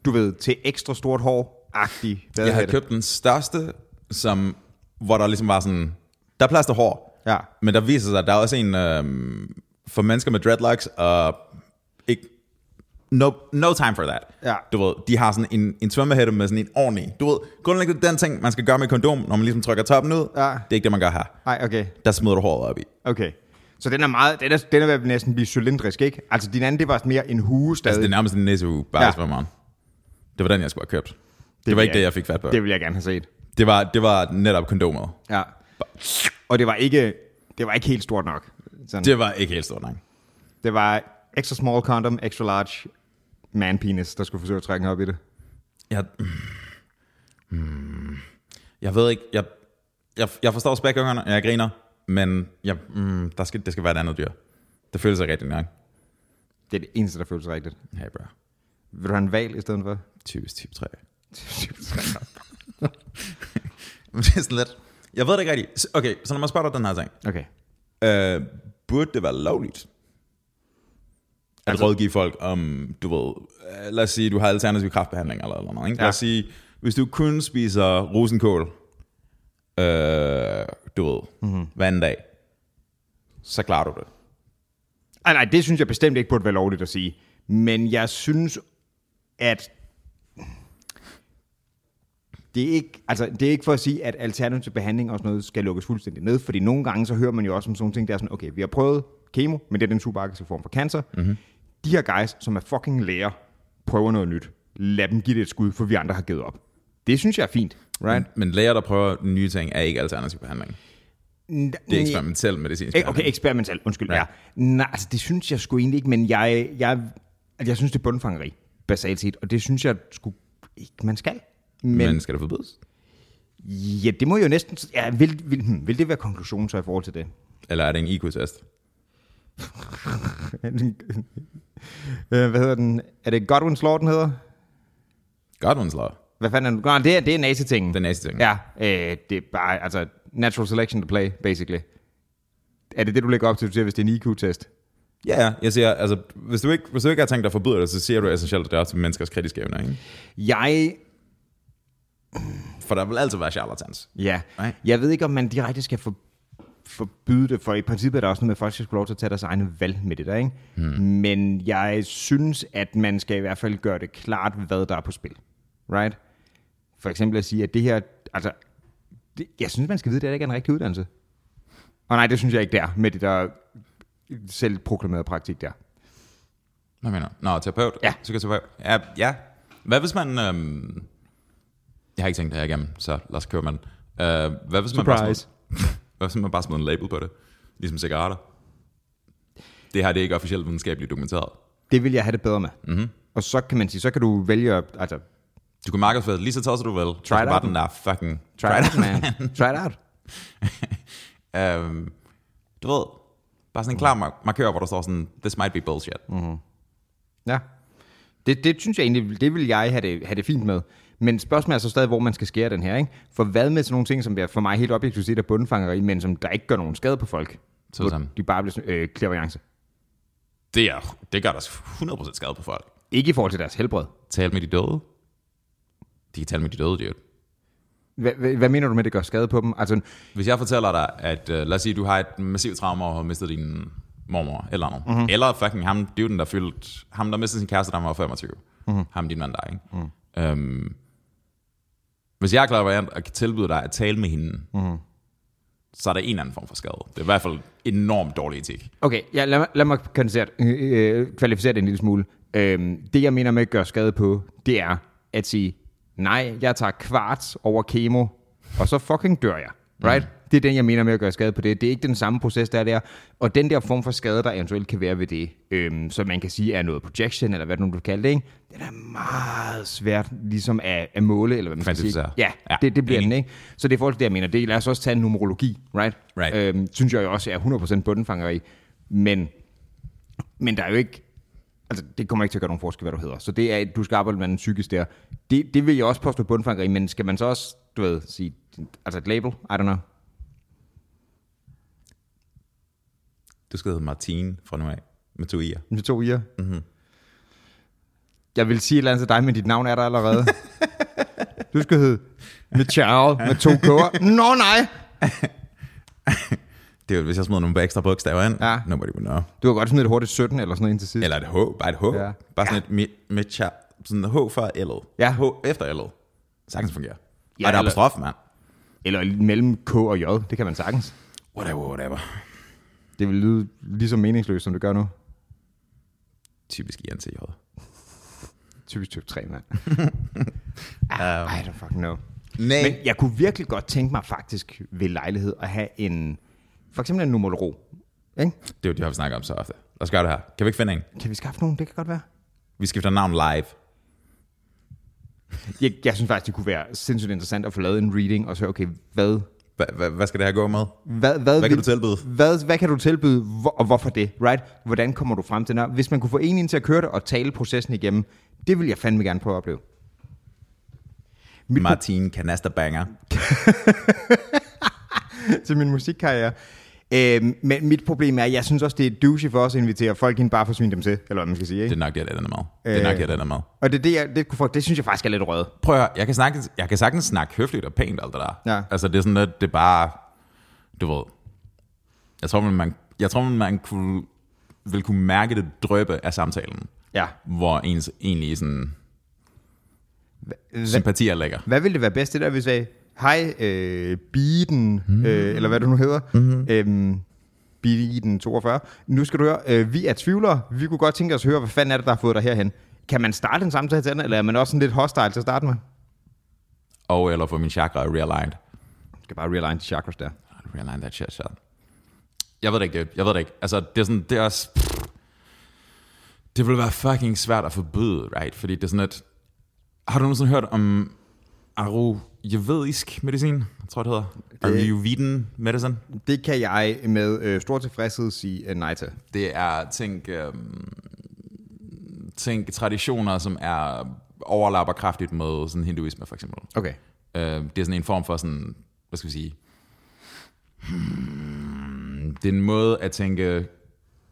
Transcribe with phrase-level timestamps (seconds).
[0.05, 3.73] du ved, til ekstra stort hår-agtig Jeg havde købt den største,
[4.11, 4.55] som,
[5.01, 5.95] hvor der ligesom var sådan...
[6.39, 7.21] Der er plads til hår.
[7.27, 7.37] Ja.
[7.61, 9.55] Men der viser sig, at der er også en øhm,
[9.87, 11.35] for mennesker med dreadlocks, og.
[13.13, 14.19] No, no time for that.
[14.43, 14.55] Ja.
[14.71, 17.13] Du ved, de har sådan en, en svømmehætte med sådan en ordentlig...
[17.19, 20.11] Du ved, grundlæggende den ting, man skal gøre med kondom, når man ligesom trykker toppen
[20.13, 20.41] ud, Ja.
[20.43, 21.23] det er ikke det, man gør her.
[21.45, 21.85] Nej, okay.
[22.05, 22.83] Der smider du håret op i.
[23.05, 23.31] Okay.
[23.79, 26.21] Så den er meget, den er, den er ved næsten blive cylindrisk, ikke?
[26.31, 27.89] Altså din anden, det var mere en hue stadig.
[27.91, 29.11] Altså, det er nærmest en næsehue, bare Ja.
[29.11, 29.45] svømmeren.
[30.37, 31.07] Det var den, jeg skulle have købt.
[31.07, 32.49] Det, det var ikke jeg- det, jeg fik fat på.
[32.49, 33.27] Det vil jeg gerne have set.
[33.57, 35.09] Det var, det var netop kondomet.
[35.29, 35.41] Ja.
[36.49, 37.13] Og det var ikke,
[37.57, 38.49] det var ikke helt stort nok.
[38.87, 39.03] Sådan.
[39.03, 39.93] Det var ikke helt stort nok.
[40.63, 41.03] Det var
[41.37, 42.89] extra small condom, extra large
[43.53, 45.15] man penis, der skulle forsøge at trække op i det.
[45.89, 46.05] Jeg,
[47.49, 48.17] mm,
[48.81, 49.45] jeg ved ikke, jeg,
[50.17, 51.69] jeg, jeg forstår spækungerne, jeg griner,
[52.07, 54.29] men jeg, mm, der skal, det skal være et andet dyr.
[54.93, 55.65] Det føles ikke rigtig nok.
[56.71, 57.75] Det er det eneste, der føles rigtigt.
[57.93, 58.23] Hey bro,
[58.91, 59.97] Vil du have en val i stedet for?
[60.25, 60.85] typisk type 3.
[64.11, 64.77] Men det er sådan lidt,
[65.13, 65.79] jeg ved det ikke rigtigt.
[65.79, 67.43] Så- Okay, så når man spørger dig den her ting, Okay.
[68.03, 68.47] øh,
[68.87, 69.87] burde det være lovligt?
[71.67, 73.33] At Altså- rådgive folk om, du ved,
[73.91, 76.01] lad os sige, du har alternativ kraftbehandling eller eller noget, ikke?
[76.01, 76.45] Lad os sige,
[76.81, 78.61] hvis du kun spiser rosenkål,
[79.79, 80.65] øh,
[80.97, 81.67] du ved, mm-hmm.
[81.75, 82.15] hver anden dag,
[83.41, 84.07] så klarer du det.
[85.25, 87.15] Ej, nej, det synes jeg bestemt ikke burde være lovligt at sige.
[87.47, 88.59] Men jeg synes,
[89.39, 89.71] at
[92.55, 95.29] det er ikke, altså, det er ikke for at sige, at alternativ behandling og sådan
[95.29, 97.83] noget skal lukkes fuldstændig ned, fordi nogle gange så hører man jo også om sådan
[97.83, 99.03] nogle ting, der er sådan, okay, vi har prøvet
[99.33, 101.01] kemo, men det er den aggressive form for cancer.
[101.17, 101.37] Mm-hmm.
[101.85, 103.31] De her guys, som er fucking læger,
[103.85, 104.51] prøver noget nyt.
[104.75, 106.59] Lad dem give det et skud, for vi andre har givet op.
[107.07, 108.37] Det synes jeg er fint, right?
[108.37, 110.75] Men læger, der prøver nye ting, er ikke alternativ behandling.
[111.49, 114.09] Det er eksperimentel medicinsk Eh, Okay, eksperimental, undskyld.
[114.09, 114.15] Ja.
[114.15, 114.19] Ja.
[114.19, 114.25] ja.
[114.55, 116.91] Nej, altså det synes jeg sgu egentlig ikke, men jeg, jeg,
[117.59, 118.53] altså, jeg synes, det er bundfangeri,
[118.87, 120.33] basalt set, og det synes jeg sgu
[120.77, 121.39] ikke, man skal.
[121.83, 122.79] Men, Men skal det forbydes?
[124.05, 124.77] ja, det må jo næsten...
[124.93, 127.25] Ja, vil, vil, hmm, vil det være konklusionen så i forhold til det?
[127.69, 128.63] Eller er det en IQ-test?
[132.31, 133.01] Øh, Hvad hedder den?
[133.23, 134.29] Er det Godwin's Law, den hedder?
[135.65, 136.09] Godwin's Law.
[136.39, 136.81] Hvad fanden er den?
[136.85, 137.93] Nå, det er, det er nazi-tingen.
[137.93, 138.39] Den næste ting.
[138.39, 141.79] Ja, øh, det er bare, altså, natural selection to play, basically.
[142.95, 144.69] Er det det, du lægger op til, du siger, hvis det er en IQ-test?
[145.27, 145.53] Ja, ja.
[145.61, 147.89] Jeg siger, altså, hvis du ikke, hvis du ikke har tænkt dig at forbyde det,
[147.89, 149.97] så siger du essentielt, at det er til menneskers kritiske evner, ikke?
[150.37, 150.95] Jeg
[152.79, 154.09] For der vil altid være charlatans.
[154.15, 154.73] Ja, Nej.
[154.85, 156.15] jeg ved ikke, om man direkte skal for,
[156.85, 159.13] forbyde det, for i princippet er der også noget med, at folk skal lov til
[159.13, 160.51] at tage deres egne valg med det der, ikke?
[160.75, 161.01] Hmm.
[161.01, 165.01] Men jeg synes, at man skal i hvert fald gøre det klart, hvad der er
[165.01, 165.35] på spil.
[165.91, 166.17] Right?
[166.99, 167.99] For eksempel at sige, at det her,
[168.33, 168.51] altså,
[169.37, 171.05] det, jeg synes, man skal vide, at det ikke er en rigtig uddannelse.
[172.09, 173.47] Og nej, det synes jeg ikke, det er, med det der
[174.47, 175.71] selv proklamerede praktik der.
[177.01, 177.27] Hvad mener?
[177.39, 177.93] Nå, terapeut?
[178.03, 178.13] Ja.
[178.23, 178.69] Psykoterapeut?
[178.79, 179.35] Ja, ja.
[179.83, 180.39] Hvad hvis man...
[180.39, 181.03] Øhm...
[182.17, 183.79] Jeg har ikke tænkt det her igennem, så lad os køre den.
[184.21, 185.47] Øh, hvad hvis man bare Surprise.
[186.23, 187.29] hvad hvis man bare smider en label på det?
[187.79, 188.37] Ligesom cigaretter.
[189.93, 191.49] Det her det er ikke officielt videnskabeligt dokumenteret.
[191.91, 192.69] Det vil jeg have det bedre med.
[192.83, 192.91] Mhm.
[192.93, 193.09] Mm-hmm.
[193.35, 195.19] Og så kan man sige, så kan du vælge, at- altså,
[195.87, 197.05] Du kan markedsføre lige så tosset du vil.
[197.23, 197.61] Try Og it out.
[197.61, 198.41] den der fucking...
[198.61, 199.21] try, it out, man.
[199.55, 199.99] Try it out.
[201.55, 202.11] Øhm,
[202.83, 203.05] du ved,
[203.73, 206.29] bare sådan en klar mark- markør, hvor der står sådan, this might be bullshit.
[206.29, 206.57] Mm.
[207.47, 207.59] Ja.
[208.45, 210.81] Det, det synes jeg egentlig, det vil jeg have det, have det fint med.
[211.19, 213.11] Men spørgsmålet er så stadig, hvor man skal skære den her, ikke?
[213.31, 216.21] For hvad med sådan nogle ting, som for mig helt objektivt set er bundfangeri, men
[216.21, 217.59] som der ikke gør nogen skade på folk?
[217.93, 218.29] Sådan.
[218.37, 219.59] De bare bliver øh, klaviance.
[220.73, 222.85] Det, er, det gør der 100% skade på folk.
[223.11, 224.05] Ikke i forhold til deres helbred.
[224.29, 224.99] Tal med de døde.
[226.35, 227.13] De kan tale med de døde, dude.
[228.15, 229.73] Hvad, hvad, mener du med, at det gør skade på dem?
[229.77, 230.01] Altså,
[230.33, 233.15] Hvis jeg fortæller dig, at uh, lad os sige, du har et massivt traume og
[233.15, 233.91] har mistet din
[234.27, 235.03] mormor, eller noget.
[235.07, 235.27] Mm-hmm.
[235.29, 238.51] Eller fucking ham, dyvden, der fyldte, ham der mistede sin kæreste, han var 25.
[238.87, 239.03] Mm-hmm.
[239.11, 239.79] Ham din mand der, ikke?
[239.93, 240.43] Mm.
[240.43, 240.95] Øhm,
[242.43, 244.97] hvis jeg er klar over, at kan tilbyde dig at tale med hende, mm.
[245.93, 246.93] så er der en eller anden form for skade.
[247.09, 248.89] Det er i hvert fald enormt dårlig etik.
[249.01, 252.25] Okay, ja, lad, mig, lad mig kvalificere, øh, kvalificere det en lille smule.
[252.53, 254.97] Øhm, det, jeg mener med at gøre skade på, det er
[255.33, 255.77] at sige,
[256.17, 258.25] nej, jeg tager kvarts over kemo,
[258.79, 259.69] og så fucking dør jeg.
[260.03, 260.23] Right?
[260.23, 260.42] Mm.
[260.53, 261.81] Det er den, jeg mener med at gøre skade på det.
[261.81, 262.99] Det er ikke den samme proces, der er der.
[263.39, 266.39] Og den der form for skade, der eventuelt kan være ved det, øhm, som man
[266.39, 268.41] kan sige er noget projection, eller hvad du nu vil kalde det, ikke?
[268.73, 272.25] den er meget svært ligesom at, at måle, eller hvad man skal sige.
[272.37, 273.31] Ja, Ja, det, det bliver enig.
[273.31, 273.49] den, ikke?
[273.77, 274.47] Så det er forhold til det, jeg mener.
[274.47, 276.17] Det, lad os også tage en numerologi, right?
[276.37, 276.55] Right.
[276.55, 278.61] Øhm, synes jeg jo også er 100% bundenfangeri.
[279.09, 279.49] Men,
[280.59, 281.23] men der er jo ikke...
[281.89, 283.37] Altså, det kommer ikke til at gøre nogen forskel, hvad du hedder.
[283.37, 285.05] Så det er, at du skal arbejde med den psykisk der.
[285.49, 288.53] Det, det vil jeg også påstå bundfangeri, men skal man så også, du ved, sige,
[289.05, 289.51] altså et label?
[289.51, 289.95] I don't know.
[293.73, 294.97] Du skal hedde Martine fra nu af,
[295.35, 295.79] med to i'er.
[295.89, 296.39] Med to i'er.
[296.59, 296.81] Mm-hmm.
[298.57, 300.45] Jeg vil sige et eller andet til dig, men dit navn er der allerede.
[301.73, 302.19] du skal hedde
[302.75, 304.19] Michal med to k'er.
[304.25, 304.87] Nå nej!
[307.09, 308.79] Det er jo, hvis jeg smider nogle ekstra bogstaver ind, Ja.
[308.87, 309.41] nobody will know.
[309.63, 311.23] Du har godt smide et hurtigt 17 eller sådan noget ind til sidst.
[311.23, 312.03] Eller et H, bare et H.
[312.15, 312.31] Ja.
[312.55, 315.15] Bare sådan et mit, mit sådan et H for L'et.
[315.19, 315.31] Ja.
[315.33, 316.09] H efter L'et.
[316.67, 317.13] Sagtens fungerer.
[317.13, 318.35] Ja, Ja, og der er eller- på strof, mand.
[319.05, 320.23] Eller mellem K og J.
[320.49, 321.13] Det kan man sagtens.
[321.57, 322.17] Whatever, whatever.
[323.19, 325.07] Det vil lyde lige så meningsløst, som det gør nu.
[326.69, 327.29] Typisk INTJ.
[328.87, 329.63] Typisk type 3, mand.
[331.03, 332.17] Um, I don't fucking know.
[332.59, 332.83] nej.
[332.83, 336.37] Men jeg kunne virkelig godt tænke mig faktisk ved lejlighed at have en,
[336.91, 337.79] for eksempel en numerolog.
[338.39, 338.51] Ikke?
[338.61, 339.73] Det er jo det, har vi snakket om så ofte.
[339.73, 340.39] Lad os gøre det her.
[340.57, 341.01] Kan vi ikke finde en?
[341.19, 341.77] Kan vi skaffe nogen?
[341.77, 342.19] Det kan godt være.
[342.79, 343.65] Vi skifter navn live.
[345.81, 348.57] Jeg, jeg synes faktisk, det kunne være sindssygt interessant at få lavet en reading, og
[348.57, 349.39] så, okay, hvad,
[349.77, 350.85] Hva, hva, hvad skal det her gå med?
[351.05, 352.15] hvad, hvad, Hvad kan du tilbyde?
[352.25, 354.63] Hvad, hvad kan du tilbyde, hvor, og hvorfor det, right?
[354.85, 355.89] Hvordan kommer du frem til det?
[355.93, 358.25] Hvis man kunne få en ind til at køre det og tale processen igennem,
[358.67, 359.79] det vil jeg fandme gerne prøve at opleve.
[361.67, 363.05] Mit pro- Martine Canasta Banger.
[365.65, 366.51] til min musikkarriere.
[367.11, 369.81] Øhm, men mit problem er, at jeg synes også, det er douche for os at
[369.81, 371.83] invitere folk ind bare for at svine dem til, eller hvad man skal sige.
[371.83, 371.95] Ikke?
[371.95, 372.93] Det er nok det, den er med.
[372.93, 373.19] Det er nok Øh.
[373.19, 373.55] det, den er med.
[373.81, 375.67] Og det, er det, jeg, det, kunne få- det synes jeg faktisk er lidt rødt.
[375.81, 378.41] Prøv at høre, jeg kan, snakke, jeg kan sagtens snakke høfligt og pænt alt det
[378.41, 378.73] der.
[378.75, 378.81] Ja.
[378.91, 380.11] Altså det er sådan, at det er bare,
[381.01, 381.23] du ved,
[382.41, 384.23] jeg tror, man, jeg tror, man kunne,
[384.85, 386.79] vil kunne mærke det drøbe af samtalen,
[387.13, 387.25] Ja.
[387.45, 388.93] hvor ens egentlig sådan
[390.85, 391.59] sympatier ligger.
[391.65, 392.85] Hvad ville det være bedst, det der, hvis vi sagde,
[393.19, 395.25] hej, øh, Biden, mm.
[395.25, 396.65] øh, eller hvad du nu hedder, mm-hmm.
[396.69, 397.19] øhm,
[397.81, 401.45] Biden 42, nu skal du høre, øh, vi er tvivlere, vi kunne godt tænke os
[401.45, 402.71] at høre, hvad fanden er det, der har fået dig herhen.
[403.07, 405.39] Kan man starte en samtale til den, eller er man også sådan lidt hostile til
[405.39, 405.73] at starte med?
[407.07, 408.53] Og eller få min chakra realigned.
[409.13, 410.29] Jeg skal bare realign de chakras der.
[410.75, 411.45] Realign that shit, shit.
[412.61, 413.07] Jeg ved det ikke, det.
[413.15, 413.51] Jeg ved det ikke.
[413.61, 414.69] Altså, det er sådan, det er også...
[416.57, 418.55] Det vil være fucking svært at forbyde, right?
[418.55, 419.23] Fordi det er sådan et...
[420.07, 421.11] Har du nogensinde hørt om
[421.77, 423.55] ayurvedisk medicin?
[423.55, 424.23] Jeg tror, det hedder.
[424.61, 425.97] Ayurveden medicine.
[426.27, 429.07] Det kan jeg med øh, stor tilfredshed sige øh, nej til.
[429.33, 430.93] Det er, tænk, øhm,
[432.35, 434.07] tænk traditioner, som er
[434.41, 436.59] overlapper kraftigt med sådan hinduisme, for eksempel.
[436.75, 436.93] Okay.
[437.35, 438.75] Øh, det er sådan en form for sådan,
[439.09, 439.55] hvad skal vi sige,
[440.89, 443.67] hmm, det er en måde at tænke,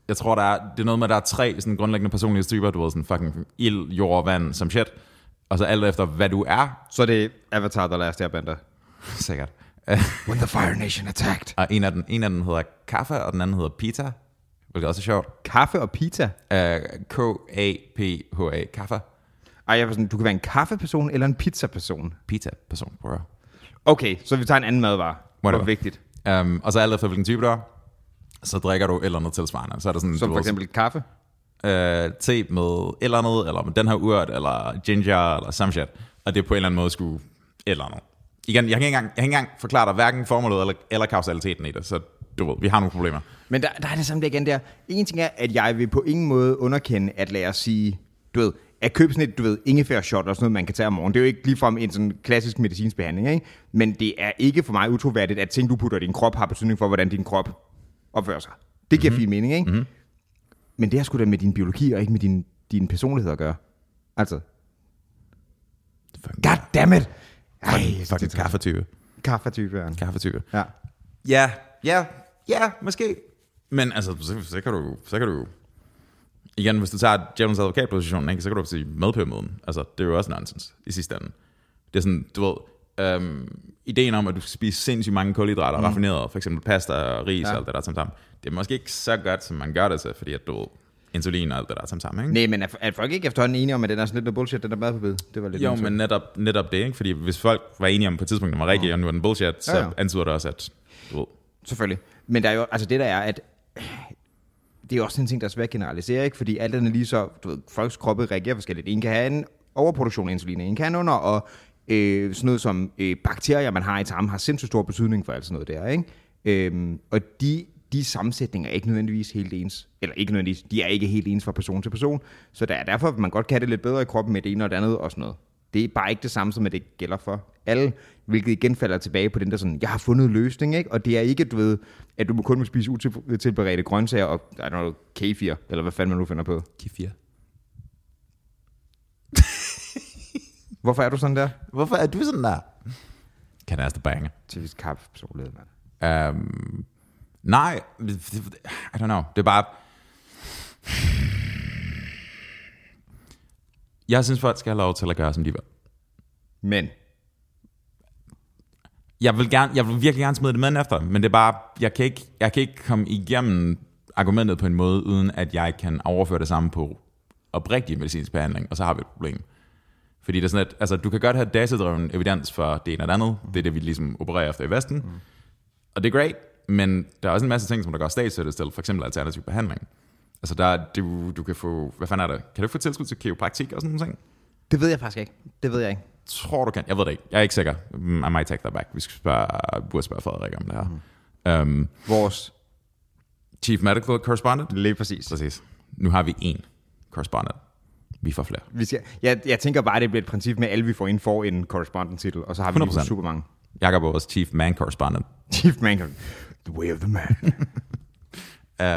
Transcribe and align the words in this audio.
jeg 0.08 0.18
tror, 0.18 0.36
der 0.36 0.42
er, 0.42 0.60
det 0.78 0.80
er 0.80 0.86
noget 0.86 1.00
med, 1.00 1.06
at 1.06 1.10
der 1.10 1.16
er 1.16 1.20
tre 1.20 1.56
sådan 1.60 1.78
grundlæggende 1.78 2.10
personlighedstyper, 2.10 2.72
du 2.72 2.82
ved, 2.82 2.92
sådan 2.92 3.06
fucking 3.06 3.48
ild, 3.58 3.89
jord, 3.92 4.26
vand, 4.26 4.54
som 4.54 4.70
shit, 4.70 4.94
og 5.52 5.58
så 5.58 5.66
alt 5.66 5.84
efter, 5.84 6.06
hvad 6.06 6.30
du 6.30 6.43
er, 6.47 6.68
Så 6.91 7.02
er 7.02 7.06
det 7.06 7.32
Avatar, 7.52 7.88
der 7.88 7.97
Last 7.97 8.22
Airbender. 8.22 8.56
sikkert. 9.02 9.49
When 10.28 10.38
the 10.38 10.47
Fire 10.47 10.76
Nation 10.76 11.08
attacked. 11.08 11.54
og 11.58 11.68
en 11.70 11.84
af, 11.84 11.91
den, 11.91 12.06
en 12.08 12.24
af 12.24 12.30
dem 12.30 12.41
hedder 12.43 12.62
kaffe, 12.88 13.24
og 13.24 13.34
den 13.34 13.41
anden 13.41 13.54
hedder 13.54 13.70
pita, 13.70 14.12
hvilket 14.68 14.88
også 14.88 14.99
er 14.99 15.04
sjovt. 15.04 15.43
Kaffe 15.43 15.82
og 15.82 15.91
pizza. 15.91 16.24
Uh, 16.24 16.60
K-A-P-H-A, 17.10 18.66
kaffe, 18.74 18.99
Ej, 19.68 19.78
jeg 19.78 19.88
var 19.88 19.93
sådan, 19.93 20.08
du 20.08 20.18
kan 20.18 20.24
være 20.24 20.34
en 20.34 20.39
kaffeperson 20.39 21.10
eller 21.10 21.26
en 21.28 21.36
pizzaperson. 21.36 22.14
at 23.04 23.10
høre. 23.10 23.22
Okay, 23.86 24.16
så 24.26 24.36
vi 24.36 24.45
tager 24.45 24.58
en 24.58 24.64
anden 24.64 24.82
madvare. 24.82 25.16
Whatever. 25.43 25.66
vigtigt. 25.66 25.99
Um, 26.30 26.62
og 26.64 26.74
så 26.74 26.80
alt 26.80 26.93
efter, 26.93 27.08
hvilken 27.08 27.26
type 27.26 27.41
du 27.41 27.47
er, 27.47 27.58
så 28.43 28.60
drikker 28.60 28.88
du 28.88 28.97
et 28.99 29.06
eller 29.06 29.20
andet 29.20 29.34
tilsvarende. 29.34 29.82
Så 29.82 29.89
er 29.89 29.93
der 29.93 29.99
sådan, 29.99 30.18
Som 30.18 30.32
for 30.32 30.39
eksempel 30.39 30.68
kaffe. 30.68 31.04
Øh, 31.64 32.12
te 32.20 32.43
med 32.49 32.93
eller 33.01 33.18
andet, 33.18 33.47
eller 33.47 33.64
med 33.64 33.74
den 33.74 33.88
her 33.88 33.95
urt, 33.95 34.30
eller 34.30 34.80
ginger, 34.80 35.36
eller 35.36 35.51
some 35.51 35.72
shit. 35.72 35.89
Og 36.26 36.36
det 36.36 36.45
på 36.45 36.53
en 36.53 36.55
eller 36.55 36.68
anden 36.68 36.76
måde 36.76 36.89
skulle 36.89 37.20
eller 37.66 37.84
andet. 37.84 37.99
Igen, 38.47 38.70
jeg 38.70 38.80
kan 38.80 38.86
ikke 38.86 38.88
engang, 38.88 39.05
jeg 39.05 39.16
kan 39.16 39.24
ikke 39.24 39.36
engang 39.36 39.49
forklare 39.59 39.86
dig 39.86 39.93
hverken 39.93 40.26
formålet 40.26 40.62
eller, 40.62 40.74
eller 40.91 41.05
kausaliteten 41.05 41.66
i 41.66 41.72
det, 41.72 41.86
så 41.86 41.99
du 42.38 42.47
ved, 42.47 42.55
vi 42.62 42.68
har 42.68 42.80
nogle 42.80 42.91
problemer. 42.91 43.20
Men 43.49 43.62
der, 43.62 43.68
der 43.82 43.88
er 43.88 43.95
det 43.95 44.05
samme 44.05 44.22
der 44.22 44.28
igen 44.28 44.45
der. 44.45 44.59
En 44.88 45.05
ting 45.05 45.20
er, 45.20 45.30
at 45.38 45.55
jeg 45.55 45.78
vil 45.78 45.88
på 45.88 46.03
ingen 46.07 46.28
måde 46.28 46.59
underkende, 46.59 47.14
at 47.18 47.32
lad 47.32 47.47
os 47.47 47.57
sige, 47.57 47.99
du 48.36 48.39
ved, 48.39 48.51
at 48.82 48.93
købe 48.93 49.14
sådan 49.14 49.30
et, 49.30 49.38
du 49.38 49.43
ved, 49.43 49.57
ingefær 49.66 50.01
shot 50.01 50.28
og 50.28 50.36
sådan 50.36 50.43
noget, 50.43 50.51
man 50.51 50.66
kan 50.66 50.76
tage 50.76 50.88
om 50.88 50.93
morgenen. 50.93 51.14
Det 51.14 51.20
er 51.20 51.24
jo 51.24 51.28
ikke 51.28 51.45
ligefrem 51.45 51.78
en 51.78 51.91
sådan 51.91 52.12
klassisk 52.24 52.59
medicinsk 52.59 52.95
behandling, 52.95 53.30
ikke? 53.30 53.45
Men 53.72 53.93
det 53.93 54.14
er 54.18 54.32
ikke 54.39 54.64
for 54.64 54.74
mig 54.74 54.91
utroværdigt, 54.91 55.39
at 55.39 55.49
ting, 55.49 55.70
du 55.70 55.76
putter 55.76 55.97
i 55.97 56.01
din 56.01 56.14
krop, 56.14 56.36
har 56.36 56.45
betydning 56.45 56.80
for, 56.80 56.88
hvordan 56.88 57.09
din 57.09 57.24
krop 57.24 57.49
opfører 58.14 58.39
sig. 58.39 58.51
Det 58.91 58.99
giver 58.99 59.12
mm-hmm. 59.12 59.22
fin 59.22 59.30
mening, 59.30 59.53
ikke? 59.53 59.72
Mm-hmm. 59.72 59.86
Men 60.82 60.92
det 60.92 61.00
har 61.00 61.04
sgu 61.04 61.18
da 61.18 61.26
med 61.26 61.38
din 61.38 61.54
biologi 61.54 61.92
og 61.92 62.00
ikke 62.00 62.12
med 62.12 62.20
din, 62.20 62.46
din 62.72 62.88
personlighed 62.88 63.32
at 63.32 63.38
gøre. 63.38 63.56
Altså, 64.18 64.40
god 66.44 66.58
damn 66.74 66.94
it! 66.94 67.10
Ej, 67.62 67.80
fucking 68.06 68.32
kaffetype. 68.32 68.86
Kaffetype, 69.24 69.78
ja. 69.78 69.94
Kaffetype. 69.94 70.44
ja. 70.54 70.64
Ja, 71.28 71.52
ja, 71.84 72.06
ja, 72.50 72.72
måske. 72.82 73.16
Men 73.70 73.92
altså, 73.92 74.16
så, 74.22 74.42
så, 74.44 74.62
kan 74.62 74.74
du, 74.74 74.98
så 75.06 75.20
kan 75.20 75.28
du 75.28 75.46
igen, 76.58 76.80
hvis 76.80 76.90
du 76.90 76.98
tager 76.98 77.18
djævelens 77.38 77.60
advokatpositionen, 77.60 78.30
ikke, 78.30 78.42
så 78.42 78.50
kan 78.50 78.58
du 78.58 78.66
sige 78.66 78.86
med 78.86 79.14
på 79.14 79.26
møden. 79.26 79.60
Altså, 79.68 79.84
det 79.98 80.04
er 80.04 80.08
jo 80.08 80.18
også 80.18 80.32
nonsens 80.32 80.74
i 80.86 80.92
sidste 80.92 81.16
ende. 81.16 81.32
Det 81.94 82.00
er 82.00 82.02
sådan, 82.02 82.26
du 82.36 82.46
ved, 82.46 82.56
øhm, 83.00 83.58
ideen 83.86 84.14
om, 84.14 84.28
at 84.28 84.36
du 84.36 84.42
skal 84.42 84.50
spise 84.50 84.82
sindssygt 84.82 85.14
mange 85.14 85.34
kulhydrater, 85.34 85.78
mm. 85.78 85.84
raffineret, 85.84 86.32
for 86.32 86.39
eksempel 86.39 86.64
pasta 86.64 86.94
og 86.94 87.28
ris 87.28 87.42
ja. 87.42 87.52
og 87.52 87.58
alt 87.58 87.66
det 87.66 87.76
der 87.76 87.82
som 87.82 87.96
sammen, 87.96 88.14
det 88.44 88.50
er 88.50 88.54
måske 88.54 88.74
ikke 88.74 88.92
så 88.92 89.18
godt, 89.18 89.44
som 89.44 89.58
man 89.58 89.74
gør 89.74 89.89
det 89.89 90.02
til, 90.02 90.14
fordi 90.18 90.34
at 90.34 90.48
du 90.48 90.68
insulin 91.14 91.52
og 91.52 91.58
alt 91.58 91.70
det 91.70 91.78
der 91.78 92.00
sammen, 92.00 92.26
ikke? 92.26 92.34
Nej, 92.34 92.48
men 92.48 92.62
er, 92.62 92.68
er 92.82 92.92
folk 92.92 93.12
ikke 93.12 93.28
efterhånden 93.28 93.56
enige 93.56 93.76
om, 93.76 93.84
at 93.84 93.89
det 93.89 94.00
er 94.00 94.06
sådan 94.06 94.16
lidt 94.16 94.26
noget 94.26 94.36
bullshit, 94.36 94.64
den 94.64 94.72
der 94.72 94.78
madforbud? 94.78 95.16
Det 95.34 95.44
var 95.44 95.50
lidt 95.50 95.64
Jo, 95.64 95.76
men 95.76 95.94
netop, 95.94 96.38
netop 96.38 96.72
det, 96.72 96.78
ikke? 96.78 96.98
Fordi 96.98 97.12
hvis 97.12 97.38
folk 97.38 97.62
var 97.80 97.88
enige 97.88 98.08
om 98.08 98.18
på 98.18 98.24
et 98.24 98.28
tidspunkt, 98.28 98.52
at 98.52 98.54
den 98.54 98.68
var 98.68 98.72
rigtig, 98.72 98.94
og 98.94 99.00
nu 99.00 99.08
er 99.08 99.12
den 99.12 99.22
bullshit, 99.22 99.64
så 99.64 99.78
Ja, 99.78 99.84
ja. 99.84 99.89
antyder 99.98 100.24
det 100.24 100.34
også, 100.34 100.48
at 100.48 100.70
du 101.12 101.18
ved, 101.18 101.26
Selvfølgelig. 101.64 101.98
Men 102.28 102.44
der 102.44 102.50
er 102.50 102.54
jo, 102.54 102.66
altså 102.72 102.86
det 102.86 103.00
der 103.00 103.06
er, 103.06 103.20
at 103.20 103.42
det 104.89 104.98
er 104.98 105.04
også 105.04 105.22
en 105.22 105.28
ting, 105.28 105.42
der 105.42 105.46
er 105.46 105.50
svært 105.50 105.64
at 105.64 105.70
generalisere, 105.70 106.26
ikke? 106.26 106.38
Fordi 106.38 106.58
alt 106.58 106.76
andet 106.76 106.94
lige 106.94 107.06
så, 107.06 107.30
du 107.44 107.50
ved, 107.50 107.58
folks 107.70 107.98
kroppe 107.98 108.26
reagerer 108.26 108.56
forskelligt. 108.56 108.88
En 108.88 109.02
kan 109.02 109.12
have 109.12 109.28
en 109.28 109.46
overproduktion 109.76 110.30
af 110.30 110.34
insulin, 110.34 110.62
en 110.62 110.76
kan 110.76 110.96
under, 110.96 111.14
og 111.14 111.48
øh, 111.88 112.34
sådan 112.34 112.46
noget 112.46 112.62
som 112.62 112.92
øh, 112.98 113.16
bakterier, 113.24 113.72
man 113.72 113.84
har 113.84 114.00
i 114.00 114.04
tarmen, 114.04 114.30
har 114.30 114.38
sindssygt 114.38 114.68
stor 114.68 114.82
betydning 114.84 115.26
for 115.26 115.34
alt 115.34 115.46
sådan 115.46 115.54
noget 115.54 115.68
der, 115.68 115.88
ikke? 115.88 116.68
Øh, 116.68 116.98
og 117.12 117.20
de, 117.42 117.66
de 117.94 118.04
sammensætninger 118.04 118.70
er 118.70 118.74
ikke 118.74 118.88
nødvendigvis 118.88 119.32
helt 119.32 119.54
ens. 119.54 119.90
Eller 120.02 120.14
ikke 120.18 120.32
nødvendigvis, 120.32 120.64
de 120.64 120.82
er 120.82 120.88
ikke 120.88 121.08
helt 121.08 121.28
ens 121.28 121.44
fra 121.44 121.52
person 121.52 121.82
til 121.82 121.90
person. 121.90 122.22
Så 122.52 122.66
der 122.66 122.76
er 122.76 122.84
derfor, 122.84 123.08
at 123.08 123.18
man 123.18 123.30
godt 123.30 123.48
kan 123.48 123.56
have 123.56 123.60
det 123.60 123.70
lidt 123.70 123.82
bedre 123.82 124.02
i 124.02 124.06
kroppen 124.06 124.34
med 124.34 124.42
det 124.42 124.52
ene 124.52 124.64
og 124.64 124.70
det 124.70 124.76
andet 124.76 124.98
og 124.98 125.12
sådan 125.12 125.22
noget. 125.22 125.36
Det 125.74 125.84
er 125.84 125.88
bare 125.88 126.10
ikke 126.10 126.22
det 126.22 126.32
samme, 126.32 126.54
som 126.54 126.66
at 126.66 126.72
det 126.72 126.98
gælder 126.98 127.18
for 127.18 127.48
alle, 127.66 127.94
hvilket 128.26 128.52
igen 128.52 128.76
falder 128.76 128.98
tilbage 128.98 129.30
på 129.30 129.40
den 129.40 129.52
der 129.52 129.58
sådan, 129.58 129.80
jeg 129.82 129.90
har 129.90 129.98
fundet 129.98 130.30
løsning, 130.30 130.76
ikke? 130.76 130.92
Og 130.92 131.06
det 131.06 131.18
er 131.18 131.22
ikke, 131.22 131.44
du 131.44 131.56
ved, 131.56 131.78
at 132.18 132.28
du 132.28 132.34
må 132.34 132.42
kun 132.42 132.58
må 132.58 132.66
spise 132.66 132.92
utilberedte 132.92 133.84
grøntsager 133.84 134.26
og 134.26 134.42
der 134.58 134.64
er 134.64 134.70
noget 134.70 134.94
kefir, 135.16 135.56
eller 135.70 135.82
hvad 135.82 135.92
fanden 135.92 136.10
man 136.10 136.18
nu 136.18 136.26
finder 136.26 136.44
på. 136.44 136.64
kefir. 136.80 137.10
Hvorfor 140.82 141.04
er 141.04 141.10
du 141.10 141.18
sådan 141.18 141.36
der? 141.36 141.50
Hvorfor 141.74 141.96
er 141.96 142.08
du 142.08 142.24
sådan 142.24 142.44
der? 142.44 142.60
Kan 143.68 143.78
jeg 143.78 143.86
næste 143.86 144.00
bange. 144.00 144.30
Typisk 144.48 144.78
kaffe 144.78 145.10
personlighed, 145.12 145.54
mand. 145.54 146.36
Um, 146.36 146.86
nej, 147.44 147.80
I 148.00 148.98
don't 148.98 149.06
know. 149.06 149.24
Det 149.36 149.42
er 149.42 149.44
bare... 149.44 149.66
Jeg 154.10 154.26
synes, 154.26 154.40
folk 154.40 154.58
skal 154.58 154.70
have 154.70 154.78
lov 154.78 154.94
til 154.94 155.10
at 155.10 155.18
gøre, 155.18 155.34
som 155.34 155.44
de 155.44 155.52
vil. 155.52 155.62
Men, 156.62 156.88
Jeg 159.22 159.38
vil, 159.38 159.50
gerne, 159.50 159.72
jeg 159.76 159.88
vil 159.88 160.02
virkelig 160.02 160.24
gerne 160.24 160.36
smide 160.36 160.54
det 160.54 160.60
med 160.60 160.82
efter, 160.82 161.00
men 161.00 161.24
det 161.24 161.30
er 161.30 161.32
bare, 161.32 161.54
jeg 161.80 161.94
kan, 161.94 162.06
ikke, 162.06 162.26
jeg 162.40 162.54
kan 162.54 162.62
ikke 162.62 162.84
komme 162.88 163.08
igennem 163.08 163.78
argumentet 164.16 164.58
på 164.58 164.66
en 164.66 164.74
måde, 164.74 165.06
uden 165.06 165.32
at 165.32 165.54
jeg 165.54 165.78
kan 165.78 166.02
overføre 166.06 166.40
det 166.40 166.48
samme 166.48 166.70
på 166.70 166.98
oprigtig 167.54 167.98
medicinsk 167.98 168.32
behandling, 168.32 168.68
og 168.70 168.78
så 168.78 168.86
har 168.86 168.94
vi 168.94 169.02
et 169.02 169.08
problem. 169.08 169.44
Fordi 170.24 170.38
det 170.39 170.45
er 170.45 170.49
sådan, 170.49 170.67
at 170.67 170.76
altså, 170.80 170.95
du 170.95 171.09
kan 171.09 171.19
godt 171.19 171.36
have 171.36 171.49
datadreven 171.49 172.11
evidens 172.13 172.51
for 172.51 172.82
det 172.86 172.93
ene 172.93 173.03
og 173.03 173.07
det 173.07 173.13
andet. 173.13 173.38
Det 173.53 173.59
er 173.59 173.63
det, 173.63 173.74
vi 173.76 173.80
ligesom 173.80 174.17
opererer 174.22 174.49
efter 174.49 174.63
i 174.63 174.69
Vesten. 174.69 174.97
Mm. 174.97 175.03
Og 175.95 176.03
det 176.03 176.09
er 176.09 176.19
great, 176.19 176.36
men 176.67 177.05
der 177.24 177.30
er 177.30 177.34
også 177.34 177.45
en 177.45 177.49
masse 177.49 177.67
ting, 177.67 177.84
som 177.84 177.91
der 177.91 177.99
går 177.99 178.07
statsstøtte 178.07 178.51
til, 178.51 178.72
for 178.72 178.82
eksempel 178.82 179.05
alternativ 179.05 179.43
behandling. 179.43 179.88
Altså, 180.43 180.55
der, 180.55 180.65
er- 180.65 180.86
du, 180.95 181.32
du 181.32 181.43
kan 181.43 181.55
få, 181.55 181.93
hvad 181.97 182.07
fanden 182.07 182.30
er 182.30 182.34
det? 182.36 182.53
Kan 182.55 182.61
du 182.61 182.67
få 182.67 182.78
tilskud 182.78 183.05
til 183.05 183.17
kiropraktik 183.17 183.74
og 183.74 183.82
sådan 183.82 183.95
nogle 183.95 184.05
ting? 184.05 184.19
det 184.72 184.82
ved 184.82 184.89
jeg 184.89 184.99
faktisk 184.99 185.17
ikke. 185.17 185.32
Det 185.63 185.72
ved 185.72 185.80
jeg 185.80 185.89
ikke. 185.89 186.01
tror 186.26 186.65
du 186.65 186.72
kan. 186.72 186.84
Jeg 186.88 186.97
ved 186.97 187.05
det 187.05 187.11
ikke. 187.11 187.24
Jeg 187.32 187.38
er 187.38 187.41
ikke 187.41 187.53
sikker. 187.55 187.74
Mm, 187.91 188.24
I 188.24 188.30
might 188.30 188.47
take 188.47 188.61
that 188.61 188.74
back. 188.74 188.89
Vi 188.93 189.01
skal 189.01 189.15
spørge, 189.17 189.47
burde 189.89 190.03
spørge 190.05 190.22
Frederik 190.22 190.53
om 190.57 190.63
det 190.65 190.74
her. 190.76 191.63
Mm. 191.63 191.72
Um, 191.72 191.89
Vores, 192.07 192.53
Chief 193.63 193.82
Medical 193.82 194.17
Correspondent? 194.17 194.74
lige 194.78 194.95
præcis. 194.95 195.30
Præcis. 195.30 195.63
Nu 195.97 196.09
har 196.09 196.24
vi 196.24 196.32
én 196.32 196.61
correspondent. 197.11 197.55
Vi 198.22 198.32
får 198.32 198.43
flere. 198.43 198.61
Vi 198.72 198.86
skal, 198.86 198.99
jeg, 199.22 199.41
jeg 199.45 199.59
tænker 199.59 199.82
bare, 199.82 199.95
at 199.95 200.01
det 200.01 200.09
bliver 200.09 200.22
et 200.22 200.28
princip 200.28 200.57
med, 200.59 200.67
at 200.67 200.74
alle 200.74 200.86
vi 200.86 200.93
får 200.93 201.07
ind 201.07 201.19
får 201.19 201.43
en 201.43 201.65
correspondent-titel, 201.65 202.45
og 202.45 202.55
så 202.55 202.63
har 202.63 202.72
vi 202.72 202.80
lige 202.80 202.89
100%. 202.89 203.05
super 203.05 203.24
mange. 203.24 203.43
Jakob 203.82 204.03
er 204.03 204.07
vores 204.07 204.28
Chief 204.30 204.49
Man 204.53 204.76
Correspondent. 204.76 205.26
Chief 205.53 205.82
Man, 205.82 205.97
the 206.65 206.74
way 206.74 206.93
of 206.93 206.99
the 206.99 207.09
man. 207.09 207.36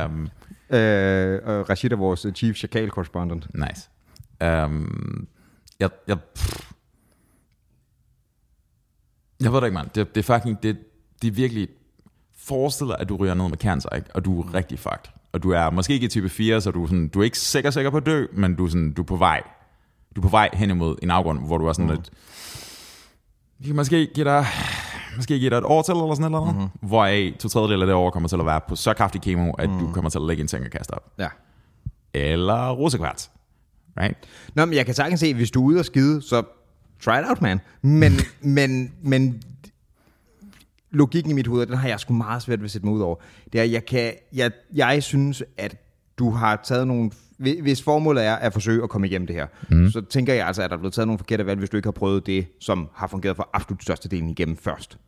Um, 0.06 0.28
øh, 0.76 1.40
og 1.44 1.70
Rashid 1.70 1.92
er 1.92 1.96
vores 1.96 2.26
chief 2.34 2.56
chakal 2.56 2.88
correspondent. 2.88 3.46
nice. 3.54 3.90
Um, 4.44 5.28
jeg, 5.80 5.90
jeg, 6.08 6.16
pff. 6.34 6.70
jeg 9.40 9.52
ved 9.52 9.60
det 9.60 9.66
ikke, 9.66 9.74
mand. 9.74 9.90
Det, 9.94 10.14
det 10.14 10.28
er 10.28 10.34
fucking, 10.34 10.62
det, 10.62 10.78
det 11.22 11.28
er 11.28 11.32
virkelig, 11.32 11.68
forestil 12.38 12.86
dig, 12.86 12.96
at 13.00 13.08
du 13.08 13.16
ryger 13.16 13.34
ned 13.34 13.48
med 13.48 13.58
cancer, 13.58 13.88
ikke? 13.88 14.08
og 14.14 14.24
du 14.24 14.40
er 14.40 14.54
rigtig 14.54 14.78
fucked. 14.78 15.12
Og 15.34 15.42
du 15.42 15.50
er 15.50 15.70
måske 15.70 15.92
ikke 15.92 16.04
i 16.04 16.08
type 16.08 16.28
4, 16.28 16.60
så 16.60 16.70
du 16.70 16.82
er, 16.82 16.86
sådan, 16.86 17.08
du 17.08 17.20
er 17.20 17.24
ikke 17.24 17.38
sikker, 17.38 17.70
sikker 17.70 17.90
på 17.90 17.96
at 17.96 18.06
dø, 18.06 18.26
men 18.32 18.54
du 18.54 18.64
er, 18.64 18.68
sådan, 18.68 18.92
du 18.92 19.02
er 19.02 19.06
på 19.06 19.16
vej. 19.16 19.42
Du 20.16 20.20
er 20.20 20.22
på 20.22 20.28
vej 20.28 20.50
hen 20.52 20.70
imod 20.70 20.96
en 21.02 21.10
afgrund, 21.10 21.46
hvor 21.46 21.58
du 21.58 21.66
er 21.66 21.72
sådan 21.72 21.90
lidt, 21.90 22.10
vi 23.58 23.66
kan 23.66 23.76
måske 23.76 24.06
give 24.14 24.24
dig, 24.24 24.46
måske 25.16 25.38
give 25.38 25.50
dig 25.50 25.56
et 25.56 25.64
år 25.64 25.82
til, 25.82 25.92
eller 25.92 26.14
sådan 26.14 26.30
noget, 26.30 26.54
mm-hmm. 26.54 26.88
hvoraf 26.88 27.34
to 27.38 27.48
tredjedel 27.48 27.80
af 27.80 27.86
det 27.86 27.94
år 27.94 28.10
kommer 28.10 28.28
til 28.28 28.36
at 28.36 28.46
være 28.46 28.60
på 28.68 28.76
så 28.76 28.94
kraftig 28.94 29.22
kemo, 29.22 29.50
at 29.50 29.70
mm. 29.70 29.78
du 29.78 29.92
kommer 29.92 30.10
til 30.10 30.18
at 30.18 30.24
lægge 30.24 30.40
en 30.40 30.46
ting 30.46 30.64
og 30.64 30.70
kaste 30.70 30.90
op. 30.90 31.12
Ja. 31.18 31.28
Eller 32.14 32.70
rosekvarts. 32.70 33.30
Right? 34.00 34.16
Nå, 34.54 34.64
men 34.64 34.74
jeg 34.74 34.86
kan 34.86 34.94
sagtens 34.94 35.20
se, 35.20 35.34
hvis 35.34 35.50
du 35.50 35.60
er 35.62 35.64
ude 35.64 35.78
og 35.78 35.84
skide, 35.84 36.22
så 36.22 36.42
try 37.04 37.18
it 37.18 37.28
out, 37.28 37.42
man. 37.42 37.60
Men, 37.82 38.12
men, 38.58 38.92
men 39.02 39.42
logikken 40.94 41.30
i 41.30 41.34
mit 41.34 41.46
hoved, 41.46 41.62
og 41.62 41.68
den 41.68 41.76
har 41.76 41.88
jeg 41.88 42.00
sgu 42.00 42.14
meget 42.14 42.42
svært 42.42 42.60
ved 42.60 42.64
at 42.64 42.70
sætte 42.70 42.86
mig 42.86 42.94
ud 42.94 43.00
over, 43.00 43.16
det 43.52 43.60
er, 43.60 43.64
jeg, 43.64 43.86
kan, 43.86 44.12
jeg, 44.32 44.50
jeg 44.74 45.02
synes, 45.02 45.42
at 45.56 45.76
du 46.18 46.30
har 46.30 46.60
taget 46.64 46.86
nogle... 46.86 47.10
hvi- 47.38 47.60
Hvis 47.62 47.82
formålet 47.82 48.24
er 48.24 48.34
at 48.34 48.52
forsøge 48.52 48.82
at 48.82 48.88
komme 48.90 49.06
igennem 49.06 49.26
det 49.26 49.36
her, 49.36 49.46
mm. 49.70 49.90
så 49.90 50.00
tænker 50.00 50.34
jeg 50.34 50.46
altså, 50.46 50.62
at 50.62 50.70
der 50.70 50.76
er 50.76 50.80
blevet 50.80 50.94
taget 50.94 51.06
nogle 51.06 51.18
forkerte 51.18 51.46
valg, 51.46 51.58
hvis 51.58 51.70
du 51.70 51.76
ikke 51.76 51.86
har 51.86 51.92
prøvet 51.92 52.26
det, 52.26 52.46
som 52.60 52.88
har 52.94 53.06
fungeret 53.06 53.36
for 53.36 53.48
absolut 53.52 53.82
størstedelen 53.82 54.30
igennem 54.30 54.56
først. 54.56 54.98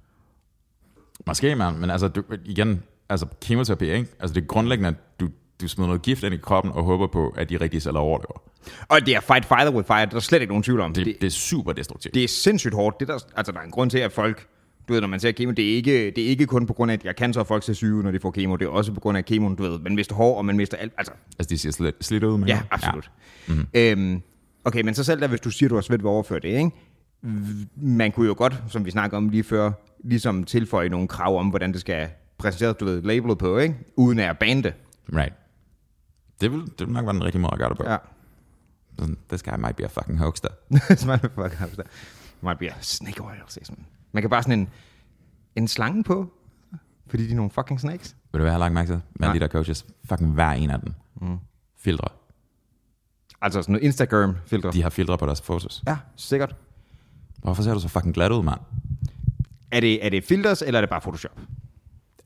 Måske, 1.27 1.55
man, 1.57 1.79
men 1.79 1.91
altså, 1.91 2.09
du, 2.09 2.23
igen, 2.45 2.83
altså 3.09 3.27
kemoterapi, 3.43 3.85
ikke? 3.91 4.09
Altså 4.21 4.35
det 4.35 4.43
er 4.43 4.47
grundlæggende, 4.47 4.89
at 4.89 5.21
du, 5.21 5.29
du 5.61 5.69
smider 5.69 5.87
noget 5.89 6.03
gift 6.03 6.23
ind 6.23 6.35
i 6.35 6.37
kroppen 6.37 6.73
og 6.73 6.85
håber 6.85 7.07
på, 7.07 7.35
at 7.37 7.51
de 7.51 7.57
rigtige 7.57 7.81
celler 7.81 8.01
overlever. 8.01 8.43
Og 8.89 9.07
det 9.07 9.17
er 9.17 9.21
fight 9.21 9.45
fire 9.45 9.73
with 9.75 9.87
fire, 9.87 10.07
der 10.07 10.17
er 10.17 10.21
slet 10.21 10.41
ikke 10.41 10.51
nogen 10.51 10.63
tvivl 10.63 10.81
om. 10.81 10.93
Det, 10.93 11.07
det, 11.07 11.15
det, 11.15 11.21
det 11.21 11.27
er 11.27 11.31
super 11.31 11.73
destruktivt. 11.73 12.15
det 12.15 12.25
er 12.25 12.29
sindssygt 12.29 12.75
hårdt. 12.75 13.01
Det 13.01 13.09
der, 13.09 13.19
altså, 13.37 13.53
der 13.53 13.59
er 13.59 13.63
en 13.63 13.71
grund 13.71 13.91
til, 13.91 13.99
at 13.99 14.13
folk... 14.13 14.47
Du 14.89 14.93
ved, 14.93 15.01
når 15.01 15.09
man 15.09 15.21
ser 15.21 15.33
kemo, 15.33 15.53
det 15.53 15.71
er 15.73 15.77
ikke, 15.77 16.11
det 16.11 16.25
er 16.25 16.29
ikke 16.29 16.47
kun 16.47 16.67
på 16.67 16.73
grund 16.73 16.91
af, 16.91 16.95
at 16.95 17.05
jeg 17.05 17.17
kan 17.17 17.33
så 17.33 17.45
folk 17.45 17.63
til 17.63 17.75
syge, 17.77 18.03
når 18.03 18.11
de 18.11 18.21
får 18.21 18.31
kemo. 18.31 18.57
Det 18.57 18.65
er 18.65 18.69
også 18.69 18.93
på 18.93 19.01
grund 19.01 19.19
af 19.19 19.25
kemoen, 19.25 19.57
du 19.57 19.63
ved. 19.63 19.79
Man 19.79 19.95
mister 19.95 20.15
hår, 20.15 20.39
og 20.39 20.45
man 20.45 20.57
mister 20.57 20.77
alt. 20.77 20.93
Altså, 20.99 21.13
Altså, 21.39 21.49
de 21.55 21.59
ser 21.59 21.71
slidt, 21.71 22.05
slidt 22.05 22.25
ud, 22.25 22.39
men 22.39 22.49
ja, 22.49 22.63
absolut. 22.71 23.11
Ja. 23.49 23.55
Mm-hmm. 23.55 23.67
Øhm, 23.75 24.23
okay, 24.65 24.83
men 24.83 24.95
så 24.95 25.05
selv 25.05 25.21
der, 25.21 25.27
hvis 25.29 25.41
du 25.41 25.51
siger, 25.51 25.69
du 25.69 25.75
har 25.75 25.83
svært 25.83 26.03
ved 26.03 26.11
at 26.11 26.13
overføre 26.13 26.41
det, 26.41 26.49
ikke? 26.49 26.71
Man 27.77 28.13
kunne 28.13 28.27
jo 28.27 28.35
godt, 28.39 28.63
som 28.69 28.85
vi 28.85 28.91
snakker 28.91 29.17
om 29.17 29.29
lige 29.29 29.45
før, 29.45 29.73
ligesom 30.05 30.45
tilføje 30.45 30.89
nogle 30.89 31.09
krav 31.09 31.39
om, 31.39 31.49
hvordan 31.49 31.73
det 31.73 31.81
skal 31.81 32.09
præsenteres, 32.39 32.77
du 32.77 32.85
ved, 32.85 33.03
labelet 33.03 33.39
på, 33.39 33.59
ikke? 33.59 33.75
Uden 33.97 34.19
at 34.19 34.39
bande. 34.39 34.73
Right. 35.13 35.33
Det 36.41 36.53
vil, 36.53 36.61
det 36.61 36.87
vil 36.87 36.89
nok 36.89 37.05
være 37.05 37.15
den 37.15 37.25
rigtige 37.25 37.43
måde 37.43 37.53
at 37.53 37.59
gøre 37.59 37.69
det 37.69 37.77
på. 37.77 37.85
Ja. 37.89 37.97
This 39.29 39.43
guy 39.43 39.59
might 39.59 39.77
be 39.77 39.85
a 39.85 39.89
fucking 39.89 40.19
hoaxer. 40.19 40.49
Smart 40.97 41.21
fuck 41.21 41.55
hamster. 41.55 41.83
Might 42.41 42.59
be 42.59 42.71
a 42.71 42.75
snake 42.81 43.23
oil, 43.23 43.37
siger 43.49 43.65
sådan. 43.65 43.85
Man 44.17 44.23
kan 44.23 44.31
bare 44.31 44.43
sådan 44.43 44.59
en, 44.59 44.69
en 45.57 45.69
slange 45.69 46.05
på, 46.05 46.33
fordi 47.07 47.27
de 47.27 47.33
er 47.33 47.37
nogle 47.37 47.51
fucking 47.51 47.81
snakes. 47.81 48.17
Vil 48.33 48.39
du 48.39 48.45
være, 48.45 48.59
lagt 48.59 48.75
mærke 48.75 48.89
til? 48.89 49.01
Med 49.15 49.29
Nej. 49.29 49.33
de 49.33 49.41
der 49.41 49.49
coaches. 49.49 49.87
Fucking 50.05 50.33
hver 50.33 50.51
en 50.51 50.71
af 50.71 50.81
dem. 50.81 50.93
Mm. 51.21 51.39
Filtre. 51.79 52.09
Altså 53.43 53.63
sådan 53.63 53.73
noget 53.73 53.85
Instagram-filter. 53.85 54.71
De 54.71 54.83
har 54.83 54.91
filtre 54.91 55.19
på 55.19 55.27
deres 55.27 55.41
fotos. 55.41 55.83
Ja, 55.87 55.97
sikkert. 56.17 56.57
Hvorfor 57.43 57.63
ser 57.63 57.75
du 57.75 57.81
så 57.81 57.89
fucking 57.89 58.15
glat 58.15 58.33
ud, 58.33 58.43
mand? 58.43 58.61
Er 59.71 59.81
det, 59.81 60.07
er 60.07 60.09
det 60.09 60.25
filters, 60.25 60.63
eller 60.63 60.79
er 60.79 60.83
det 60.83 60.91
bare 60.91 61.01
Photoshop? 61.01 61.41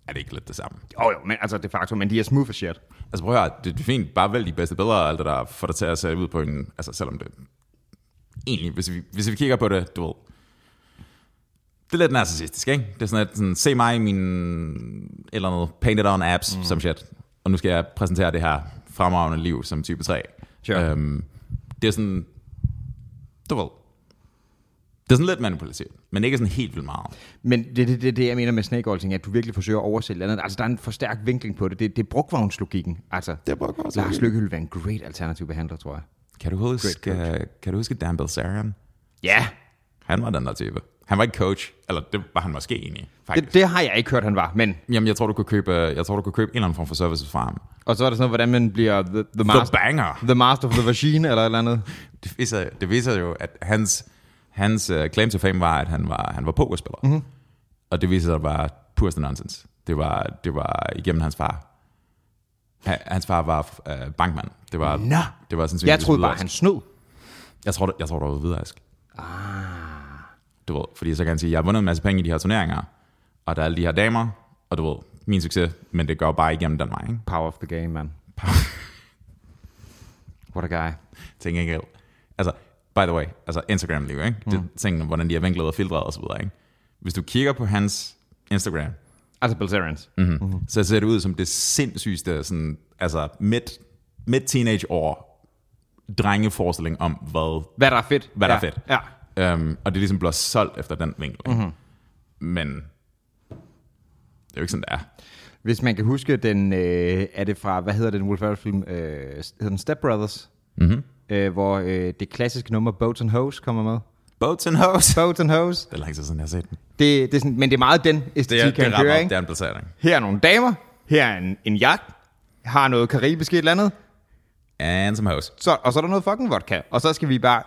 Er 0.09 0.13
det 0.13 0.21
ikke 0.21 0.33
lidt 0.33 0.49
det 0.49 0.57
samme? 0.57 0.79
Jo, 1.03 1.11
jo, 1.11 1.17
men 1.27 1.37
altså 1.41 1.59
de 1.59 1.69
facto, 1.69 1.95
men 1.97 2.11
de 2.11 2.19
er 2.19 2.23
smooth 2.23 2.49
as 2.49 2.57
shit. 2.57 2.81
Altså 3.13 3.25
prøv 3.25 3.35
at 3.35 3.41
høre, 3.41 3.51
det, 3.65 3.75
det 3.75 3.81
er 3.81 3.85
fint, 3.85 4.15
bare 4.15 4.33
vælg 4.33 4.47
de 4.47 4.53
bedste 4.53 4.75
billeder 4.77 4.95
og 4.97 5.09
alt 5.09 5.19
det 5.19 5.27
der, 5.27 5.45
for 5.45 5.67
dig 5.67 5.77
til 5.77 5.85
at 5.85 5.99
se 5.99 6.17
ud 6.17 6.29
på 6.29 6.41
en, 6.41 6.69
altså 6.79 6.93
selvom 6.93 7.19
det, 7.19 7.29
egentlig, 8.47 8.73
hvis 8.73 8.91
vi, 8.91 9.03
hvis 9.13 9.31
vi 9.31 9.37
kigger 9.37 9.57
på 9.57 9.69
det, 9.69 9.97
du 9.97 10.07
ved, 10.07 10.15
det 11.93 11.95
er 11.95 11.99
lidt 11.99 12.13
narcissistisk, 12.13 12.69
ikke? 12.69 12.87
Det 12.95 13.03
er 13.03 13.07
sådan, 13.07 13.27
at 13.27 13.37
sådan, 13.37 13.55
se 13.55 13.75
mig 13.75 13.97
i 13.97 13.99
min, 13.99 14.17
eller 15.33 15.49
andet, 15.49 15.75
painted 15.81 16.07
on 16.07 16.23
apps, 16.23 16.57
mm. 16.57 16.65
som 16.65 16.81
shit, 16.81 17.05
og 17.45 17.51
nu 17.51 17.57
skal 17.57 17.69
jeg 17.69 17.87
præsentere 17.97 18.31
det 18.31 18.41
her 18.41 18.61
fremragende 18.91 19.43
liv 19.43 19.65
som 19.65 19.83
type 19.83 20.03
3. 20.03 20.23
Sure. 20.63 20.91
Øhm, 20.91 21.25
det 21.83 21.89
er 21.89 21.93
sådan, 21.93 22.27
du 23.51 23.55
ved, 23.55 23.67
det 25.05 25.13
er 25.13 25.17
sådan 25.17 25.27
lidt 25.27 25.41
manipulativt, 25.41 25.93
men 26.11 26.25
ikke 26.25 26.39
sådan 26.39 26.53
helt 26.53 26.75
vildt 26.75 26.87
meget. 26.87 27.07
Men 27.43 27.65
det 27.77 27.79
er 27.79 27.87
det, 27.87 28.03
det, 28.03 28.17
det, 28.17 28.27
jeg 28.27 28.37
mener 28.37 28.53
med 28.53 28.63
snake 28.63 28.91
oil 28.91 29.01
ting, 29.01 29.15
at 29.15 29.25
du 29.25 29.31
virkelig 29.31 29.55
forsøger 29.55 29.79
at 29.79 29.85
oversælge 29.85 30.25
andet. 30.25 30.41
Altså, 30.43 30.57
der 30.57 30.65
er 30.65 30.69
en 30.69 30.79
for 30.79 30.91
stærk 30.91 31.19
vinkling 31.25 31.57
på 31.57 31.69
det. 31.69 31.79
Det, 31.79 31.97
det 31.97 32.03
er 32.03 32.07
brugvognslogikken. 32.11 32.99
Altså, 33.11 33.37
Det 33.47 33.53
er 33.53 33.57
brugvognslogikken. 33.57 34.13
Lars 34.13 34.21
Lykke 34.21 34.39
ville 34.39 34.51
være 34.51 34.61
en 34.61 34.69
great 34.69 35.03
alternativ 35.05 35.47
behandler, 35.47 35.77
tror 35.77 35.95
jeg. 35.95 36.03
Kan 36.41 36.51
du 36.51 36.57
huske, 36.57 37.13
uh, 37.13 37.37
kan 37.63 37.73
du 37.73 37.79
huske 37.79 37.95
Dan 37.95 38.17
Bilzerian? 38.17 38.75
Ja, 39.23 39.47
Han 40.05 40.23
var 40.23 40.31
den 40.31 40.47
der 40.47 40.53
type. 40.53 40.81
Han 41.11 41.19
var 41.19 41.25
ikke 41.25 41.39
coach, 41.39 41.73
eller 41.89 42.03
det 42.13 42.21
var 42.35 42.41
han 42.41 42.53
måske 42.53 42.75
egentlig, 42.83 43.11
faktisk. 43.27 43.45
det, 43.47 43.55
det, 43.55 43.69
har 43.69 43.81
jeg 43.81 43.93
ikke 43.97 44.11
hørt, 44.11 44.25
han 44.25 44.37
var. 44.37 44.53
Men, 44.55 44.77
Jamen, 44.93 45.07
jeg 45.07 45.17
tror, 45.17 45.27
du 45.27 45.33
kunne 45.33 45.45
købe, 45.45 45.73
jeg 45.73 46.07
tror, 46.07 46.17
du 46.17 46.23
kunne 46.23 46.33
købe 46.33 46.51
en 46.51 46.57
eller 46.57 46.67
anden 46.67 46.77
form 46.77 46.87
for 46.87 46.95
services 46.95 47.31
fra 47.31 47.45
ham. 47.45 47.61
og 47.87 47.97
så 47.97 48.05
er 48.05 48.11
der 48.11 48.17
sådan 48.17 48.21
noget, 48.31 48.31
hvordan 48.31 48.49
man 48.49 48.73
bliver 48.73 49.03
the, 49.03 49.13
the, 49.13 49.25
The 49.35 49.45
master, 49.45 49.79
banger! 49.79 50.19
the 50.23 50.35
master 50.35 50.69
of 50.69 50.75
the 50.75 50.87
machine, 50.87 51.29
eller 51.29 51.43
et 51.43 51.45
eller 51.45 51.59
andet. 51.59 51.83
Det 52.25 52.39
viser, 52.39 52.69
det 52.81 52.91
viser 52.91 53.19
jo, 53.19 53.33
at 53.41 53.51
hans, 53.63 54.05
hans 54.51 54.91
uh, 54.91 55.07
claim 55.13 55.31
to 55.31 55.39
fame 55.39 55.61
var, 55.61 55.79
at 55.79 55.89
han 55.89 56.09
var, 56.09 56.33
han 56.35 56.47
var 56.47 56.53
pokerspiller. 56.53 56.99
Mhm. 57.03 57.13
Mm-hmm. 57.13 57.27
Og 57.91 58.01
det 58.01 58.11
viste 58.11 58.27
sig 58.27 58.35
at 58.35 58.43
være 58.43 58.69
pureste 58.97 59.21
nonsens. 59.21 59.67
Det 59.87 59.97
var, 59.97 60.39
det 60.45 60.55
var 60.55 60.91
igennem 60.97 61.21
hans 61.21 61.37
far. 61.37 61.67
Ha- 62.87 62.97
Hans 63.07 63.27
far 63.27 63.43
var 63.43 63.79
øh, 63.89 64.13
bankmand. 64.13 64.49
Det 64.73 64.81
var, 64.81 64.97
Nå. 64.97 65.17
det 65.51 65.59
var 65.59 65.67
sandsynligvis 65.67 65.91
Jeg 65.99 66.01
troede 66.07 66.21
bare, 66.21 66.35
han 66.35 66.49
snød. 66.49 66.81
Jeg 67.65 67.75
tror, 67.75 67.87
det, 67.87 67.95
jeg 67.99 68.09
tror, 68.09 68.19
det 68.19 68.29
var 68.29 68.35
hvidvask. 68.39 68.83
Ah. 69.19 69.25
Du 70.71 70.77
ved, 70.77 70.85
fordi 70.97 71.15
så 71.15 71.25
kan 71.25 71.29
han 71.29 71.39
sige, 71.39 71.51
jeg 71.51 71.59
har 71.59 71.63
vundet 71.63 71.79
en 71.79 71.85
masse 71.85 72.03
penge 72.03 72.21
i 72.21 72.23
de 72.23 72.31
her 72.31 72.39
turneringer, 72.39 72.83
og 73.47 73.57
der 73.57 73.63
er 73.63 73.67
alle 73.67 73.77
de 73.77 73.83
her 73.83 73.93
damer, 73.93 74.29
og 74.71 74.79
du 74.79 74.89
ved, 74.89 74.97
min 75.27 75.41
succes, 75.41 75.71
men 75.91 76.09
det 76.09 76.19
går 76.19 76.33
bare 76.33 76.55
igennem 76.55 76.79
den 76.79 76.91
vej, 76.91 77.03
ikke? 77.09 77.21
Power 77.27 77.47
of 77.47 77.59
the 77.59 77.67
game, 77.67 77.89
man. 77.89 78.11
What 80.57 80.73
a 80.73 80.87
guy. 80.89 80.93
Til 81.39 81.55
gengæld. 81.55 81.81
Altså, 82.39 82.53
by 82.95 83.01
the 83.01 83.13
way, 83.13 83.25
altså 83.47 83.63
Instagram 83.69 84.05
lige, 84.05 84.27
ikke? 84.27 84.37
Det 84.51 84.63
tingene, 84.77 85.05
hvordan 85.05 85.31
de 85.31 85.37
er 85.37 85.41
vinklet 85.41 85.67
og 85.67 85.75
filtreret 85.75 86.05
og 86.05 86.13
så 86.13 86.21
videre, 86.21 86.41
ikke? 86.41 86.51
Hvis 87.01 87.15
du 87.15 87.23
kigger 87.23 87.53
på 87.53 87.65
hans 87.65 88.17
Instagram, 88.51 88.93
Altså 89.43 89.57
Bilzerians. 89.59 90.11
mm-hmm. 90.19 90.39
mm-hmm. 90.41 90.69
så 90.69 90.85
ser 90.85 91.01
det 91.01 91.07
ud 91.07 91.21
som 91.21 91.35
det 91.35 91.49
sindssygste, 91.49 92.45
sådan, 92.45 92.79
altså 92.99 93.29
midt, 93.41 93.71
midt 94.27 94.47
teenage 94.47 94.91
år, 94.91 95.31
drengeforestilling 96.19 97.01
om, 97.01 97.13
hvad, 97.13 97.65
Hvad 97.77 97.91
der 97.91 97.97
er 97.97 98.03
fedt. 98.03 98.31
hvad 98.35 98.49
der 98.49 98.55
ja. 98.55 98.57
er 98.57 98.61
fedt. 98.61 98.79
Ja. 98.89 98.99
Um, 99.41 99.79
og 99.85 99.93
det 99.93 99.97
er 99.97 100.01
ligesom 100.01 100.19
blevet 100.19 100.35
solgt 100.35 100.79
efter 100.79 100.95
den 100.95 101.15
vinkel. 101.19 101.41
Mhm. 101.47 101.57
Mm-hmm. 101.57 101.73
Men 102.41 102.69
det 103.49 104.57
er 104.57 104.57
jo 104.57 104.61
ikke 104.61 104.71
sådan, 104.71 104.85
det 104.89 104.95
er. 104.95 104.99
Hvis 105.63 105.83
man 105.83 105.97
kan 105.97 106.05
huske 106.05 106.37
den, 106.37 106.73
øh, 106.73 107.27
er 107.35 107.45
det 107.45 107.59
fra, 107.59 107.81
hvad 107.81 107.95
hedder 107.95 108.11
den 108.11 108.23
Will 108.23 108.39
Ferrell 108.39 108.57
film, 108.57 108.83
øh, 108.87 108.97
hedder 109.37 109.69
den 109.69 109.79
Step 109.79 109.99
Brothers, 109.99 110.51
Mm-hmm. 110.77 111.03
øh, 111.29 111.53
hvor 111.53 111.79
øh, 111.79 112.13
det 112.21 112.31
klassiske 112.31 112.73
nummer 112.73 112.91
Boats 112.91 113.21
and 113.21 113.31
Hose 113.31 113.63
kommer 113.65 113.83
med. 113.83 113.99
Boats 114.41 114.67
and 114.67 114.77
Hose. 114.77 115.15
Boats 115.21 115.41
and 115.41 115.51
Hose. 115.51 115.89
Det 115.91 115.95
er 115.95 115.99
lang 116.01 116.15
tid 116.15 116.23
siden, 116.25 116.39
jeg 116.39 116.43
har 116.43 116.49
set 116.49 116.71
den. 116.71 116.79
Det, 116.99 117.33
det 117.33 117.35
er 117.35 117.41
sådan, 117.41 117.59
men 117.59 117.71
det 117.71 117.77
er 117.77 117.79
meget 117.79 118.05
den 118.05 118.25
æstetik, 118.37 118.63
han 118.63 118.91
kører, 118.91 119.15
det 119.15 119.23
ikke? 119.23 119.35
er 119.35 119.39
en 119.39 119.45
placering. 119.47 119.87
Her 119.99 120.17
er 120.17 120.21
nogle 120.21 120.39
damer, 120.41 120.73
her 121.07 121.25
er 121.27 121.39
en, 121.39 121.57
en 121.65 121.77
jagt, 121.77 122.03
har 122.65 122.89
noget 122.89 123.09
karibisk 123.09 123.53
et 123.53 123.59
eller 123.59 123.73
andet, 123.73 123.93
And 124.81 125.17
some 125.17 125.31
hose. 125.31 125.53
så, 125.57 125.77
og 125.83 125.93
så 125.93 125.99
er 125.99 126.01
der 126.01 126.09
noget 126.09 126.25
fucking 126.25 126.51
vodka, 126.51 126.81
og 126.91 127.01
så 127.01 127.13
skal 127.13 127.29
vi 127.29 127.39
bare, 127.39 127.63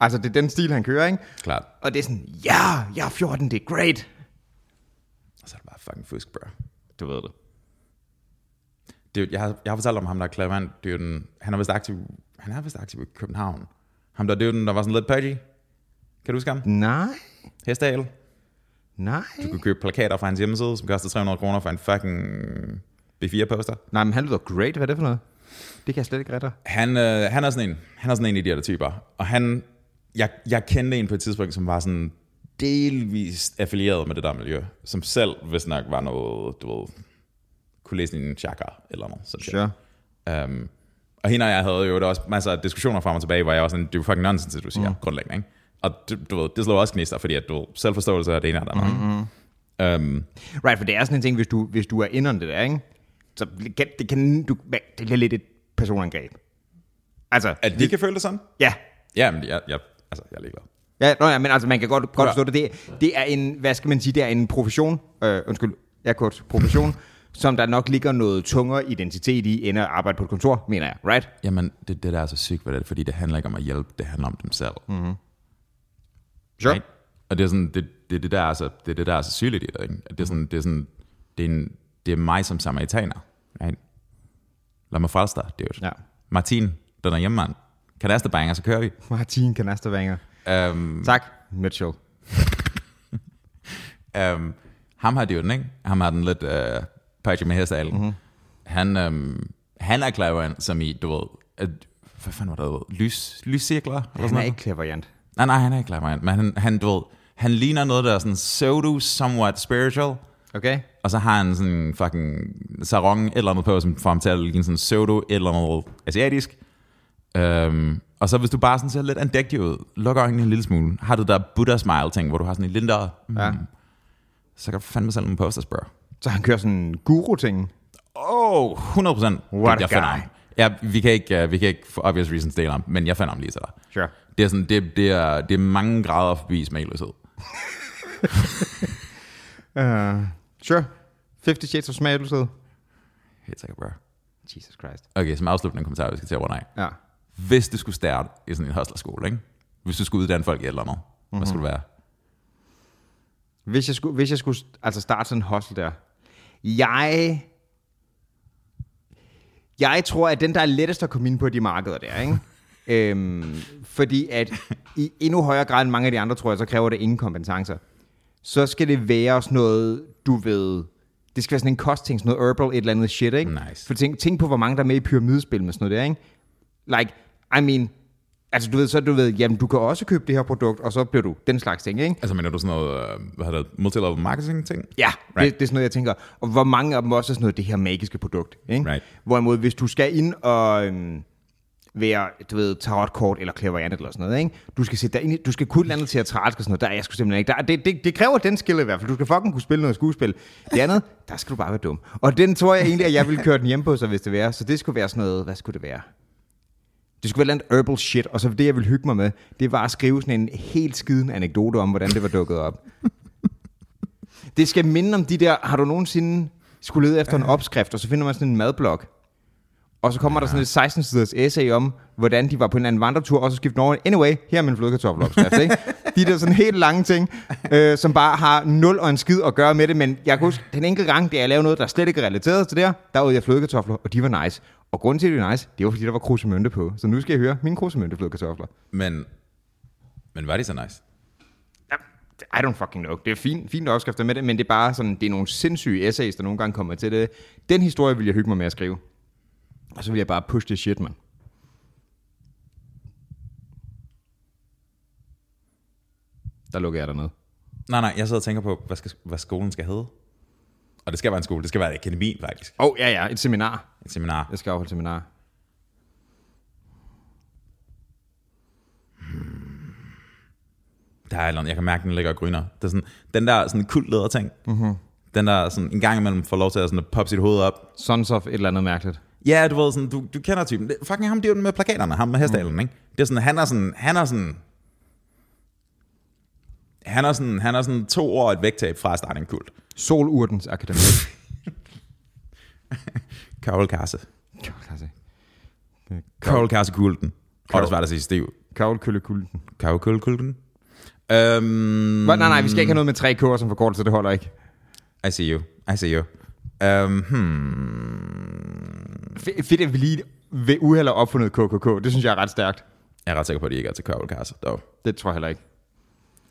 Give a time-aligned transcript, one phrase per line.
[0.00, 1.18] altså det er den stil, han kører, ikke?
[1.42, 1.64] Klart.
[1.82, 4.08] Og det er sådan, ja, jeg er 14, det er great.
[5.42, 6.48] Og så er det bare fucking fusk, bro.
[7.00, 7.30] Du ved det.
[9.14, 10.70] det, jo- jeg, har, jeg har fortalt om ham, der er Clavant.
[10.84, 11.98] Det er den, han er vist aktiv,
[12.38, 13.66] han er vist aktiv i København.
[14.12, 15.34] Ham der, det er jo den, der var sådan lidt pudgy.
[16.24, 16.62] Kan du huske ham?
[16.64, 17.06] Nej,
[17.66, 18.08] Hestehale.
[18.96, 19.22] nej.
[19.42, 22.18] Du kunne købe plakater fra hans hjemmeside, som koster 300 kroner for en fucking
[23.24, 23.74] B4-poster.
[23.92, 25.18] Nej, men han lyder great, hvad er det for noget?
[25.86, 26.50] Det kan jeg slet ikke rette.
[26.66, 29.02] Han, øh, han er sådan en, han er sådan en af de her typer.
[29.18, 29.62] Og han,
[30.14, 32.12] jeg, jeg kendte en på et tidspunkt, som var sådan
[32.60, 36.86] delvist affilieret med det der miljø, som selv, hvis nok var noget, du ved,
[37.84, 39.22] kunne læse en chakra eller noget.
[39.24, 40.44] Sådan Sure.
[40.44, 40.68] Um,
[41.22, 43.52] og hende og jeg havde jo der også masser af diskussioner frem og tilbage, hvor
[43.52, 44.94] jeg var sådan, det er jo fucking nonsens, det du siger, mm.
[45.00, 45.36] grundlæggende.
[45.36, 45.48] Ikke?
[45.82, 48.60] Og du, du ved, det slår også gnister, fordi at du selvforståelse er det ene
[48.60, 49.00] af det andet.
[49.00, 49.26] Mm-hmm.
[49.82, 50.24] Um,
[50.64, 52.48] Right, for det er sådan en ting, hvis du, hvis du er inde under det
[52.48, 52.80] der, ikke?
[53.36, 53.46] Så
[53.98, 54.56] det, kan, du,
[54.98, 55.42] det bliver lidt et
[55.76, 56.32] personangreb.
[57.30, 58.40] Altså, at de kan føle det sådan?
[58.60, 58.72] ja.
[59.16, 59.78] Ja, men jeg, jeg,
[60.10, 60.62] altså, jeg er ligeglad.
[61.00, 62.54] Ja, nå, ja, men altså, man kan godt, godt forstå det.
[62.54, 63.00] det.
[63.00, 65.74] Det er en, hvad skal man sige, det er en profession, øh, undskyld,
[66.04, 66.94] jeg kort, profession,
[67.32, 70.86] som der nok ligger noget tungere identitet i, end at arbejde på et kontor, mener
[70.86, 71.28] jeg, right?
[71.44, 73.62] Jamen, det, det der er så sygt ved det, fordi det handler ikke om at
[73.62, 74.74] hjælpe, det handler om dem selv.
[74.88, 74.94] Mm.
[74.94, 75.14] Sure.
[76.72, 76.84] Right?
[77.28, 79.30] Og det er sådan, det, det, det der er så, det det der er så
[79.30, 79.94] sygeligt i det, ikke?
[80.08, 80.86] Det er sådan, det er sådan,
[81.38, 81.72] det er, en,
[82.06, 83.24] det er mig som samaritaner.
[83.62, 83.78] Right?
[84.90, 85.86] Lad mig frelse dig, dude.
[85.86, 85.90] Ja.
[86.30, 86.72] Martin,
[87.04, 87.54] den er hjemmemand.
[88.00, 88.90] Kan næste banger, så kører vi.
[89.10, 90.16] Martin Kanastervanger.
[90.70, 91.92] Um, Tak, Mitchell.
[94.34, 94.54] um,
[95.04, 95.66] ham har det jo den, ikke?
[95.84, 96.84] Ham har den lidt uh,
[97.24, 97.94] pudgy med hestehalen.
[97.94, 98.12] Mm-hmm.
[98.66, 99.50] Han, um,
[99.80, 101.22] han er clever, som i, du ved,
[101.56, 101.68] at,
[102.24, 103.92] hvad fanden var det, lys, lyscirkler?
[103.94, 105.08] Eller sådan Han er ikke clairvoyant.
[105.36, 107.02] Nej, nej, han er ikke clever, men han, han, du ved,
[107.34, 110.14] han ligner noget, der er sådan pseudo, somewhat spiritual,
[110.54, 110.78] Okay?
[111.04, 112.36] og så har han sådan en fucking
[112.82, 115.84] sarong, eller andet på, som får ham til at ligne sådan pseudo, et eller andet
[116.06, 116.56] asiatisk.
[117.38, 120.64] Um, og så hvis du bare sådan ser lidt andægtig ud, lukker øjnene en lille
[120.64, 123.36] smule, har du der Buddha smile ting, hvor du har sådan en lille der, mm,
[123.38, 123.52] Ja.
[124.56, 125.76] så kan du fandme selv nogle posters, bro.
[126.20, 127.72] Så han kører sådan en guru-ting.
[128.16, 129.40] Åh, oh, 100 procent.
[129.52, 130.20] What a jeg finder guy.
[130.20, 130.20] ham.
[130.58, 133.16] Ja, vi kan ikke, uh, vi kan ikke for obvious reasons dele ham, men jeg
[133.16, 133.70] finder ham lige til dig.
[133.94, 134.08] Sure.
[134.38, 137.08] Det er, sådan, det, det, er, det er mange grader forbi smagløshed.
[139.76, 140.26] Uh,
[140.62, 140.84] sure.
[141.44, 142.46] 50 Shades of Smagløshed.
[143.46, 143.86] Helt sikkert, bro.
[144.56, 145.04] Jesus Christ.
[145.14, 146.82] Okay, som afslutning kommentar, vi skal til at runde af.
[146.82, 146.88] Ja.
[147.36, 149.38] Hvis du skulle starte i sådan en hustlerskole, ikke?
[149.82, 151.38] Hvis du skulle uddanne folk i et eller andet, mm-hmm.
[151.38, 151.80] hvad skulle det være?
[153.64, 155.90] Hvis jeg skulle, hvis jeg skulle altså starte sådan en hostel der.
[156.64, 157.42] Jeg...
[159.80, 162.38] Jeg tror, at den, der er lettest at komme ind på de markeder der, ikke?
[163.10, 164.52] øhm, fordi at
[164.96, 167.18] i endnu højere grad end mange af de andre, tror jeg, så kræver det ingen
[167.18, 167.78] kompetencer.
[168.48, 170.84] Så skal det være sådan noget, du ved...
[171.36, 173.50] Det skal være sådan en kostting, sådan noget herbal, et eller andet shit, ikke?
[173.50, 173.86] Nice.
[173.86, 176.04] For tænk, tænk på, hvor mange der er med i pyramidespil med sådan noget der,
[176.04, 176.20] ikke?
[176.98, 177.12] Like,
[177.58, 177.90] I mean...
[178.52, 180.92] Altså, du ved, så du ved, jamen, du kan også købe det her produkt, og
[180.92, 182.16] så bliver du den slags ting, ikke?
[182.22, 184.84] Altså mener du sådan noget, øh, hvad hedder det, multilevel marketing ting?
[184.98, 185.36] Ja, Right.
[185.36, 185.52] right.
[185.52, 186.14] det, det er sådan noget, jeg tænker.
[186.40, 188.56] Og hvor mange af dem også er sådan noget, det her magiske produkt.
[188.68, 188.90] Ikke?
[188.90, 189.02] Right.
[189.24, 191.22] Hvorimod, hvis du skal ind og øhm,
[191.96, 194.50] være, du ved, tarotkort eller clairvoyant eller sådan noget, ikke?
[194.76, 196.80] Du skal sætte dig ind i, du skal kunne lande teatralsk og sådan noget.
[196.80, 197.48] Der er jeg sgu simpelthen ikke.
[197.48, 199.08] Der, er- det, det, det, kræver den skill i hvert fald.
[199.08, 200.34] Du skal fucking kunne spille noget skuespil.
[200.72, 201.98] Det andet, der skal du bare være dum.
[202.14, 204.32] Og den tror jeg egentlig, at jeg ville køre den hjem på sig, hvis det
[204.32, 204.50] var.
[204.50, 206.00] Så det skulle være sådan noget, hvad skulle det være?
[207.22, 209.30] Det skulle være et herbal shit, og så det, jeg ville hygge mig med,
[209.60, 212.84] det var at skrive sådan en helt skiden anekdote om, hvordan det var dukket op.
[214.56, 216.48] Det skal minde om de der, har du nogensinde
[216.80, 219.06] skulle lede efter en opskrift, og så finder man sådan en madblok,
[220.02, 222.86] Og så kommer der sådan et 16 siders essay om, hvordan de var på en
[222.86, 223.96] anden vandretur, og så skiftede over.
[224.04, 225.76] Anyway, her er min flødekartoffelopskrift, ikke?
[226.16, 227.30] De der sådan helt lange ting,
[227.72, 230.46] øh, som bare har nul og en skid at gøre med det, men jeg kan
[230.46, 232.84] huske, den enkelte gang, det jeg lavede noget, der slet ikke er relateret til det
[232.84, 234.62] her, der åd jeg flødekartofler, og de var nice.
[234.92, 236.92] Og grunden til, at de var nice, det var fordi, der var krusemønte på.
[236.96, 238.66] Så nu skal jeg høre mine krusemønte flødekartofler.
[238.90, 239.24] Men,
[240.34, 241.02] men var de så nice?
[242.54, 243.16] I don't fucking know.
[243.24, 245.46] Det er fint, fint opskrifter med det, men det er bare sådan, det er nogle
[245.46, 247.30] sindssyge essays, der nogle gange kommer til det.
[247.68, 248.96] Den historie vil jeg hygge mig med at skrive.
[249.96, 251.14] Og så vil jeg bare push det shit, man.
[256.72, 257.30] Der lukker jeg dernede.
[257.90, 260.06] Nej, nej, jeg sidder og tænker på, hvad, skal, hvad skolen skal hedde.
[261.04, 262.74] Og det skal være en skole, det skal være et akademi, faktisk.
[262.78, 263.98] Åh, oh, ja, ja, et seminar.
[264.04, 264.48] Et seminar.
[264.50, 265.26] Jeg skal afholde seminar.
[271.30, 272.64] Der er et jeg kan mærke, den ligger og gryner.
[272.76, 274.50] Det er sådan, den der sådan kult ting.
[274.66, 274.94] Mm-hmm.
[275.34, 277.60] Den der sådan en gang imellem får lov til at, sådan, at poppe sit hoved
[277.60, 277.92] op.
[277.96, 279.20] Sons of et eller andet mærkeligt.
[279.46, 280.88] Ja, du ved sådan, du, du kender typen.
[280.88, 282.80] Det, fucking ham, det er jo med plakaterne, ham med hestalen, mm.
[282.80, 282.92] ikke?
[283.12, 284.56] Det er sådan, han er sådan, han er sådan,
[287.06, 289.70] han er sådan, han er sådan to år et vægttab fra at starte en kult.
[289.96, 290.98] Solurtens Akademi.
[293.64, 294.18] Carol Kasse.
[294.62, 295.10] Klasse.
[296.40, 297.32] Carol Kasse kulten.
[297.72, 298.54] Og det svært at sige stiv.
[298.76, 299.60] Kavl Kølle Kulten.
[299.78, 300.56] Carol Kølle kulten.
[301.32, 304.30] Um, Nej, nej, vi skal ikke have noget med tre kår som forkortelse, det holder
[304.30, 304.50] ikke.
[305.28, 305.60] I see you.
[305.92, 306.24] I see you.
[306.84, 308.56] Um, hmm.
[309.36, 312.04] F- fedt, at vi lige ved uheld har opfundet KKK.
[312.04, 312.84] Det synes jeg er ret stærkt.
[313.26, 314.80] Jeg er ret sikker på, at de ikke er til Carol Kasse, dog.
[315.04, 315.60] Det tror jeg heller ikke.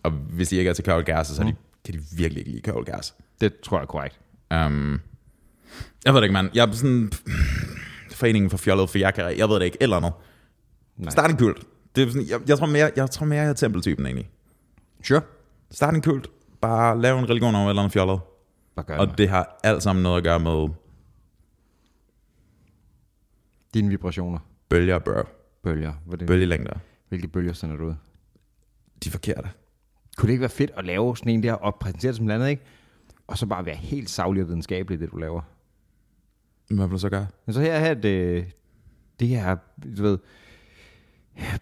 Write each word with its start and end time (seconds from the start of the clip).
Og 0.04 0.12
hvis 0.12 0.50
de 0.50 0.56
ikke 0.56 0.70
er 0.70 0.74
til 0.74 0.86
Carol 0.86 1.04
Kasse, 1.04 1.36
så 1.36 1.44
mm. 1.44 1.48
de, 1.48 1.56
kan 1.86 1.94
de 1.94 2.00
virkelig 2.18 2.40
ikke 2.40 2.52
lide 2.52 2.62
Carol 2.62 2.86
Kasse. 2.86 3.14
Det 3.42 3.60
tror 3.60 3.78
jeg 3.78 3.82
er 3.82 3.88
korrekt. 3.88 4.20
Um, 4.56 5.02
jeg 6.06 6.14
ved 6.14 6.22
det 6.22 6.24
ikke, 6.24 6.34
mand. 6.34 6.50
Jeg 6.54 6.68
er 6.68 6.72
sådan... 6.72 7.12
Foreningen 8.12 8.50
for 8.50 8.58
fjollet 8.58 8.90
for 8.90 8.98
jakkere. 8.98 9.36
Jeg 9.38 9.50
ved 9.50 9.56
det 9.56 9.66
ikke. 9.66 9.78
Eller 9.82 10.00
noget. 10.00 10.16
Nej. 10.98 11.10
Start 11.10 11.32
en 11.32 11.38
kult. 11.38 11.64
Det 11.96 12.04
er 12.04 12.08
sådan, 12.08 12.28
jeg, 12.30 12.40
jeg, 12.48 12.58
tror 12.58 12.66
mere, 12.66 12.92
jeg 12.96 13.10
tror 13.10 13.26
mere, 13.26 13.42
jeg 13.42 13.50
er 13.50 13.54
tempeltypen 13.54 14.06
egentlig. 14.06 14.30
Sure. 15.04 15.22
Start 15.72 15.94
en 15.94 16.02
kult. 16.02 16.30
Bare 16.62 17.02
lave 17.02 17.20
en 17.20 17.30
religion 17.30 17.56
over 17.56 17.66
et 17.66 17.70
eller 17.70 17.82
andet 17.82 17.94
fjollet. 17.94 18.20
Og 18.76 19.08
det? 19.08 19.18
det 19.18 19.30
har 19.30 19.60
alt 19.64 19.84
sammen 19.84 20.04
noget 20.04 20.18
at 20.18 20.24
gøre 20.24 20.40
med 20.40 20.70
Dine 23.74 23.90
vibrationer. 23.90 24.40
bølger, 24.70 25.00
bro. 25.00 25.24
Bølger. 25.64 25.94
Det? 26.12 26.28
Bølgelængder. 26.28 26.74
Hvilke 27.10 27.28
bølger 27.28 27.54
sender 27.54 27.76
du 27.76 27.86
ud? 27.86 27.94
De 29.04 29.10
er 29.10 29.12
forkerte. 29.12 29.50
Kunne 30.18 30.28
det 30.28 30.34
ikke 30.34 30.42
være 30.42 30.50
fedt 30.50 30.72
at 30.78 30.86
lave 30.86 31.18
sådan 31.18 31.34
en 31.34 31.44
der 31.44 31.54
og 31.54 31.76
præsentere 31.76 32.10
det 32.10 32.18
som 32.18 32.30
andet, 32.30 32.50
ikke? 32.50 32.64
Og 33.28 33.38
så 33.38 33.46
bare 33.46 33.66
være 33.66 33.76
helt 33.76 34.10
savlig 34.10 34.44
og 34.44 34.48
videnskabelig, 34.48 35.00
det 35.00 35.12
du 35.12 35.18
laver. 35.18 35.42
Hvad 36.70 36.86
vil 36.88 36.94
du 36.94 36.98
så 36.98 37.10
gøre? 37.10 37.28
Men 37.46 37.54
så 37.54 37.62
her, 37.62 37.80
her 37.80 37.94
det, 37.94 38.46
det 39.20 39.28
her, 39.28 39.58
du 39.98 40.04
ved, 40.04 40.18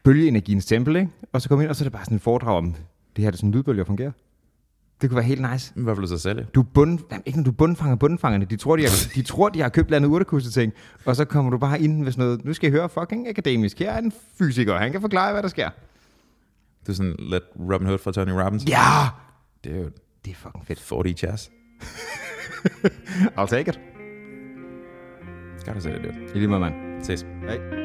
bølgeenergiens 0.04 0.66
tempel, 0.66 0.96
ikke? 0.96 1.10
Og 1.32 1.42
så 1.42 1.50
komme 1.50 1.64
ind, 1.64 1.70
og 1.70 1.76
så 1.76 1.84
er 1.84 1.86
det 1.86 1.94
bare 1.94 2.06
sådan 2.06 2.16
et 2.16 2.22
foredrag 2.22 2.58
om, 2.58 2.76
det 3.16 3.24
her 3.24 3.32
det 3.32 3.38
er 3.38 3.38
sådan 3.38 3.52
lydbølger 3.52 3.84
fungerer. 3.84 4.12
Det 5.04 5.10
kunne 5.10 5.16
være 5.16 5.26
helt 5.26 5.52
nice. 5.52 5.74
Hvad 5.76 5.96
vil 5.96 6.02
du 6.02 6.08
så 6.08 6.18
sælge? 6.18 6.48
Du 6.56 6.60
er 6.60 6.66
bund, 6.74 7.00
jamen, 7.12 7.24
ikke 7.26 7.40
når 7.40 7.44
du 7.44 7.52
bundfanger 7.52 7.96
bundfangerne. 7.96 8.46
De 8.46 8.56
tror, 8.56 8.76
de 8.76 8.84
har, 8.84 9.12
de 9.16 9.22
tror, 9.22 9.50
de 9.50 9.62
har 9.62 9.70
købt 9.70 9.92
landet 9.92 10.10
urtekusse 10.10 10.52
ting. 10.52 10.74
Og 11.06 11.16
så 11.16 11.26
kommer 11.26 11.52
du 11.52 11.58
bare 11.58 11.82
ind 11.82 12.04
med 12.04 12.12
sådan 12.12 12.26
noget. 12.26 12.46
Nu 12.46 12.54
skal 12.54 12.70
I 12.70 12.72
høre 12.72 12.90
fucking 12.90 13.28
akademisk. 13.28 13.80
Her 13.80 13.92
er 13.92 13.98
en 13.98 14.14
fysiker. 14.38 14.78
Han 14.78 14.92
kan 14.92 15.02
forklare, 15.02 15.32
hvad 15.32 15.44
der 15.44 15.50
sker. 15.50 15.70
Du 16.88 16.92
er 16.92 16.96
sådan 16.96 17.16
lidt 17.20 17.44
Robin 17.74 17.88
Hood 17.88 17.98
fra 18.00 18.12
Tony 18.12 18.32
Robbins. 18.32 18.66
Ja! 18.70 18.78
Dude, 19.66 19.92
Det 20.26 20.32
er 20.32 20.36
fucking 20.36 20.66
fedt. 20.68 20.80
40 20.80 21.14
chess. 21.14 21.52
I'll 23.38 23.48
take 23.48 23.70
it. 23.70 23.80
Skal 25.60 25.76
du 25.76 25.82
sælge 25.82 26.00
det? 26.00 26.16
I 26.36 26.38
lige 26.38 26.48
måde, 26.48 26.60
mand. 26.60 27.04
Ses. 27.04 27.26
Hej. 27.48 27.83